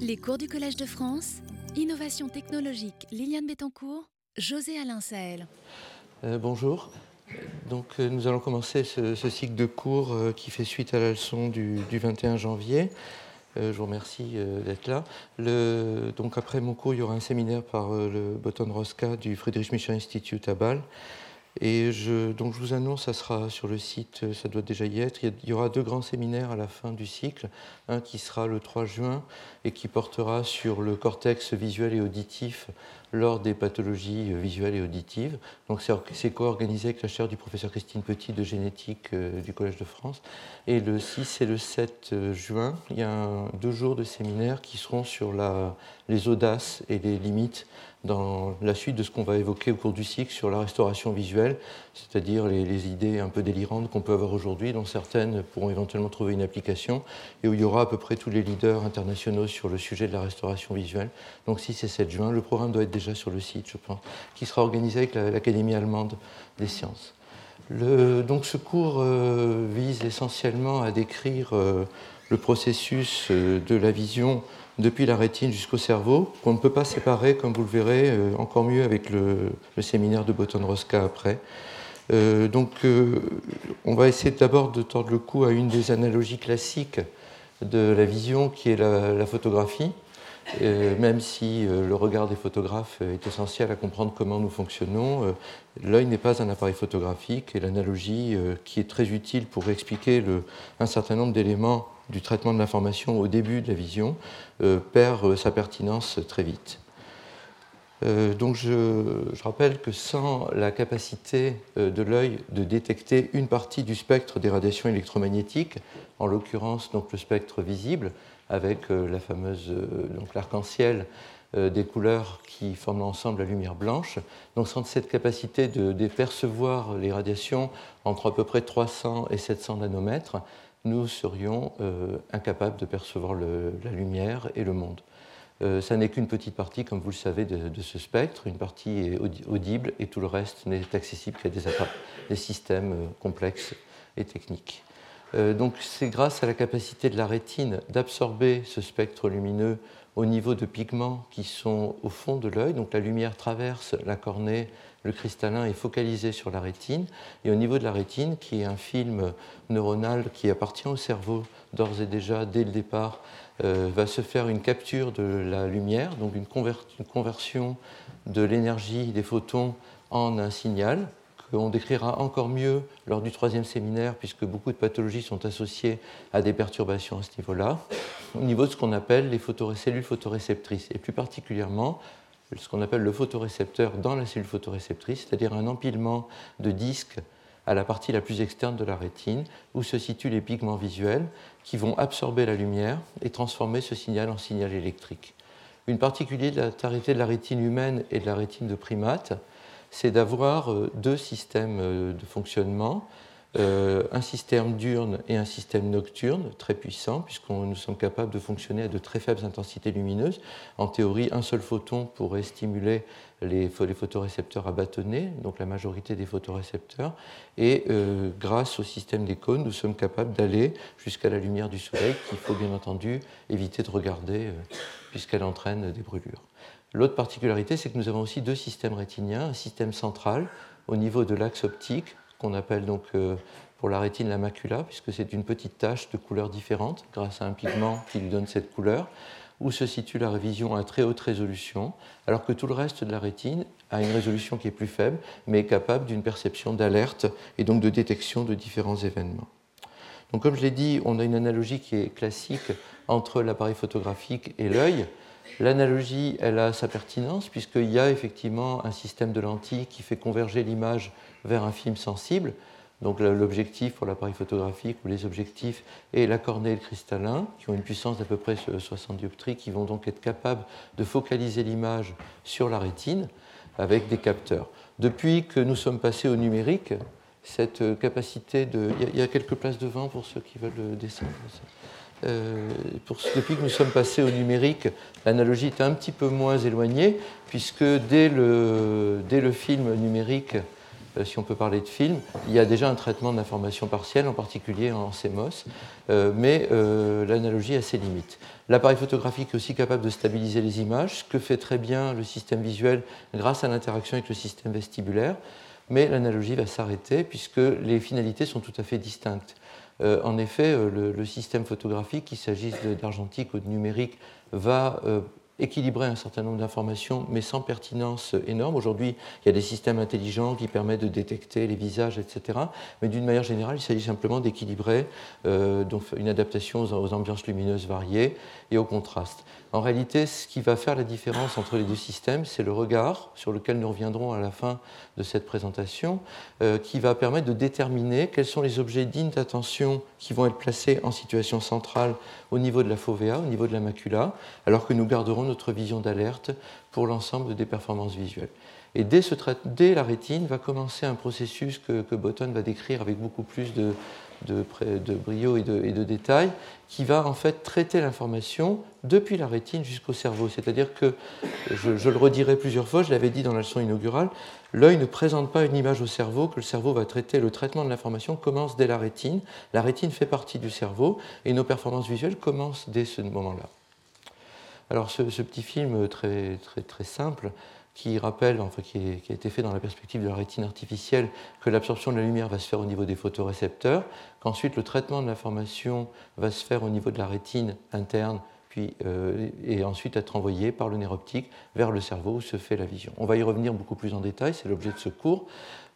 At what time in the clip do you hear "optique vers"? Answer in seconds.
391.12-391.90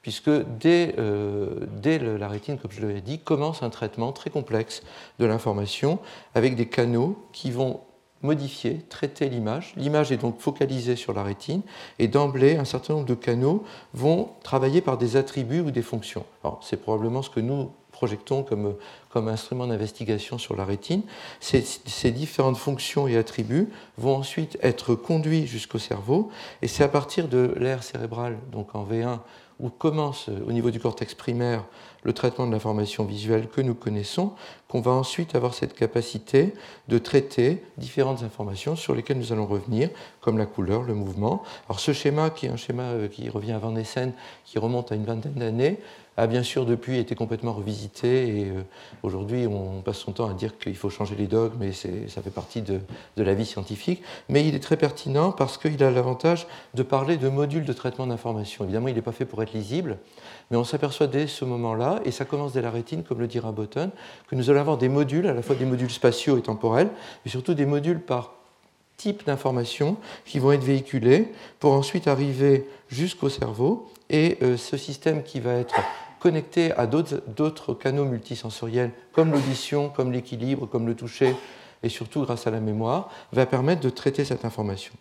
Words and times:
puisque 0.03 0.31
dès, 0.59 0.95
euh, 0.99 1.67
dès 1.81 1.99
la 1.99 2.29
rétine, 2.29 2.59
comme 2.59 2.71
je 2.71 2.83
l'avais 2.83 3.01
dit, 3.01 3.19
commence 3.19 3.63
un 3.63 3.71
traitement 3.71 4.13
très 4.13 4.29
complexe 4.29 4.83
de 5.19 5.25
l'information 5.25 6.01
avec 6.35 6.55
des 6.55 6.69
canaux 6.69 7.17
qui 7.33 7.51
vont 7.51 7.81
modifier, 8.25 8.81
traiter 8.89 9.29
l'image. 9.29 9.75
L'image 9.77 10.11
est 10.11 10.17
donc 10.17 10.41
focalisée 10.41 10.97
sur 10.97 11.13
la 11.13 11.23
rétine 11.23 11.63
et 11.99 12.09
d'emblée, 12.09 12.57
un 12.57 12.65
certain 12.65 12.95
nombre 12.95 13.07
de 13.07 13.15
canaux 13.15 13.63
vont 13.93 14.31
travailler 14.43 14.81
par 14.81 14.99
des 14.99 15.17
attributs 15.17 15.61
ou 15.61 15.71
des 15.71 15.83
fonctions. 15.83 16.25
C'est 16.61 16.79
probablement 16.83 17.23
ce 17.23 17.31
que 17.31 17.41
nous 17.41 17.71
projectons 17.93 18.43
comme, 18.43 18.75
comme 19.09 19.29
instrument 19.29 19.69
d'investigation 19.69 20.37
sur 20.37 20.57
la 20.57 20.65
rétine. 20.65 21.03
Ces, 21.39 21.63
ces, 21.63 22.11
différentes 22.11 22.57
fonctions 22.57 23.07
et 23.07 23.17
attributs 23.17 23.69
vont 23.99 24.17
ensuite 24.17 24.59
être 24.63 24.95
conduits 24.97 25.47
jusqu'au 25.47 25.79
cerveau 25.79 26.31
et 26.61 26.67
c'est 26.67 26.83
à 26.83 26.89
partir 26.89 27.29
de 27.29 27.55
l'aire 27.57 27.85
cérébrale, 27.85 28.37
donc 28.51 28.75
en 28.75 28.85
V1, 28.85 29.21
où 29.61 29.71
commence 29.71 30.29
au 30.47 30.53
niveau 30.53 30.71
du 30.71 30.81
cortex 30.81 31.15
primaire 31.15 31.65
le 32.03 32.13
traitement 32.13 32.47
de 32.47 32.53
l'information 32.53 33.05
visuelle 33.05 33.49
que 33.49 33.61
nous 33.61 33.75
connaissons, 33.75 34.33
qu'on 34.69 34.81
va 34.81 34.93
ensuite 34.93 35.35
avoir 35.35 35.55
cette 35.55 35.75
capacité 35.75 36.53
de 36.89 36.99
traiter 36.99 37.65
différentes 37.79 38.23
informations 38.23 38.77
sur 38.77 38.95
lesquelles 38.95 39.19
nous 39.19 39.33
allons 39.33 39.47
revenir, 39.47 39.89
comme 40.21 40.37
la 40.37 40.47
couleur, 40.47 40.83
le 40.83 40.95
mouvement. 40.95 41.43
Alors 41.69 41.81
ce 41.81 41.93
schéma, 41.93 42.31
qui 42.31 42.47
est 42.47 42.51
un 42.51 42.57
schéma 42.57 42.83
euh, 42.83 43.09
qui 43.09 43.29
revient 43.29 43.53
à 43.53 43.59
Van 43.59 43.75
qui 44.45 44.59
remonte 44.59 44.93
à 44.93 44.95
une 44.95 45.05
vingtaine 45.05 45.35
d'années, 45.35 45.79
a 46.17 46.27
bien 46.27 46.43
sûr 46.43 46.65
depuis 46.65 46.99
été 46.99 47.15
complètement 47.15 47.53
revisité 47.53 48.41
et 48.41 48.45
euh, 48.51 48.63
aujourd'hui 49.03 49.47
on 49.47 49.83
passe 49.83 49.99
son 49.99 50.13
temps 50.13 50.29
à 50.29 50.35
dire 50.35 50.59
qu'il 50.59 50.77
faut 50.77 50.91
changer 50.91 51.17
les 51.17 51.27
dogmes 51.27 51.63
et 51.63 51.73
ça 51.73 52.23
fait 52.23 52.31
partie 52.31 52.63
de, 52.63 52.81
la 53.17 53.35
vie 53.35 53.47
scientifique. 53.47 54.03
Mais 54.29 54.47
il 54.47 54.55
est 54.55 54.61
très 54.61 54.77
pertinent 54.77 55.33
parce 55.33 55.59
qu'il 55.59 55.83
a 55.83 55.91
l'avantage 55.91 56.47
de 56.75 56.83
parler 56.83 57.17
de 57.17 57.29
modules 57.29 57.65
de 57.65 57.73
traitement 57.73 58.07
d'information. 58.07 58.65
Évidemment, 58.65 58.89
il 58.89 58.95
n'est 58.95 59.03
pas 59.03 59.13
fait 59.13 59.25
pour 59.25 59.43
être 59.43 59.53
lisible, 59.53 59.99
mais 60.51 60.57
on 60.57 60.65
s'aperçoit 60.65 61.07
dès 61.07 61.27
ce 61.27 61.45
moment-là, 61.45 62.01
et 62.05 62.11
ça 62.11 62.25
commence 62.25 62.53
dès 62.53 62.63
la 62.63 62.71
rétine, 62.71 63.03
comme 63.03 63.19
le 63.19 63.27
dira 63.27 63.53
Botton, 63.53 63.91
que 64.29 64.35
nous 64.35 64.51
allons 64.51 64.61
avoir 64.61 64.79
des 64.79 64.89
modules, 64.89 65.27
à 65.27 65.35
la 65.35 65.43
fois 65.43 65.57
des 65.57 65.65
modules 65.65 65.91
spatiaux 65.91 66.39
et 66.39 66.43
temporels, 66.43 66.91
mais 67.25 67.31
surtout 67.31 67.55
des 67.55 67.67
modules 67.67 68.01
par 68.01 68.35
type 68.97 69.27
d'information 69.27 69.97
qui 70.25 70.39
vont 70.39 70.53
être 70.53 70.63
véhiculés 70.63 71.33
pour 71.59 71.73
ensuite 71.73 72.07
arriver 72.07 72.69
jusqu'au 72.89 73.29
cerveau. 73.29 73.91
Et 74.11 74.39
euh, 74.43 74.57
ce 74.57 74.77
système 74.77 75.23
qui 75.23 75.41
va 75.41 75.55
être 75.55 75.75
connecté 76.25 76.73
à 76.73 76.87
d'autres 76.87 77.75
canaux 77.75 78.07
multisensoriels, 78.07 78.93
comme 79.13 79.31
l'audition, 79.31 79.91
comme 79.91 80.11
l'équilibre, 80.11 80.65
comme 80.65 80.87
le 80.87 80.95
toucher, 80.95 81.37
et 81.83 81.91
surtout 81.91 82.23
grâce 82.23 82.47
à 82.47 82.51
la 82.51 82.61
mémoire, 82.61 83.11
va 83.33 83.45
permettre 83.45 83.83
de 83.83 83.91
traiter 83.91 84.25
cette 84.25 84.47
information. 84.47 84.95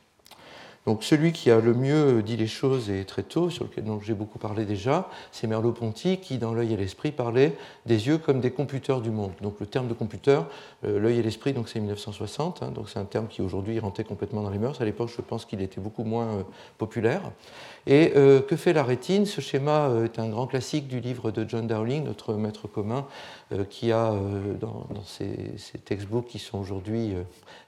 Donc 0.85 1.05
celui 1.05 1.31
qui 1.31 1.49
a 1.49 1.61
le 1.61 1.73
mieux 1.73 2.21
dit 2.21 2.35
les 2.35 2.47
choses 2.47 2.89
et 2.89 3.05
très 3.05 3.23
tôt, 3.23 3.49
sur 3.49 3.63
lequel 3.63 3.85
j'ai 4.01 4.13
beaucoup 4.13 4.37
parlé 4.37 4.65
déjà, 4.65 5.09
c'est 5.31 5.47
Merleau-Ponty 5.47 6.17
qui, 6.17 6.39
dans 6.39 6.53
L'œil 6.53 6.73
et 6.73 6.77
l'esprit, 6.77 7.13
parlait 7.13 7.55
des 7.85 8.07
yeux 8.07 8.17
comme 8.17 8.41
des 8.41 8.51
computeurs 8.51 8.99
du 8.99 9.09
monde. 9.09 9.31
Donc 9.41 9.61
le 9.61 9.65
terme 9.65 9.87
de 9.87 9.93
computer, 9.93 10.41
euh, 10.83 10.99
l'œil 10.99 11.19
et 11.19 11.23
l'esprit, 11.23 11.55
c'est 11.67 11.79
1960, 11.79 12.63
hein, 12.63 12.71
donc 12.71 12.89
c'est 12.89 12.99
un 12.99 13.05
terme 13.05 13.27
qui 13.27 13.41
aujourd'hui 13.41 13.79
rentrait 13.79 14.03
complètement 14.03 14.41
dans 14.41 14.49
les 14.49 14.59
mœurs. 14.59 14.81
À 14.81 14.85
l'époque, 14.85 15.09
je 15.15 15.21
pense 15.21 15.45
qu'il 15.45 15.61
était 15.61 15.79
beaucoup 15.79 16.03
moins 16.03 16.25
euh, 16.25 16.43
populaire. 16.77 17.21
Et 17.85 18.13
euh, 18.15 18.41
que 18.41 18.55
fait 18.55 18.73
la 18.73 18.83
rétine? 18.83 19.25
Ce 19.25 19.41
schéma 19.41 19.89
est 20.05 20.19
un 20.19 20.29
grand 20.29 20.47
classique 20.47 20.87
du 20.87 20.99
livre 20.99 21.31
de 21.31 21.47
John 21.47 21.67
Dowling, 21.67 22.05
notre 22.05 22.33
maître 22.33 22.67
commun, 22.67 23.05
qui 23.69 23.91
a 23.91 24.15
dans, 24.59 24.87
ses, 25.05 25.59
textbooks 25.85 26.25
qui 26.25 26.39
sont 26.39 26.57
aujourd'hui 26.57 27.13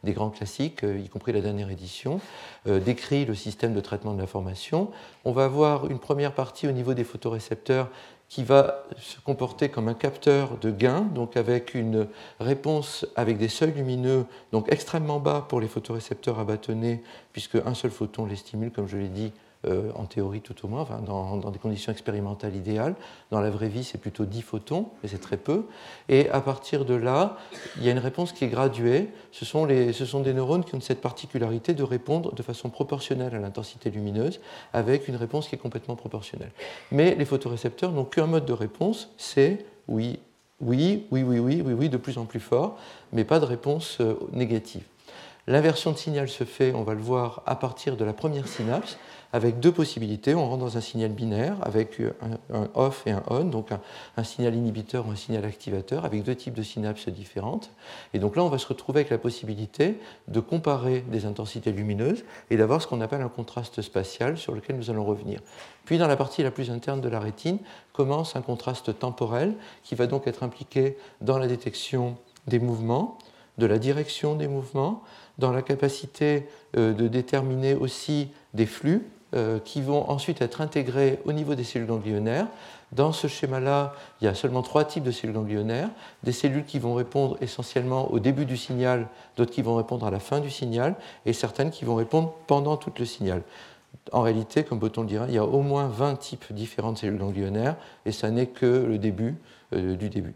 des 0.04 0.14
grands 0.14 0.32
classiques, 0.32 0.84
y 0.84 1.10
compris 1.10 1.32
la 1.32 1.42
dernière 1.42 1.70
édition, 1.70 2.20
décrit 2.66 3.26
le 3.26 3.36
système 3.36 3.74
de 3.74 3.82
traitement 3.82 4.14
de 4.14 4.20
l'information. 4.20 4.90
On 5.26 5.32
va 5.32 5.46
avoir 5.46 5.92
une 5.92 6.00
première 6.00 6.34
partie 6.34 6.68
au 6.68 6.72
niveau 6.72 6.96
des 6.96 7.04
photorécepteurs 7.04 7.90
qui 8.30 8.44
va 8.44 8.84
se 8.98 9.20
comporter 9.20 9.70
comme 9.70 9.88
un 9.88 9.94
capteur 9.94 10.58
de 10.58 10.72
gain, 10.72 11.02
donc 11.02 11.38
avec 11.38 11.76
une 11.76 12.08
réponse 12.40 13.06
avec 13.16 13.38
des 13.38 13.48
seuils 13.48 13.74
lumineux, 13.74 14.26
donc 14.52 14.72
extrêmement 14.72 15.20
bas 15.20 15.46
pour 15.48 15.62
les 15.62 15.68
photorécepteurs 15.68 16.40
à 16.40 16.44
bâtonnet, 16.44 17.04
puisque 17.34 17.56
un 17.56 17.74
seul 17.74 17.92
photon 17.92 18.26
les 18.26 18.36
stimule, 18.36 18.72
comme 18.72 18.88
je 18.88 18.98
l'ai 18.98 19.10
dit, 19.10 19.32
euh, 19.68 19.92
en 19.96 20.06
théorie 20.06 20.42
tout 20.42 20.66
au 20.66 20.68
moins, 20.68 20.88
dans, 21.06 21.38
des 21.38 21.60
conditions 21.60 21.92
expérimentales 21.92 22.56
idéales. 22.56 22.96
Dans 23.32 23.42
la 23.42 23.50
vraie 23.50 23.68
vie, 23.68 23.84
c'est 23.84 23.98
plutôt 23.98 24.26
10 24.26 24.42
photons, 24.42 24.90
mais 25.02 25.10
c'est 25.10 25.20
très 25.20 25.38
peu. 25.38 25.66
Et 26.10 26.30
à 26.30 26.42
partir 26.42 26.86
de 26.86 26.94
là, 26.94 27.38
il 27.78 27.84
y 27.84 27.90
a 27.90 27.92
une 27.92 28.00
réponse 28.00 28.32
qui 28.32 28.46
est 28.46 28.50
graduée. 28.50 29.10
Ce 29.32 29.46
sont, 29.46 29.68
ce 29.68 30.06
sont 30.06 30.22
des 30.22 30.34
neurones 30.34 30.64
qui 30.64 30.76
ont 30.76 30.82
cette 30.82 31.02
particularité 31.02 31.74
de 31.74 31.84
répondre 31.84 32.34
de 32.34 32.44
façon 32.44 32.70
proportionnelle 32.70 33.34
à 33.36 33.40
l'intensité 33.40 33.90
lumineuse, 33.90 34.40
avec 34.74 35.08
une 35.08 35.16
réponse 35.16 35.48
qui 35.48 35.56
est 35.56 35.60
complètement 35.60 35.96
proportionnelle. 35.96 36.52
Mais 36.92 37.16
les 37.16 37.26
photorécepteurs 37.26 37.92
n'ont 37.92 38.06
qu'un 38.06 38.28
mode 38.28 38.46
de 38.46 38.54
réponse, 38.54 39.10
c'est 39.18 39.66
oui, 39.88 40.20
oui, 40.62 41.06
oui, 41.12 41.24
oui, 41.24 41.40
oui, 41.40 41.62
oui, 41.66 41.74
oui, 41.74 41.90
de 41.90 41.98
plus 41.98 42.18
en 42.18 42.26
plus 42.26 42.40
fort, 42.40 42.78
mais 43.12 43.24
pas 43.24 43.40
de 43.40 43.46
réponse 43.46 43.98
euh, 44.02 44.16
négative. 44.32 44.84
L'inversion 45.48 45.92
de 45.92 45.98
signal 45.98 46.28
se 46.28 46.44
fait, 46.44 46.74
on 46.74 46.84
va 46.84 46.96
le 46.96 47.02
voir, 47.02 47.44
à 47.46 47.56
partir 47.56 47.98
de 47.98 48.06
la 48.06 48.14
première 48.14 48.48
synapse, 48.48 48.98
avec 49.36 49.60
deux 49.60 49.74
possibilités. 49.74 50.34
On 50.34 50.48
rentre 50.48 50.64
dans 50.64 50.78
un 50.78 50.82
signal 50.82 51.12
binaire 51.12 51.58
avec 51.62 52.00
un, 52.54 52.70
off 52.74 53.04
et 53.06 53.12
un 53.12 53.22
on, 53.28 53.44
donc 53.44 53.68
un, 54.16 54.24
signal 54.24 54.56
inhibiteur 54.56 55.06
ou 55.06 55.12
un 55.12 55.18
signal 55.18 55.44
activateur, 55.44 56.06
avec 56.06 56.24
deux 56.24 56.36
types 56.36 56.54
de 56.54 56.64
synapses 56.64 57.10
différentes. 57.10 57.70
Et 58.14 58.20
donc 58.20 58.38
là, 58.38 58.46
on 58.46 58.48
va 58.48 58.58
se 58.58 58.66
retrouver 58.66 59.02
avec 59.02 59.10
la 59.10 59.18
possibilité 59.18 60.00
de 60.30 60.40
comparer 60.40 61.02
des 61.02 61.26
intensités 61.26 61.74
lumineuses 61.74 62.24
et 62.50 62.56
d'avoir 62.56 62.82
ce 62.82 62.88
qu'on 62.88 63.02
appelle 63.02 63.22
un 63.22 63.28
contraste 63.28 63.82
spatial 63.82 64.38
sur 64.38 64.56
lequel 64.56 64.78
nous 64.78 64.90
allons 64.90 65.04
revenir. 65.04 65.42
Puis 65.84 65.98
dans 65.98 66.08
la 66.08 66.16
partie 66.16 66.42
la 66.42 66.52
plus 66.52 66.72
interne 66.72 67.02
de 67.02 67.10
la 67.10 67.20
rétine 67.20 67.60
commence 67.92 68.38
un 68.38 68.42
contraste 68.42 68.98
temporel 68.98 69.56
qui 69.84 69.96
va 69.96 70.08
donc 70.08 70.28
être 70.28 70.44
impliqué 70.44 70.96
dans 71.20 71.38
la 71.38 71.48
détection 71.48 72.16
des 72.48 72.60
mouvements, 72.60 73.18
de 73.58 73.66
la 73.66 73.80
direction 73.80 74.36
des 74.36 74.48
mouvements, 74.48 75.04
dans 75.40 75.52
la 75.52 75.62
capacité 75.62 76.48
euh, 76.78 76.94
de 76.94 77.10
déterminer 77.10 77.76
aussi 77.76 78.30
des 78.54 78.66
flux 78.66 79.06
qui 79.64 79.82
vont 79.82 80.10
ensuite 80.10 80.42
être 80.42 80.62
intégrées 80.62 81.20
au 81.26 81.34
niveau 81.34 81.56
des 81.56 81.64
cellules 81.64 81.88
ganglionnaires. 81.88 82.48
Dans 82.92 83.12
ce 83.12 83.28
schéma-là, 83.28 83.94
il 84.22 84.26
y 84.26 84.28
a 84.28 84.36
seulement 84.36 84.62
trois 84.62 84.86
types 84.86 85.04
de 85.04 85.12
cellules 85.12 85.36
ganglionnaires. 85.36 85.90
Des 86.24 86.32
cellules 86.32 86.66
qui 86.66 86.80
vont 86.80 86.94
répondre 86.94 87.36
essentiellement 87.42 88.12
au 88.12 88.20
début 88.20 88.46
du 88.46 88.56
signal, 88.58 89.08
d'autres 89.36 89.52
qui 89.52 89.62
vont 89.62 89.76
répondre 89.76 90.06
à 90.06 90.12
la 90.12 90.20
fin 90.20 90.40
du 90.40 90.50
signal, 90.50 90.96
et 91.26 91.34
certaines 91.34 91.72
qui 91.72 91.84
vont 91.84 91.96
répondre 91.96 92.34
pendant 92.48 92.78
tout 92.78 92.94
le 92.98 93.06
signal. 93.06 93.42
En 94.12 94.22
réalité, 94.22 94.64
comme 94.64 94.80
Botton 94.80 95.02
le 95.02 95.08
dira, 95.08 95.26
il 95.28 95.34
y 95.34 95.38
a 95.38 95.44
au 95.44 95.62
moins 95.62 95.88
20 95.88 96.16
types 96.16 96.54
différents 96.54 96.94
de 96.94 96.98
cellules 96.98 97.18
ganglionnaires, 97.18 97.76
et 98.06 98.12
ça 98.12 98.30
n'est 98.30 98.48
que 98.48 98.66
le 98.66 98.98
début 98.98 99.36
du 99.72 100.10
début. 100.10 100.36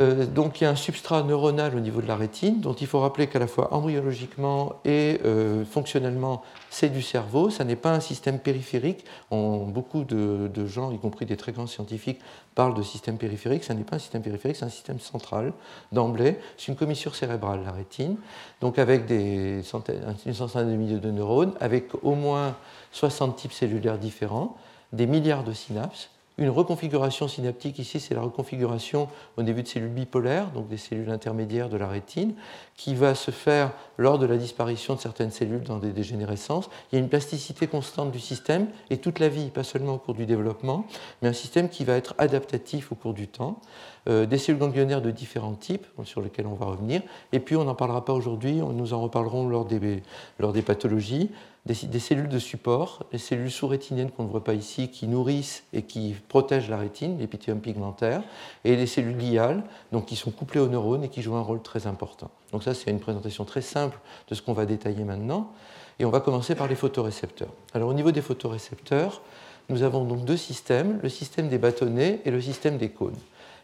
Euh, 0.00 0.26
donc 0.26 0.60
il 0.60 0.64
y 0.64 0.66
a 0.66 0.70
un 0.70 0.76
substrat 0.76 1.22
neuronal 1.24 1.74
au 1.74 1.80
niveau 1.80 2.00
de 2.00 2.06
la 2.06 2.14
rétine, 2.14 2.60
dont 2.60 2.74
il 2.74 2.86
faut 2.86 3.00
rappeler 3.00 3.26
qu'à 3.26 3.40
la 3.40 3.48
fois 3.48 3.74
embryologiquement 3.74 4.74
et 4.84 5.20
euh, 5.24 5.64
fonctionnellement, 5.64 6.42
c'est 6.70 6.88
du 6.88 7.02
cerveau, 7.02 7.50
ça 7.50 7.64
n'est 7.64 7.76
pas 7.76 7.92
un 7.92 8.00
système 8.00 8.38
périphérique. 8.38 9.04
beaucoup 9.30 10.04
de, 10.04 10.66
gens, 10.66 10.92
y 10.92 10.98
compris 10.98 11.26
des 11.26 11.36
très 11.36 11.52
grands 11.52 11.66
scientifiques, 11.66 12.20
parlent 12.54 12.74
de 12.74 12.82
système 12.82 13.18
périphérique. 13.18 13.64
Ça 13.64 13.74
n'est 13.74 13.84
pas 13.84 13.96
un 13.96 13.98
système 13.98 14.22
périphérique, 14.22 14.56
c'est 14.56 14.64
un 14.64 14.70
système 14.70 15.00
central 15.00 15.52
d'emblée. 15.92 16.38
C'est 16.56 16.68
une 16.68 16.76
commissure 16.76 17.14
cérébrale, 17.14 17.62
la 17.64 17.72
rétine, 17.72 18.16
donc 18.60 18.78
avec 18.78 19.06
des 19.06 19.62
centaines, 19.62 20.14
une 20.26 20.34
centaine 20.34 20.70
de 20.70 20.76
milliers 20.76 20.98
de 20.98 21.10
neurones, 21.10 21.54
avec 21.60 21.90
au 22.02 22.14
moins 22.14 22.54
60 22.92 23.36
types 23.36 23.52
cellulaires 23.52 23.98
différents, 23.98 24.56
des 24.92 25.06
milliards 25.06 25.44
de 25.44 25.52
synapses 25.52 26.10
une 26.38 26.50
reconfiguration 26.50 27.26
synaptique, 27.26 27.78
ici 27.78 27.98
c'est 28.00 28.14
la 28.14 28.22
reconfiguration 28.22 29.08
au 29.36 29.42
début 29.42 29.64
de 29.64 29.68
cellules 29.68 29.90
bipolaires, 29.90 30.50
donc 30.52 30.68
des 30.68 30.76
cellules 30.76 31.10
intermédiaires 31.10 31.68
de 31.68 31.76
la 31.76 31.88
rétine, 31.88 32.34
qui 32.76 32.94
va 32.94 33.16
se 33.16 33.32
faire 33.32 33.72
lors 33.98 34.20
de 34.20 34.26
la 34.26 34.36
disparition 34.36 34.94
de 34.94 35.00
certaines 35.00 35.32
cellules 35.32 35.62
dans 35.62 35.78
des 35.78 35.90
dégénérescences. 35.90 36.70
Il 36.90 36.96
y 36.96 36.98
a 36.98 37.02
une 37.02 37.08
plasticité 37.08 37.66
constante 37.66 38.12
du 38.12 38.20
système, 38.20 38.68
et 38.88 38.98
toute 38.98 39.18
la 39.18 39.28
vie, 39.28 39.50
pas 39.50 39.64
seulement 39.64 39.94
au 39.94 39.98
cours 39.98 40.14
du 40.14 40.26
développement, 40.26 40.86
mais 41.20 41.28
un 41.28 41.32
système 41.32 41.68
qui 41.68 41.84
va 41.84 41.94
être 41.94 42.14
adaptatif 42.18 42.92
au 42.92 42.94
cours 42.94 43.14
du 43.14 43.26
temps. 43.26 43.60
Euh, 44.08 44.24
des 44.24 44.38
cellules 44.38 44.60
ganglionnaires 44.60 45.02
de 45.02 45.10
différents 45.10 45.54
types, 45.54 45.86
sur 46.04 46.22
lesquelles 46.22 46.46
on 46.46 46.54
va 46.54 46.66
revenir, 46.66 47.02
et 47.32 47.40
puis 47.40 47.56
on 47.56 47.64
n'en 47.64 47.74
parlera 47.74 48.04
pas 48.04 48.12
aujourd'hui, 48.12 48.54
nous 48.54 48.94
en 48.94 49.00
reparlerons 49.02 49.48
lors 49.48 49.64
des, 49.64 50.02
lors 50.38 50.52
des 50.52 50.62
pathologies, 50.62 51.30
des, 51.68 51.98
cellules 52.00 52.28
de 52.28 52.38
support, 52.38 53.04
les 53.12 53.18
cellules 53.18 53.50
sous-rétiniennes 53.50 54.10
qu'on 54.10 54.24
ne 54.24 54.28
voit 54.28 54.42
pas 54.42 54.54
ici, 54.54 54.88
qui 54.88 55.06
nourrissent 55.06 55.64
et 55.72 55.82
qui 55.82 56.14
protègent 56.28 56.70
la 56.70 56.78
rétine, 56.78 57.18
l'épithélium 57.18 57.60
pigmentaire, 57.60 58.22
et 58.64 58.74
les 58.74 58.86
cellules 58.86 59.16
gliales, 59.16 59.62
donc 59.92 60.06
qui 60.06 60.16
sont 60.16 60.30
couplées 60.30 60.60
aux 60.60 60.68
neurones 60.68 61.04
et 61.04 61.08
qui 61.08 61.20
jouent 61.20 61.36
un 61.36 61.42
rôle 61.42 61.60
très 61.60 61.86
important. 61.86 62.30
Donc 62.52 62.62
ça, 62.62 62.72
c'est 62.72 62.90
une 62.90 63.00
présentation 63.00 63.44
très 63.44 63.60
simple 63.60 63.98
de 64.28 64.34
ce 64.34 64.40
qu'on 64.40 64.54
va 64.54 64.64
détailler 64.64 65.04
maintenant. 65.04 65.52
Et 65.98 66.04
on 66.04 66.10
va 66.10 66.20
commencer 66.20 66.54
par 66.54 66.68
les 66.68 66.76
photorécepteurs. 66.76 67.52
Alors 67.74 67.90
au 67.90 67.94
niveau 67.94 68.12
des 68.12 68.22
photorécepteurs, 68.22 69.20
nous 69.68 69.82
avons 69.82 70.04
donc 70.04 70.24
deux 70.24 70.36
systèmes, 70.36 70.98
le 71.02 71.08
système 71.10 71.48
des 71.48 71.58
bâtonnets 71.58 72.20
et 72.24 72.30
le 72.30 72.40
système 72.40 72.78
des 72.78 72.88
cônes. 72.88 73.16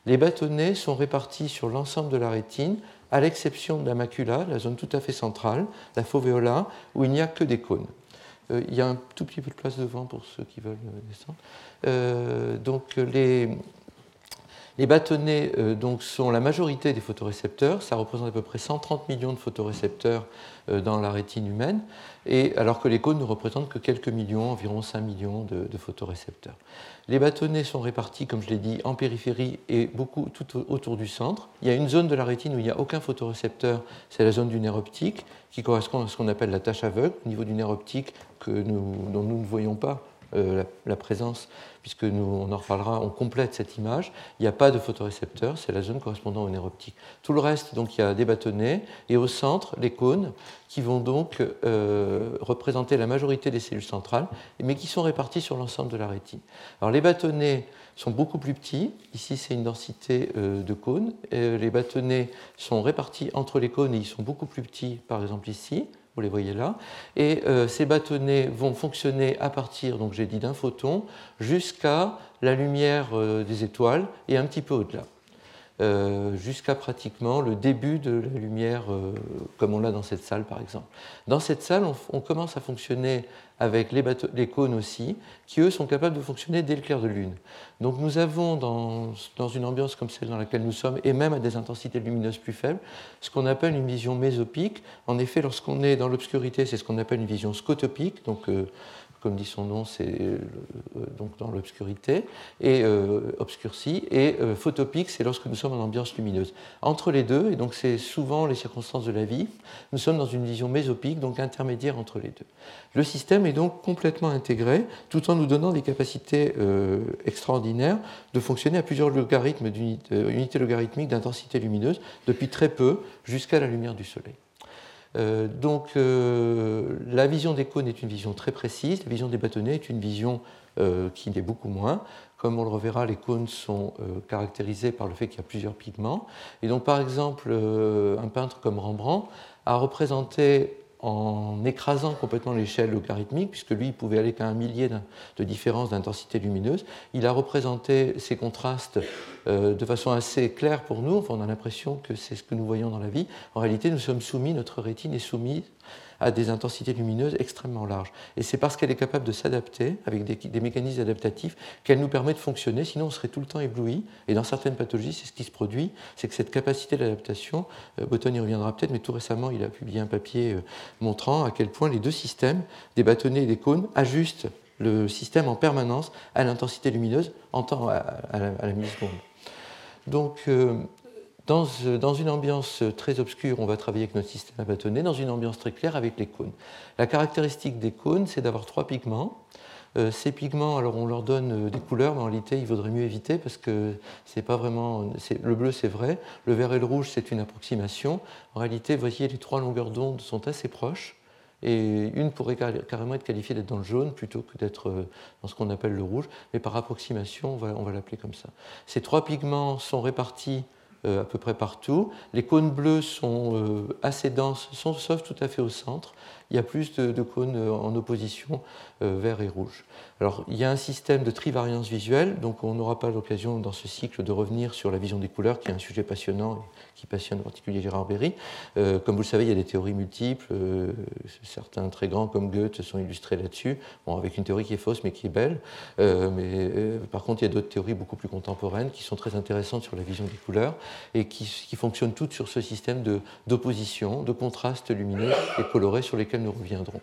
Les 0.04 0.18
bâtonnets 0.18 0.74
sont 0.74 0.94
répartis 0.94 1.48
sur 1.48 1.68
l'ensemble 1.68 2.10
de 2.10 2.18
la 2.18 2.28
rétine 2.28 2.76
à 3.14 3.20
l'exception 3.20 3.78
de 3.78 3.86
la 3.86 3.94
macula, 3.94 4.44
la 4.50 4.58
zone 4.58 4.74
tout 4.74 4.88
à 4.90 4.98
fait 4.98 5.12
centrale, 5.12 5.66
la 5.94 6.02
fovéola, 6.02 6.66
où 6.96 7.04
il 7.04 7.12
n'y 7.12 7.20
a 7.20 7.28
que 7.28 7.44
des 7.44 7.60
cônes. 7.60 7.86
Euh, 8.50 8.60
il 8.66 8.74
y 8.74 8.80
a 8.80 8.88
un 8.88 8.98
tout 9.14 9.24
petit 9.24 9.40
peu 9.40 9.50
de 9.50 9.54
place 9.54 9.78
devant 9.78 10.04
pour 10.04 10.24
ceux 10.24 10.42
qui 10.42 10.60
veulent 10.60 10.72
euh, 10.72 11.00
descendre. 11.08 11.38
Euh, 11.86 12.58
donc 12.58 12.96
les, 12.96 13.56
les 14.78 14.86
bâtonnets 14.88 15.52
sont 16.00 16.32
la 16.32 16.40
majorité 16.40 16.92
des 16.92 17.00
photorécepteurs, 17.00 17.84
ça 17.84 17.94
représente 17.94 18.26
à 18.26 18.32
peu 18.32 18.42
près 18.42 18.58
130 18.58 19.08
millions 19.08 19.32
de 19.32 19.38
photorécepteurs 19.38 20.26
dans 20.66 21.00
la 21.00 21.12
rétine 21.12 21.46
humaine, 21.46 21.82
et 22.26 22.56
alors 22.56 22.80
que 22.80 22.88
les 22.88 23.00
cônes 23.00 23.18
ne 23.18 23.24
représentent 23.24 23.68
que 23.68 23.78
quelques 23.78 24.08
millions, 24.08 24.50
environ 24.50 24.82
5 24.82 25.00
millions 25.00 25.44
de, 25.44 25.78
photorécepteurs. 25.78 26.56
Les 27.08 27.18
bâtonnets 27.18 27.64
sont 27.64 27.80
répartis, 27.80 28.26
comme 28.26 28.40
je 28.40 28.48
l'ai 28.48 28.58
dit, 28.58 28.80
en 28.84 28.94
périphérie 28.94 29.58
et 29.68 29.86
beaucoup 29.86 30.28
tout 30.32 30.64
autour 30.68 30.96
du 30.96 31.06
centre. 31.06 31.48
Il 31.60 31.68
y 31.68 31.70
a 31.70 31.74
une 31.74 31.88
zone 31.88 32.08
de 32.08 32.14
la 32.14 32.24
rétine 32.24 32.54
où 32.54 32.58
il 32.58 32.64
n'y 32.64 32.70
a 32.70 32.78
aucun 32.78 33.00
photorécepteur, 33.00 33.82
c'est 34.08 34.24
la 34.24 34.32
zone 34.32 34.48
du 34.48 34.58
nerf 34.60 34.76
optique, 34.76 35.26
qui 35.50 35.62
correspond 35.62 36.02
à 36.02 36.08
ce 36.08 36.16
qu'on 36.16 36.28
appelle 36.28 36.50
la 36.50 36.60
tâche 36.60 36.84
aveugle, 36.84 37.14
au 37.26 37.28
niveau 37.28 37.44
du 37.44 37.52
nerf 37.52 37.70
optique 37.70 38.14
que 38.40 38.50
dont 38.50 39.22
nous 39.22 39.38
ne 39.38 39.44
voyons 39.44 39.74
pas 39.74 40.02
euh, 40.34 40.64
la, 40.86 40.96
présence, 40.96 41.48
puisque 41.82 42.04
nous, 42.04 42.24
on 42.24 42.52
en 42.52 42.56
reparlera, 42.56 43.00
on 43.00 43.08
complète 43.08 43.54
cette 43.54 43.76
image. 43.76 44.12
Il 44.38 44.42
n'y 44.42 44.48
a 44.48 44.52
pas 44.52 44.70
de 44.70 44.78
photorécepteur, 44.78 45.58
c'est 45.58 45.72
la 45.72 45.82
zone 45.82 46.00
correspondant 46.00 46.44
au 46.44 46.50
nerf 46.50 46.64
optique. 46.64 46.94
Tout 47.22 47.32
le 47.32 47.40
reste, 47.40 47.74
donc, 47.74 47.96
il 47.96 48.00
y 48.00 48.04
a 48.04 48.14
des 48.14 48.24
bâtonnets, 48.24 48.84
et 49.08 49.16
au 49.16 49.26
centre, 49.26 49.76
les 49.80 49.90
cônes, 49.90 50.32
qui 50.68 50.80
vont 50.80 51.00
donc 51.00 51.42
euh, 51.64 52.36
représenter 52.40 52.96
la 52.96 53.06
majorité 53.06 53.50
des 53.50 53.60
cellules 53.60 53.82
centrales, 53.82 54.26
mais 54.62 54.74
qui 54.74 54.86
sont 54.86 55.02
répartis 55.02 55.40
sur 55.40 55.56
l'ensemble 55.56 55.90
de 55.90 55.96
la 55.96 56.08
rétine. 56.08 56.40
Alors, 56.80 56.90
les 56.90 57.00
bâtonnets 57.00 57.66
sont 57.96 58.10
beaucoup 58.10 58.38
plus 58.38 58.54
petits. 58.54 58.92
Ici, 59.14 59.36
c'est 59.36 59.54
une 59.54 59.64
densité 59.64 60.30
euh, 60.36 60.62
de 60.62 60.74
cônes. 60.74 61.12
les 61.30 61.70
bâtonnets 61.70 62.30
sont 62.56 62.82
répartis 62.82 63.30
entre 63.34 63.60
les 63.60 63.68
cônes 63.68 63.94
et 63.94 63.98
ils 63.98 64.06
sont 64.06 64.22
beaucoup 64.22 64.46
plus 64.46 64.62
petits, 64.62 65.00
par 65.08 65.22
exemple 65.22 65.48
ici 65.48 65.86
vous 66.14 66.22
les 66.22 66.28
voyez 66.28 66.54
là. 66.54 66.76
Et 67.16 67.42
euh, 67.46 67.66
ces 67.68 67.86
bâtonnets 67.86 68.46
vont 68.46 68.74
fonctionner 68.74 69.38
à 69.40 69.50
partir, 69.50 69.98
donc 69.98 70.12
j'ai 70.12 70.26
dit 70.26 70.38
d'un 70.38 70.54
photon, 70.54 71.04
jusqu'à 71.40 72.18
la 72.42 72.54
lumière 72.54 73.08
euh, 73.12 73.44
des 73.44 73.64
étoiles 73.64 74.06
et 74.28 74.36
un 74.36 74.44
petit 74.44 74.62
peu 74.62 74.74
au-delà. 74.74 75.04
Euh, 75.80 76.36
jusqu'à 76.36 76.76
pratiquement 76.76 77.40
le 77.40 77.56
début 77.56 77.98
de 77.98 78.12
la 78.12 78.38
lumière, 78.38 78.84
comme 79.58 79.74
on 79.74 79.80
l'a 79.80 79.90
dans 79.90 80.04
cette 80.04 80.22
salle 80.22 80.44
par 80.44 80.60
exemple. 80.60 80.86
Dans 81.26 81.40
cette 81.40 81.62
salle, 81.62 81.84
on 82.12 82.20
commence 82.20 82.56
à 82.56 82.60
fonctionner 82.60 83.24
avec 83.60 83.92
les, 83.92 84.48
cônes 84.48 84.74
aussi, 84.74 85.16
qui 85.46 85.60
eux 85.60 85.70
sont 85.70 85.86
capables 85.86 86.16
de 86.16 86.20
fonctionner 86.20 86.62
dès 86.62 86.74
le 86.74 86.82
clair 86.82 87.00
de 87.00 87.06
lune. 87.06 87.34
Donc 87.80 87.98
nous 87.98 88.18
avons 88.18 88.56
dans, 88.56 89.12
dans, 89.36 89.48
une 89.48 89.64
ambiance 89.64 89.94
comme 89.94 90.10
celle 90.10 90.28
dans 90.28 90.36
laquelle 90.36 90.64
nous 90.64 90.72
sommes, 90.72 90.98
et 91.04 91.12
même 91.12 91.32
à 91.32 91.38
des 91.38 91.56
intensités 91.56 92.00
lumineuses 92.00 92.38
plus 92.38 92.52
faibles, 92.52 92.80
ce 93.20 93.30
qu'on 93.30 93.46
appelle 93.46 93.76
une 93.76 93.86
vision 93.86 94.16
mésopique. 94.16 94.82
En 95.06 95.18
effet, 95.18 95.40
lorsqu'on 95.40 95.84
est 95.84 95.96
dans 95.96 96.08
l'obscurité, 96.08 96.66
c'est 96.66 96.76
ce 96.76 96.82
qu'on 96.82 96.98
appelle 96.98 97.20
une 97.20 97.26
vision 97.26 97.52
scotopique, 97.52 98.24
donc 98.24 98.48
euh, 98.48 98.66
comme 99.24 99.36
dit 99.36 99.46
son 99.46 99.64
nom, 99.64 99.86
c'est 99.86 100.20
euh, 100.20 100.36
donc 101.16 101.30
dans 101.38 101.50
l'obscurité, 101.50 102.26
et 102.60 102.84
euh, 102.84 103.20
et 104.10 104.36
euh, 104.38 104.54
photopique, 104.54 105.08
c'est 105.08 105.24
lorsque 105.24 105.46
nous 105.46 105.54
sommes 105.54 105.72
en 105.72 105.82
ambiance 105.82 106.14
lumineuse. 106.18 106.52
Entre 106.82 107.10
les 107.10 107.22
deux, 107.22 107.50
et 107.50 107.56
donc 107.56 107.72
c'est 107.72 107.96
souvent 107.96 108.44
les 108.44 108.54
circonstances 108.54 109.06
de 109.06 109.12
la 109.12 109.24
vie, 109.24 109.48
nous 109.92 109.98
sommes 109.98 110.18
dans 110.18 110.26
une 110.26 110.44
vision 110.44 110.68
mésopique, 110.68 111.20
donc 111.20 111.40
intermédiaire 111.40 111.98
entre 111.98 112.18
les 112.18 112.28
deux. 112.28 112.44
Le 112.92 113.02
système 113.02 113.46
est 113.46 113.54
donc 113.54 113.80
complètement 113.80 114.28
intégré, 114.28 114.84
tout 115.08 115.30
en 115.30 115.36
nous 115.36 115.46
donnant 115.46 115.72
des 115.72 115.82
capacités 115.82 116.52
extraordinaires 117.24 117.98
de 118.34 118.40
fonctionner 118.40 118.76
à 118.76 118.82
plusieurs 118.82 119.08
logarithmes 119.08 119.70
d'unités 119.70 120.58
logarithmiques 120.58 121.08
d'intensité 121.08 121.58
lumineuse, 121.58 122.00
depuis 122.26 122.48
très 122.48 122.68
peu 122.68 123.00
jusqu'à 123.24 123.58
la 123.58 123.66
lumière 123.66 123.94
du 123.94 124.04
soleil. 124.04 124.34
Euh, 125.16 125.46
donc 125.48 125.90
euh, 125.96 126.96
la 127.06 127.26
vision 127.26 127.54
des 127.54 127.64
cônes 127.64 127.86
est 127.86 128.02
une 128.02 128.08
vision 128.08 128.32
très 128.32 128.52
précise, 128.52 129.04
la 129.04 129.10
vision 129.10 129.28
des 129.28 129.38
bâtonnets 129.38 129.74
est 129.74 129.88
une 129.88 130.00
vision 130.00 130.40
euh, 130.78 131.08
qui 131.14 131.30
l'est 131.30 131.42
beaucoup 131.42 131.68
moins. 131.68 132.02
Comme 132.36 132.58
on 132.58 132.64
le 132.64 132.70
reverra, 132.70 133.06
les 133.06 133.16
cônes 133.16 133.48
sont 133.48 133.94
caractérisés 134.28 134.92
par 134.92 135.06
le 135.06 135.14
fait 135.14 135.28
qu'il 135.28 135.38
y 135.38 135.40
a 135.40 135.44
plusieurs 135.44 135.72
pigments. 135.72 136.26
Et 136.62 136.68
donc 136.68 136.84
par 136.84 137.00
exemple, 137.00 137.50
un 137.52 138.28
peintre 138.28 138.60
comme 138.60 138.78
Rembrandt 138.78 139.28
a 139.64 139.76
représenté 139.76 140.76
en 141.00 141.64
écrasant 141.64 142.12
complètement 142.12 142.52
l'échelle 142.52 142.90
logarithmique, 142.90 143.50
puisque 143.50 143.70
lui, 143.70 143.86
il 143.86 143.92
pouvait 143.94 144.18
aller 144.18 144.34
qu'à 144.34 144.46
un 144.46 144.52
millier 144.52 144.90
de 145.38 145.44
différence 145.44 145.90
d'intensité 145.90 146.38
lumineuse. 146.38 146.84
Il 147.14 147.26
a 147.26 147.32
représenté 147.32 148.18
ces 148.18 148.36
contrastes 148.36 149.00
de 149.46 149.84
façon 149.84 150.10
assez 150.10 150.50
claire 150.50 150.84
pour 150.84 151.02
nous. 151.02 151.24
on 151.28 151.40
a 151.40 151.46
l'impression 151.46 151.96
que 151.96 152.14
c'est 152.14 152.36
ce 152.36 152.42
que 152.42 152.54
nous 152.54 152.64
voyons 152.64 152.90
dans 152.90 152.98
la 152.98 153.08
vie. 153.08 153.26
En 153.54 153.60
réalité, 153.60 153.90
nous 153.90 153.98
sommes 153.98 154.20
soumis, 154.20 154.54
notre 154.54 154.80
rétine 154.80 155.12
est 155.14 155.18
soumise 155.18 155.62
à 156.20 156.30
des 156.30 156.50
intensités 156.50 156.92
lumineuses 156.92 157.36
extrêmement 157.38 157.86
larges. 157.86 158.12
Et 158.36 158.42
c'est 158.42 158.56
parce 158.56 158.76
qu'elle 158.76 158.90
est 158.90 158.96
capable 158.96 159.24
de 159.24 159.32
s'adapter 159.32 159.96
avec 160.06 160.24
des, 160.24 160.60
mécanismes 160.60 161.02
adaptatifs 161.02 161.56
qu'elle 161.84 162.00
nous 162.00 162.08
permet 162.08 162.32
de 162.32 162.38
fonctionner, 162.38 162.84
sinon 162.84 163.06
on 163.06 163.10
serait 163.10 163.28
tout 163.28 163.40
le 163.40 163.46
temps 163.46 163.60
ébloui. 163.60 164.04
Et 164.28 164.34
dans 164.34 164.44
certaines 164.44 164.74
pathologies, 164.74 165.12
c'est 165.12 165.26
ce 165.26 165.32
qui 165.32 165.44
se 165.44 165.50
produit, 165.50 165.90
c'est 166.16 166.28
que 166.28 166.34
cette 166.34 166.50
capacité 166.50 166.96
d'adaptation, 166.96 167.66
euh, 168.00 168.06
y 168.10 168.40
reviendra 168.40 168.74
peut-être, 168.74 168.90
mais 168.90 168.98
tout 169.00 169.12
récemment, 169.12 169.50
il 169.50 169.62
a 169.62 169.68
publié 169.68 170.00
un 170.00 170.06
papier 170.06 170.54
euh, 170.54 170.62
montrant 171.00 171.44
à 171.44 171.50
quel 171.50 171.68
point 171.68 171.88
les 171.88 171.98
deux 171.98 172.10
systèmes, 172.10 172.62
des 172.96 173.02
bâtonnets 173.02 173.42
et 173.42 173.46
des 173.46 173.58
cônes, 173.58 173.86
ajustent 173.94 174.48
le 174.78 175.08
système 175.08 175.46
en 175.46 175.54
permanence 175.54 176.10
à 176.34 176.42
l'intensité 176.42 176.90
lumineuse 176.90 177.32
en 177.52 177.62
temps 177.62 177.88
à, 177.88 178.02
la, 178.32 178.72
milliseconde. 178.72 179.10
Donc, 180.06 180.42
euh, 180.48 180.78
euh, 181.50 181.98
dans, 181.98 182.14
une 182.14 182.30
ambiance 182.30 182.82
très 182.96 183.20
obscure, 183.20 183.60
on 183.60 183.66
va 183.66 183.76
travailler 183.76 184.04
avec 184.04 184.14
notre 184.14 184.28
système 184.28 184.56
à 184.58 184.64
bâtonnet, 184.64 185.02
dans 185.02 185.12
une 185.12 185.30
ambiance 185.30 185.58
très 185.58 185.72
claire 185.72 185.96
avec 185.96 186.14
les 186.18 186.26
cônes. 186.26 186.52
La 186.98 187.06
caractéristique 187.06 187.78
des 187.78 187.92
cônes, 187.92 188.26
c'est 188.26 188.40
d'avoir 188.40 188.66
trois 188.66 188.86
pigments. 188.86 189.38
Euh, 189.96 190.10
ces 190.10 190.32
pigments, 190.32 190.76
alors 190.76 190.96
on 190.96 191.06
leur 191.06 191.22
donne 191.22 191.70
des 191.70 191.78
couleurs, 191.78 192.14
mais 192.14 192.20
en 192.20 192.24
réalité, 192.24 192.58
il 192.58 192.66
vaudrait 192.66 192.90
mieux 192.90 193.04
éviter 193.04 193.38
parce 193.38 193.56
que 193.56 193.94
c'est 194.24 194.42
pas 194.42 194.56
vraiment. 194.56 195.12
Le 195.42 195.54
bleu, 195.54 195.70
c'est 195.70 195.88
vrai. 195.88 196.18
Le 196.46 196.54
vert 196.54 196.72
et 196.72 196.78
le 196.78 196.84
rouge, 196.84 197.10
c'est 197.10 197.30
une 197.30 197.40
approximation. 197.40 198.20
En 198.54 198.60
réalité, 198.60 198.94
vous 198.94 199.00
voyez, 199.00 199.28
les 199.28 199.38
trois 199.38 199.60
longueurs 199.60 199.90
d'onde 199.90 200.20
sont 200.20 200.48
assez 200.48 200.68
proches 200.68 201.16
et 201.64 202.12
une 202.14 202.30
pourrait 202.30 202.56
carrément 202.56 203.14
être 203.14 203.24
qualifiée 203.24 203.54
d'être 203.54 203.66
dans 203.66 203.78
le 203.78 203.84
jaune 203.84 204.12
plutôt 204.12 204.42
que 204.42 204.58
d'être 204.58 205.06
dans 205.42 205.48
ce 205.48 205.54
qu'on 205.54 205.70
appelle 205.70 205.94
le 205.94 206.02
rouge, 206.02 206.28
mais 206.52 206.60
par 206.60 206.76
approximation, 206.76 207.54
on 207.54 207.82
va, 207.82 207.92
l'appeler 207.92 208.16
comme 208.16 208.34
ça. 208.34 208.50
Ces 208.86 209.00
trois 209.00 209.24
pigments 209.24 209.78
sont 209.78 210.00
répartis 210.00 210.64
euh, 211.06 211.20
à 211.20 211.24
peu 211.24 211.38
près 211.38 211.52
partout. 211.52 212.12
Les 212.32 212.44
cônes 212.44 212.70
bleus 212.70 213.02
sont 213.02 213.56
euh, 213.56 213.98
assez 214.02 214.30
denses, 214.30 214.70
sauf 214.72 215.22
tout 215.22 215.36
à 215.40 215.48
fait 215.48 215.60
au 215.60 215.68
centre. 215.68 216.14
Il 216.50 216.56
y 216.56 216.58
a 216.58 216.62
plus 216.62 216.94
de, 216.94 217.22
cônes 217.22 217.56
euh, 217.56 217.72
en 217.72 217.94
opposition 217.96 218.60
vert 219.00 219.42
et 219.42 219.48
rouge. 219.48 219.84
Alors, 220.18 220.46
il 220.48 220.56
y 220.56 220.64
a 220.64 220.70
un 220.70 220.76
système 220.76 221.24
de 221.24 221.30
trivariance 221.30 221.88
visuelle, 221.88 222.40
donc 222.40 222.64
on 222.64 222.72
n'aura 222.72 222.98
pas 222.98 223.10
l'occasion 223.10 223.58
dans 223.58 223.72
ce 223.72 223.86
cycle 223.86 224.22
de 224.22 224.32
revenir 224.32 224.72
sur 224.72 224.90
la 224.90 224.96
vision 224.96 225.18
des 225.18 225.28
couleurs, 225.28 225.60
qui 225.60 225.68
est 225.68 225.74
un 225.74 225.78
sujet 225.78 226.02
passionnant 226.02 226.64
qui 226.94 227.06
passionne 227.06 227.40
en 227.40 227.42
particulier 227.42 227.82
Gérard 227.82 228.06
Berry. 228.06 228.32
comme 228.74 229.16
vous 229.16 229.22
le 229.22 229.26
savez, 229.26 229.44
il 229.44 229.48
y 229.48 229.52
a 229.52 229.56
des 229.56 229.64
théories 229.64 229.92
multiples. 229.92 230.54
certains 231.42 231.86
très 231.90 232.08
grands, 232.08 232.28
comme 232.28 232.50
Goethe, 232.50 232.80
sont 232.80 232.98
illustrés 232.98 233.36
là-dessus, 233.36 233.78
bon, 234.06 234.16
avec 234.16 234.38
une 234.38 234.44
théorie 234.44 234.64
qui 234.64 234.72
est 234.72 234.78
fausse 234.78 235.04
mais 235.04 235.10
qui 235.10 235.26
est 235.26 235.30
belle. 235.30 235.60
mais 235.98 236.70
par 237.10 237.24
contre, 237.24 237.42
il 237.42 237.46
y 237.46 237.50
a 237.50 237.52
d'autres 237.52 237.68
théories 237.68 237.94
beaucoup 237.94 238.16
plus 238.16 238.28
contemporaines 238.28 238.90
qui 238.90 239.02
sont 239.02 239.16
très 239.16 239.36
intéressantes 239.36 239.82
sur 239.82 239.96
la 239.96 240.02
vision 240.02 240.24
des 240.24 240.38
couleurs 240.46 240.76
et 241.14 241.26
qui, 241.26 241.44
fonctionnent 241.76 242.12
toutes 242.12 242.32
sur 242.32 242.48
ce 242.48 242.60
système 242.60 243.02
d'opposition, 243.46 244.22
de, 244.22 244.32
contrastes 244.32 244.90
lumineux 244.90 245.32
et 245.58 245.62
colorés 245.72 246.02
sur 246.02 246.16
lesquels 246.16 246.33
nous 246.36 246.52
reviendrons. 246.52 247.00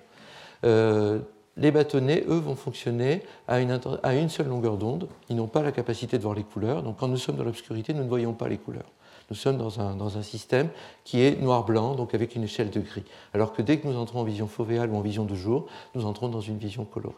Euh, 0.63 1.19
les 1.57 1.71
bâtonnets, 1.71 2.23
eux, 2.27 2.39
vont 2.39 2.55
fonctionner 2.55 3.23
à 3.47 3.59
une, 3.59 4.29
seule 4.29 4.47
longueur 4.47 4.77
d'onde. 4.77 5.07
Ils 5.29 5.35
n'ont 5.35 5.47
pas 5.47 5.61
la 5.61 5.71
capacité 5.71 6.17
de 6.17 6.23
voir 6.23 6.33
les 6.33 6.43
couleurs. 6.43 6.81
Donc 6.81 6.97
quand 6.97 7.07
nous 7.07 7.17
sommes 7.17 7.35
dans 7.35 7.43
l'obscurité, 7.43 7.93
nous 7.93 8.03
ne 8.03 8.09
voyons 8.09 8.33
pas 8.33 8.47
les 8.47 8.57
couleurs. 8.57 8.89
Nous 9.29 9.35
sommes 9.35 9.57
dans 9.57 9.79
un, 9.79 9.95
dans 9.95 10.17
un 10.17 10.23
système 10.23 10.69
qui 11.03 11.21
est 11.21 11.41
noir-blanc, 11.41 11.95
donc 11.95 12.13
avec 12.13 12.35
une 12.35 12.43
échelle 12.43 12.69
de 12.69 12.79
gris. 12.79 13.03
Alors 13.33 13.53
que 13.53 13.61
dès 13.61 13.79
que 13.79 13.87
nous 13.87 13.97
entrons 13.97 14.19
en 14.19 14.23
vision 14.23 14.47
fovéale 14.47 14.89
ou 14.89 14.95
en 14.95 15.01
vision 15.01 15.25
de 15.25 15.35
jour, 15.35 15.67
nous 15.95 16.05
entrons 16.05 16.29
dans 16.29 16.41
une 16.41 16.57
vision 16.57 16.85
colorée. 16.85 17.15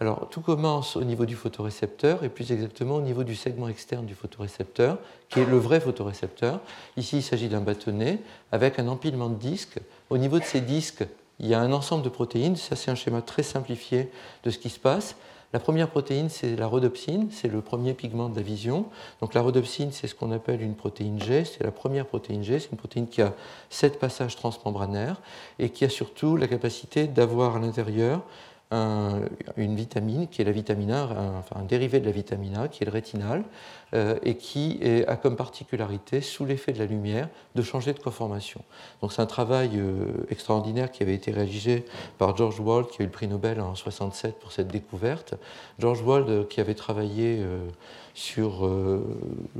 Alors, 0.00 0.28
tout 0.28 0.40
commence 0.40 0.96
au 0.96 1.04
niveau 1.04 1.24
du 1.24 1.36
photorécepteur 1.36 2.24
et 2.24 2.28
plus 2.28 2.50
exactement 2.50 2.96
au 2.96 3.00
niveau 3.00 3.22
du 3.22 3.36
segment 3.36 3.68
externe 3.68 4.06
du 4.06 4.14
photorécepteur, 4.14 4.98
qui 5.28 5.38
est 5.38 5.46
le 5.46 5.56
vrai 5.56 5.78
photorécepteur. 5.78 6.60
Ici, 6.96 7.18
il 7.18 7.22
s'agit 7.22 7.48
d'un 7.48 7.60
bâtonnet 7.60 8.18
avec 8.50 8.80
un 8.80 8.88
empilement 8.88 9.28
de 9.28 9.36
disques. 9.36 9.78
Au 10.10 10.18
niveau 10.18 10.40
de 10.40 10.44
ces 10.44 10.60
disques, 10.60 11.04
il 11.38 11.46
y 11.46 11.54
a 11.54 11.60
un 11.60 11.72
ensemble 11.72 12.02
de 12.02 12.08
protéines. 12.08 12.56
Ça, 12.56 12.74
c'est 12.74 12.90
un 12.90 12.96
schéma 12.96 13.22
très 13.22 13.44
simplifié 13.44 14.10
de 14.42 14.50
ce 14.50 14.58
qui 14.58 14.68
se 14.68 14.80
passe. 14.80 15.14
La 15.52 15.60
première 15.60 15.88
protéine, 15.88 16.28
c'est 16.28 16.56
la 16.56 16.66
rhodopsine, 16.66 17.28
c'est 17.30 17.46
le 17.46 17.60
premier 17.60 17.94
pigment 17.94 18.28
de 18.28 18.34
la 18.34 18.42
vision. 18.42 18.86
Donc 19.20 19.34
la 19.34 19.40
rhodopsine, 19.40 19.92
c'est 19.92 20.08
ce 20.08 20.14
qu'on 20.16 20.32
appelle 20.32 20.60
une 20.60 20.74
protéine 20.74 21.22
G, 21.22 21.44
c'est 21.44 21.62
la 21.62 21.70
première 21.70 22.06
protéine 22.06 22.42
G, 22.42 22.58
c'est 22.58 22.72
une 22.72 22.76
protéine 22.76 23.06
qui 23.06 23.22
a 23.22 23.32
sept 23.70 24.00
passages 24.00 24.34
transmembranaires 24.34 25.20
et 25.60 25.70
qui 25.70 25.84
a 25.84 25.88
surtout 25.88 26.36
la 26.36 26.48
capacité 26.48 27.06
d'avoir 27.06 27.54
à 27.54 27.60
l'intérieur 27.60 28.22
une 28.72 29.76
vitamine 29.76 30.26
qui 30.26 30.42
est 30.42 30.44
la 30.44 30.52
vitamine 30.52 30.90
A, 30.90 31.02
un, 31.02 31.38
enfin 31.38 31.60
un 31.60 31.64
dérivé 31.64 32.00
de 32.00 32.06
la 32.06 32.10
vitamine 32.10 32.56
A, 32.56 32.68
qui 32.68 32.82
est 32.82 32.86
le 32.86 32.92
rétinal, 32.92 33.44
euh, 33.94 34.18
et 34.24 34.36
qui 34.36 34.80
a 35.06 35.16
comme 35.16 35.36
particularité, 35.36 36.20
sous 36.20 36.44
l'effet 36.44 36.72
de 36.72 36.78
la 36.80 36.86
lumière, 36.86 37.28
de 37.54 37.62
changer 37.62 37.92
de 37.92 38.00
conformation. 38.00 38.62
Donc 39.00 39.12
c'est 39.12 39.22
un 39.22 39.26
travail 39.26 39.72
euh, 39.76 40.26
extraordinaire 40.30 40.90
qui 40.90 41.02
avait 41.04 41.14
été 41.14 41.30
réalisé 41.30 41.84
par 42.18 42.36
George 42.36 42.58
Wald, 42.58 42.88
qui 42.88 43.02
a 43.02 43.04
eu 43.04 43.06
le 43.06 43.12
prix 43.12 43.28
Nobel 43.28 43.60
en 43.60 43.74
1967 43.74 44.40
pour 44.40 44.50
cette 44.50 44.68
découverte. 44.68 45.34
George 45.78 46.02
Wald, 46.02 46.28
euh, 46.28 46.44
qui 46.44 46.60
avait 46.60 46.74
travaillé 46.74 47.44
sur 48.14 48.70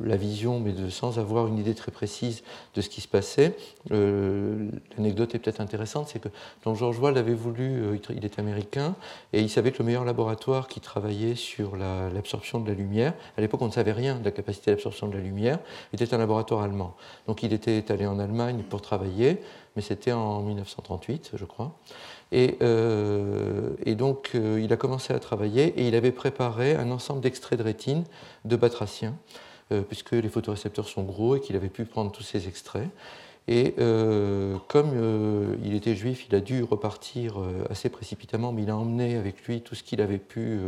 la 0.00 0.16
vision, 0.16 0.60
mais 0.60 0.72
sans 0.88 1.18
avoir 1.18 1.48
une 1.48 1.58
idée 1.58 1.74
très 1.74 1.90
précise 1.90 2.42
de 2.74 2.80
ce 2.80 2.88
qui 2.88 3.00
se 3.00 3.08
passait. 3.08 3.56
L'anecdote 3.90 5.34
est 5.34 5.38
peut-être 5.40 5.60
intéressante, 5.60 6.08
c'est 6.08 6.20
que 6.20 6.28
donc 6.64 6.76
George 6.76 6.98
Wald 7.00 7.18
avait 7.18 7.34
voulu, 7.34 8.00
il 8.10 8.24
est 8.24 8.38
américain, 8.38 8.94
et 9.32 9.40
il 9.40 9.50
savait 9.50 9.72
que 9.72 9.78
le 9.80 9.86
meilleur 9.86 10.04
laboratoire 10.04 10.68
qui 10.68 10.80
travaillait 10.80 11.34
sur 11.34 11.76
l'absorption 11.76 12.60
de 12.60 12.68
la 12.68 12.74
lumière, 12.74 13.14
à 13.36 13.40
l'époque 13.40 13.60
on 13.62 13.66
ne 13.66 13.72
savait 13.72 13.92
rien 13.92 14.18
de 14.18 14.24
la 14.24 14.30
capacité 14.30 14.70
d'absorption 14.70 15.08
de 15.08 15.14
la 15.14 15.20
lumière, 15.20 15.58
était 15.92 16.14
un 16.14 16.18
laboratoire 16.18 16.62
allemand. 16.62 16.94
Donc 17.26 17.42
il 17.42 17.52
était 17.52 17.90
allé 17.90 18.06
en 18.06 18.18
Allemagne 18.20 18.62
pour 18.68 18.82
travailler, 18.82 19.40
mais 19.74 19.82
c'était 19.82 20.12
en 20.12 20.42
1938, 20.42 21.32
je 21.34 21.44
crois. 21.44 21.76
Et, 22.34 22.56
euh, 22.62 23.70
donc 23.94 24.32
euh, 24.34 24.60
il 24.60 24.72
a 24.72 24.76
commencé 24.76 25.12
à 25.14 25.20
travailler 25.20 25.66
et 25.80 25.86
il 25.86 25.94
avait 25.94 26.10
préparé 26.10 26.74
un 26.74 26.90
ensemble 26.90 27.20
d'extraits 27.20 27.56
de 27.56 27.62
rétine 27.62 28.02
de 28.44 28.56
batraciens, 28.56 29.14
euh, 29.70 29.82
puisque 29.82 30.10
les 30.10 30.28
photorécepteurs 30.28 30.88
sont 30.88 31.04
gros 31.04 31.36
et 31.36 31.40
qu'il 31.40 31.54
avait 31.54 31.68
pu 31.68 31.84
prendre 31.84 32.10
tous 32.10 32.24
ces 32.24 32.48
extraits. 32.48 32.88
Et 33.46 33.74
comme 34.68 35.58
il 35.62 35.74
était 35.74 35.94
juif, 35.94 36.24
il 36.30 36.34
a 36.34 36.40
dû 36.40 36.62
repartir 36.62 37.36
assez 37.68 37.90
précipitamment, 37.90 38.52
mais 38.52 38.62
il 38.62 38.70
a 38.70 38.76
emmené 38.76 39.16
avec 39.16 39.44
lui 39.44 39.60
tout 39.60 39.74
ce 39.74 39.82
qu'il 39.82 40.00
avait 40.00 40.16
pu, 40.16 40.60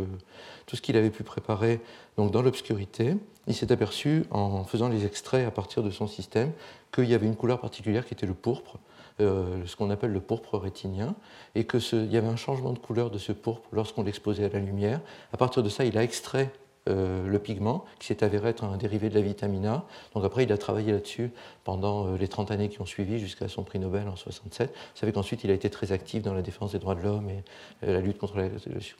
tout 0.67 0.75
ce 0.75 0.81
qu'il 0.83 0.95
avait 0.95 1.09
pu 1.09 1.23
préparer 1.23 1.79
donc 2.17 2.29
dans 2.29 2.43
l'obscurité. 2.43 3.15
Il 3.47 3.55
s'est 3.55 3.71
aperçu, 3.71 4.25
en 4.29 4.63
faisant 4.63 4.89
les 4.89 5.07
extraits 5.07 5.47
à 5.47 5.49
partir 5.49 5.81
de 5.81 5.89
son 5.89 6.05
système, 6.05 6.51
qu'il 6.93 7.05
y 7.05 7.15
avait 7.15 7.25
une 7.25 7.35
couleur 7.35 7.59
particulière 7.59 8.05
qui 8.05 8.13
était 8.13 8.27
le 8.27 8.35
pourpre, 8.35 8.77
ce 9.19 9.75
qu'on 9.75 9.89
appelle 9.89 10.11
le 10.11 10.21
pourpre 10.21 10.57
rétinien, 10.57 11.15
et 11.55 11.65
qu'il 11.65 12.11
y 12.11 12.17
avait 12.17 12.27
un 12.27 12.35
changement 12.35 12.73
de 12.73 12.79
couleur 12.79 13.09
de 13.09 13.17
ce 13.17 13.31
pourpre 13.31 13.67
lorsqu'on 13.71 14.03
l'exposait 14.03 14.45
à 14.45 14.49
la 14.49 14.59
lumière. 14.59 15.01
À 15.33 15.37
partir 15.37 15.63
de 15.63 15.69
ça, 15.69 15.85
il 15.85 15.97
a 15.97 16.03
extrait 16.03 16.51
euh, 16.87 17.27
le 17.27 17.39
pigment, 17.39 17.83
qui 17.99 18.07
s'est 18.07 18.23
avéré 18.23 18.49
être 18.49 18.63
un 18.63 18.77
dérivé 18.77 19.09
de 19.09 19.15
la 19.15 19.21
vitamine 19.21 19.65
A. 19.65 19.83
Donc 20.13 20.23
après, 20.23 20.43
il 20.43 20.51
a 20.51 20.57
travaillé 20.57 20.91
là-dessus 20.91 21.31
pendant 21.63 22.07
euh, 22.07 22.17
les 22.17 22.27
30 22.27 22.51
années 22.51 22.69
qui 22.69 22.81
ont 22.81 22.85
suivi 22.85 23.19
jusqu'à 23.19 23.47
son 23.47 23.63
prix 23.63 23.77
Nobel 23.79 24.07
en 24.07 24.15
67. 24.15 24.69
Vous 24.69 24.75
savez 24.95 25.11
qu'ensuite, 25.11 25.43
il 25.43 25.51
a 25.51 25.53
été 25.53 25.69
très 25.69 25.91
actif 25.91 26.23
dans 26.23 26.33
la 26.33 26.41
défense 26.41 26.71
des 26.71 26.79
droits 26.79 26.95
de 26.95 27.01
l'homme 27.01 27.29
et 27.29 27.43
euh, 27.83 27.93
la 27.93 27.99
lutte 27.99 28.17
contre, 28.17 28.37
la, 28.37 28.47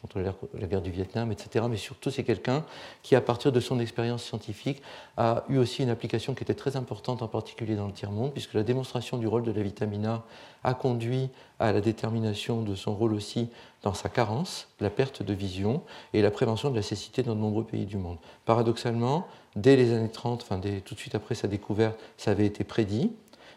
contre 0.01 0.19
la, 0.19 0.67
guerre 0.67 0.81
du 0.81 0.91
Vietnam, 0.91 1.31
etc. 1.31 1.65
Mais 1.69 1.77
surtout, 1.77 2.11
c'est 2.11 2.23
quelqu'un 2.23 2.65
qui, 3.03 3.15
à 3.15 3.21
partir 3.21 3.51
de 3.51 3.59
son 3.59 3.79
expérience 3.79 4.23
scientifique, 4.23 4.81
a 5.15 5.45
eu 5.47 5.57
aussi 5.57 5.83
une 5.83 5.89
application 5.89 6.33
qui 6.33 6.43
était 6.43 6.53
très 6.53 6.75
importante, 6.75 7.21
en 7.21 7.27
particulier 7.27 7.75
dans 7.75 7.87
le 7.87 7.93
tiers-monde, 7.93 8.33
puisque 8.33 8.53
la 8.53 8.63
démonstration 8.63 9.17
du 9.17 9.27
rôle 9.27 9.43
de 9.43 9.51
la 9.51 9.61
vitamine 9.61 10.05
A 10.05 10.23
a 10.63 10.73
conduit 10.73 11.29
à 11.59 11.71
la 11.71 11.81
détermination 11.81 12.61
de 12.61 12.75
son 12.75 12.93
rôle 12.93 13.13
aussi 13.13 13.49
dans 13.87 13.93
sa 13.93 14.09
carence, 14.09 14.67
la 14.81 14.89
perte 14.89 15.23
de 15.23 15.33
vision 15.33 15.81
et 16.11 16.21
la 16.21 16.29
prévention 16.29 16.69
de 16.69 16.75
la 16.75 16.81
cécité 16.81 17.23
dans 17.23 17.35
de 17.35 17.39
nombreux 17.39 17.63
pays 17.63 17.85
du 17.85 17.95
monde. 17.95 18.17
Paradoxalement, 18.43 19.25
dès 19.55 19.77
les 19.77 19.93
années 19.93 20.09
30, 20.09 20.41
enfin 20.41 20.59
tout 20.83 20.93
de 20.93 20.99
suite 20.99 21.15
après 21.15 21.35
sa 21.35 21.47
découverte, 21.47 21.97
ça 22.17 22.31
avait 22.31 22.45
été 22.45 22.65
prédit. 22.65 23.13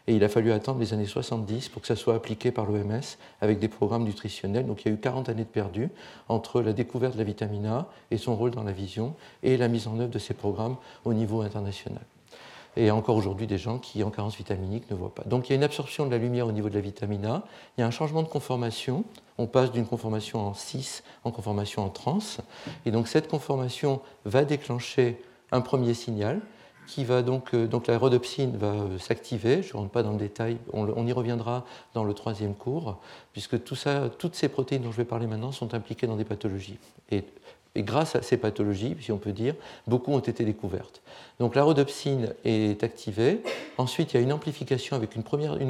Et 0.06 0.14
il 0.14 0.22
a 0.22 0.28
fallu 0.28 0.52
attendre 0.52 0.78
les 0.78 0.92
années 0.92 1.06
70 1.06 1.68
pour 1.68 1.82
que 1.82 1.88
ça 1.88 1.96
soit 1.96 2.14
appliqué 2.14 2.52
par 2.52 2.64
l'OMS 2.64 3.00
avec 3.40 3.58
des 3.58 3.66
programmes 3.66 4.04
nutritionnels. 4.04 4.66
Donc 4.66 4.84
il 4.84 4.88
y 4.88 4.90
a 4.92 4.94
eu 4.94 5.00
40 5.00 5.28
années 5.28 5.42
de 5.42 5.48
perdu 5.48 5.88
entre 6.28 6.62
la 6.62 6.72
découverte 6.72 7.14
de 7.14 7.18
la 7.18 7.24
vitamine 7.24 7.66
A 7.66 7.88
et 8.12 8.16
son 8.16 8.36
rôle 8.36 8.52
dans 8.52 8.62
la 8.62 8.72
vision 8.72 9.16
et 9.42 9.56
la 9.56 9.66
mise 9.66 9.88
en 9.88 9.98
œuvre 9.98 10.10
de 10.10 10.20
ces 10.20 10.34
programmes 10.34 10.76
au 11.04 11.12
niveau 11.12 11.42
international 11.42 12.02
et 12.76 12.90
encore 12.90 13.16
aujourd'hui 13.16 13.46
des 13.46 13.58
gens 13.58 13.78
qui, 13.78 14.02
en 14.04 14.10
carence 14.10 14.36
vitaminique, 14.36 14.90
ne 14.90 14.96
voient 14.96 15.14
pas. 15.14 15.24
Donc 15.24 15.48
il 15.48 15.50
y 15.50 15.54
a 15.54 15.56
une 15.56 15.64
absorption 15.64 16.06
de 16.06 16.10
la 16.10 16.18
lumière 16.18 16.46
au 16.46 16.52
niveau 16.52 16.68
de 16.68 16.74
la 16.74 16.80
vitamine 16.80 17.26
A, 17.26 17.44
il 17.76 17.80
y 17.80 17.84
a 17.84 17.86
un 17.86 17.90
changement 17.90 18.22
de 18.22 18.28
conformation, 18.28 19.04
on 19.38 19.46
passe 19.46 19.72
d'une 19.72 19.86
conformation 19.86 20.40
en 20.46 20.54
6 20.54 21.02
en 21.24 21.30
conformation 21.30 21.84
en 21.84 21.88
trans, 21.88 22.18
et 22.86 22.90
donc 22.90 23.08
cette 23.08 23.28
conformation 23.28 24.00
va 24.24 24.44
déclencher 24.44 25.22
un 25.52 25.60
premier 25.60 25.94
signal, 25.94 26.40
qui 26.90 27.04
va 27.04 27.22
donc, 27.22 27.54
euh, 27.54 27.66
donc 27.68 27.86
la 27.86 27.96
rhodopsine 27.96 28.56
va 28.56 28.72
euh, 28.72 28.98
s'activer. 28.98 29.62
Je 29.62 29.72
ne 29.74 29.78
rentre 29.78 29.90
pas 29.90 30.02
dans 30.02 30.12
le 30.12 30.18
détail, 30.18 30.58
on, 30.72 31.06
y 31.06 31.12
reviendra 31.12 31.64
dans 31.94 32.02
le 32.02 32.12
troisième 32.14 32.54
cours, 32.54 32.98
puisque 33.32 33.62
tout 33.62 33.76
ça, 33.76 34.10
toutes 34.18 34.34
ces 34.34 34.48
protéines 34.48 34.82
dont 34.82 34.90
je 34.90 34.96
vais 34.96 35.04
parler 35.04 35.28
maintenant 35.28 35.52
sont 35.52 35.72
impliquées 35.74 36.08
dans 36.08 36.16
des 36.16 36.24
pathologies. 36.24 36.78
Et 37.74 37.82
grâce 37.82 38.16
à 38.16 38.22
ces 38.22 38.36
pathologies, 38.36 38.96
si 39.00 39.12
on 39.12 39.18
peut 39.18 39.32
dire, 39.32 39.54
beaucoup 39.86 40.12
ont 40.12 40.18
été 40.18 40.44
découvertes. 40.44 41.02
Donc 41.38 41.54
la 41.54 41.62
rhodopsine 41.62 42.34
est 42.44 42.82
activée. 42.82 43.42
Ensuite, 43.78 44.12
il 44.12 44.16
y 44.16 44.20
a 44.20 44.22
une 44.22 44.32
amplification 44.32 44.96
avec 44.96 45.14
une, 45.14 45.22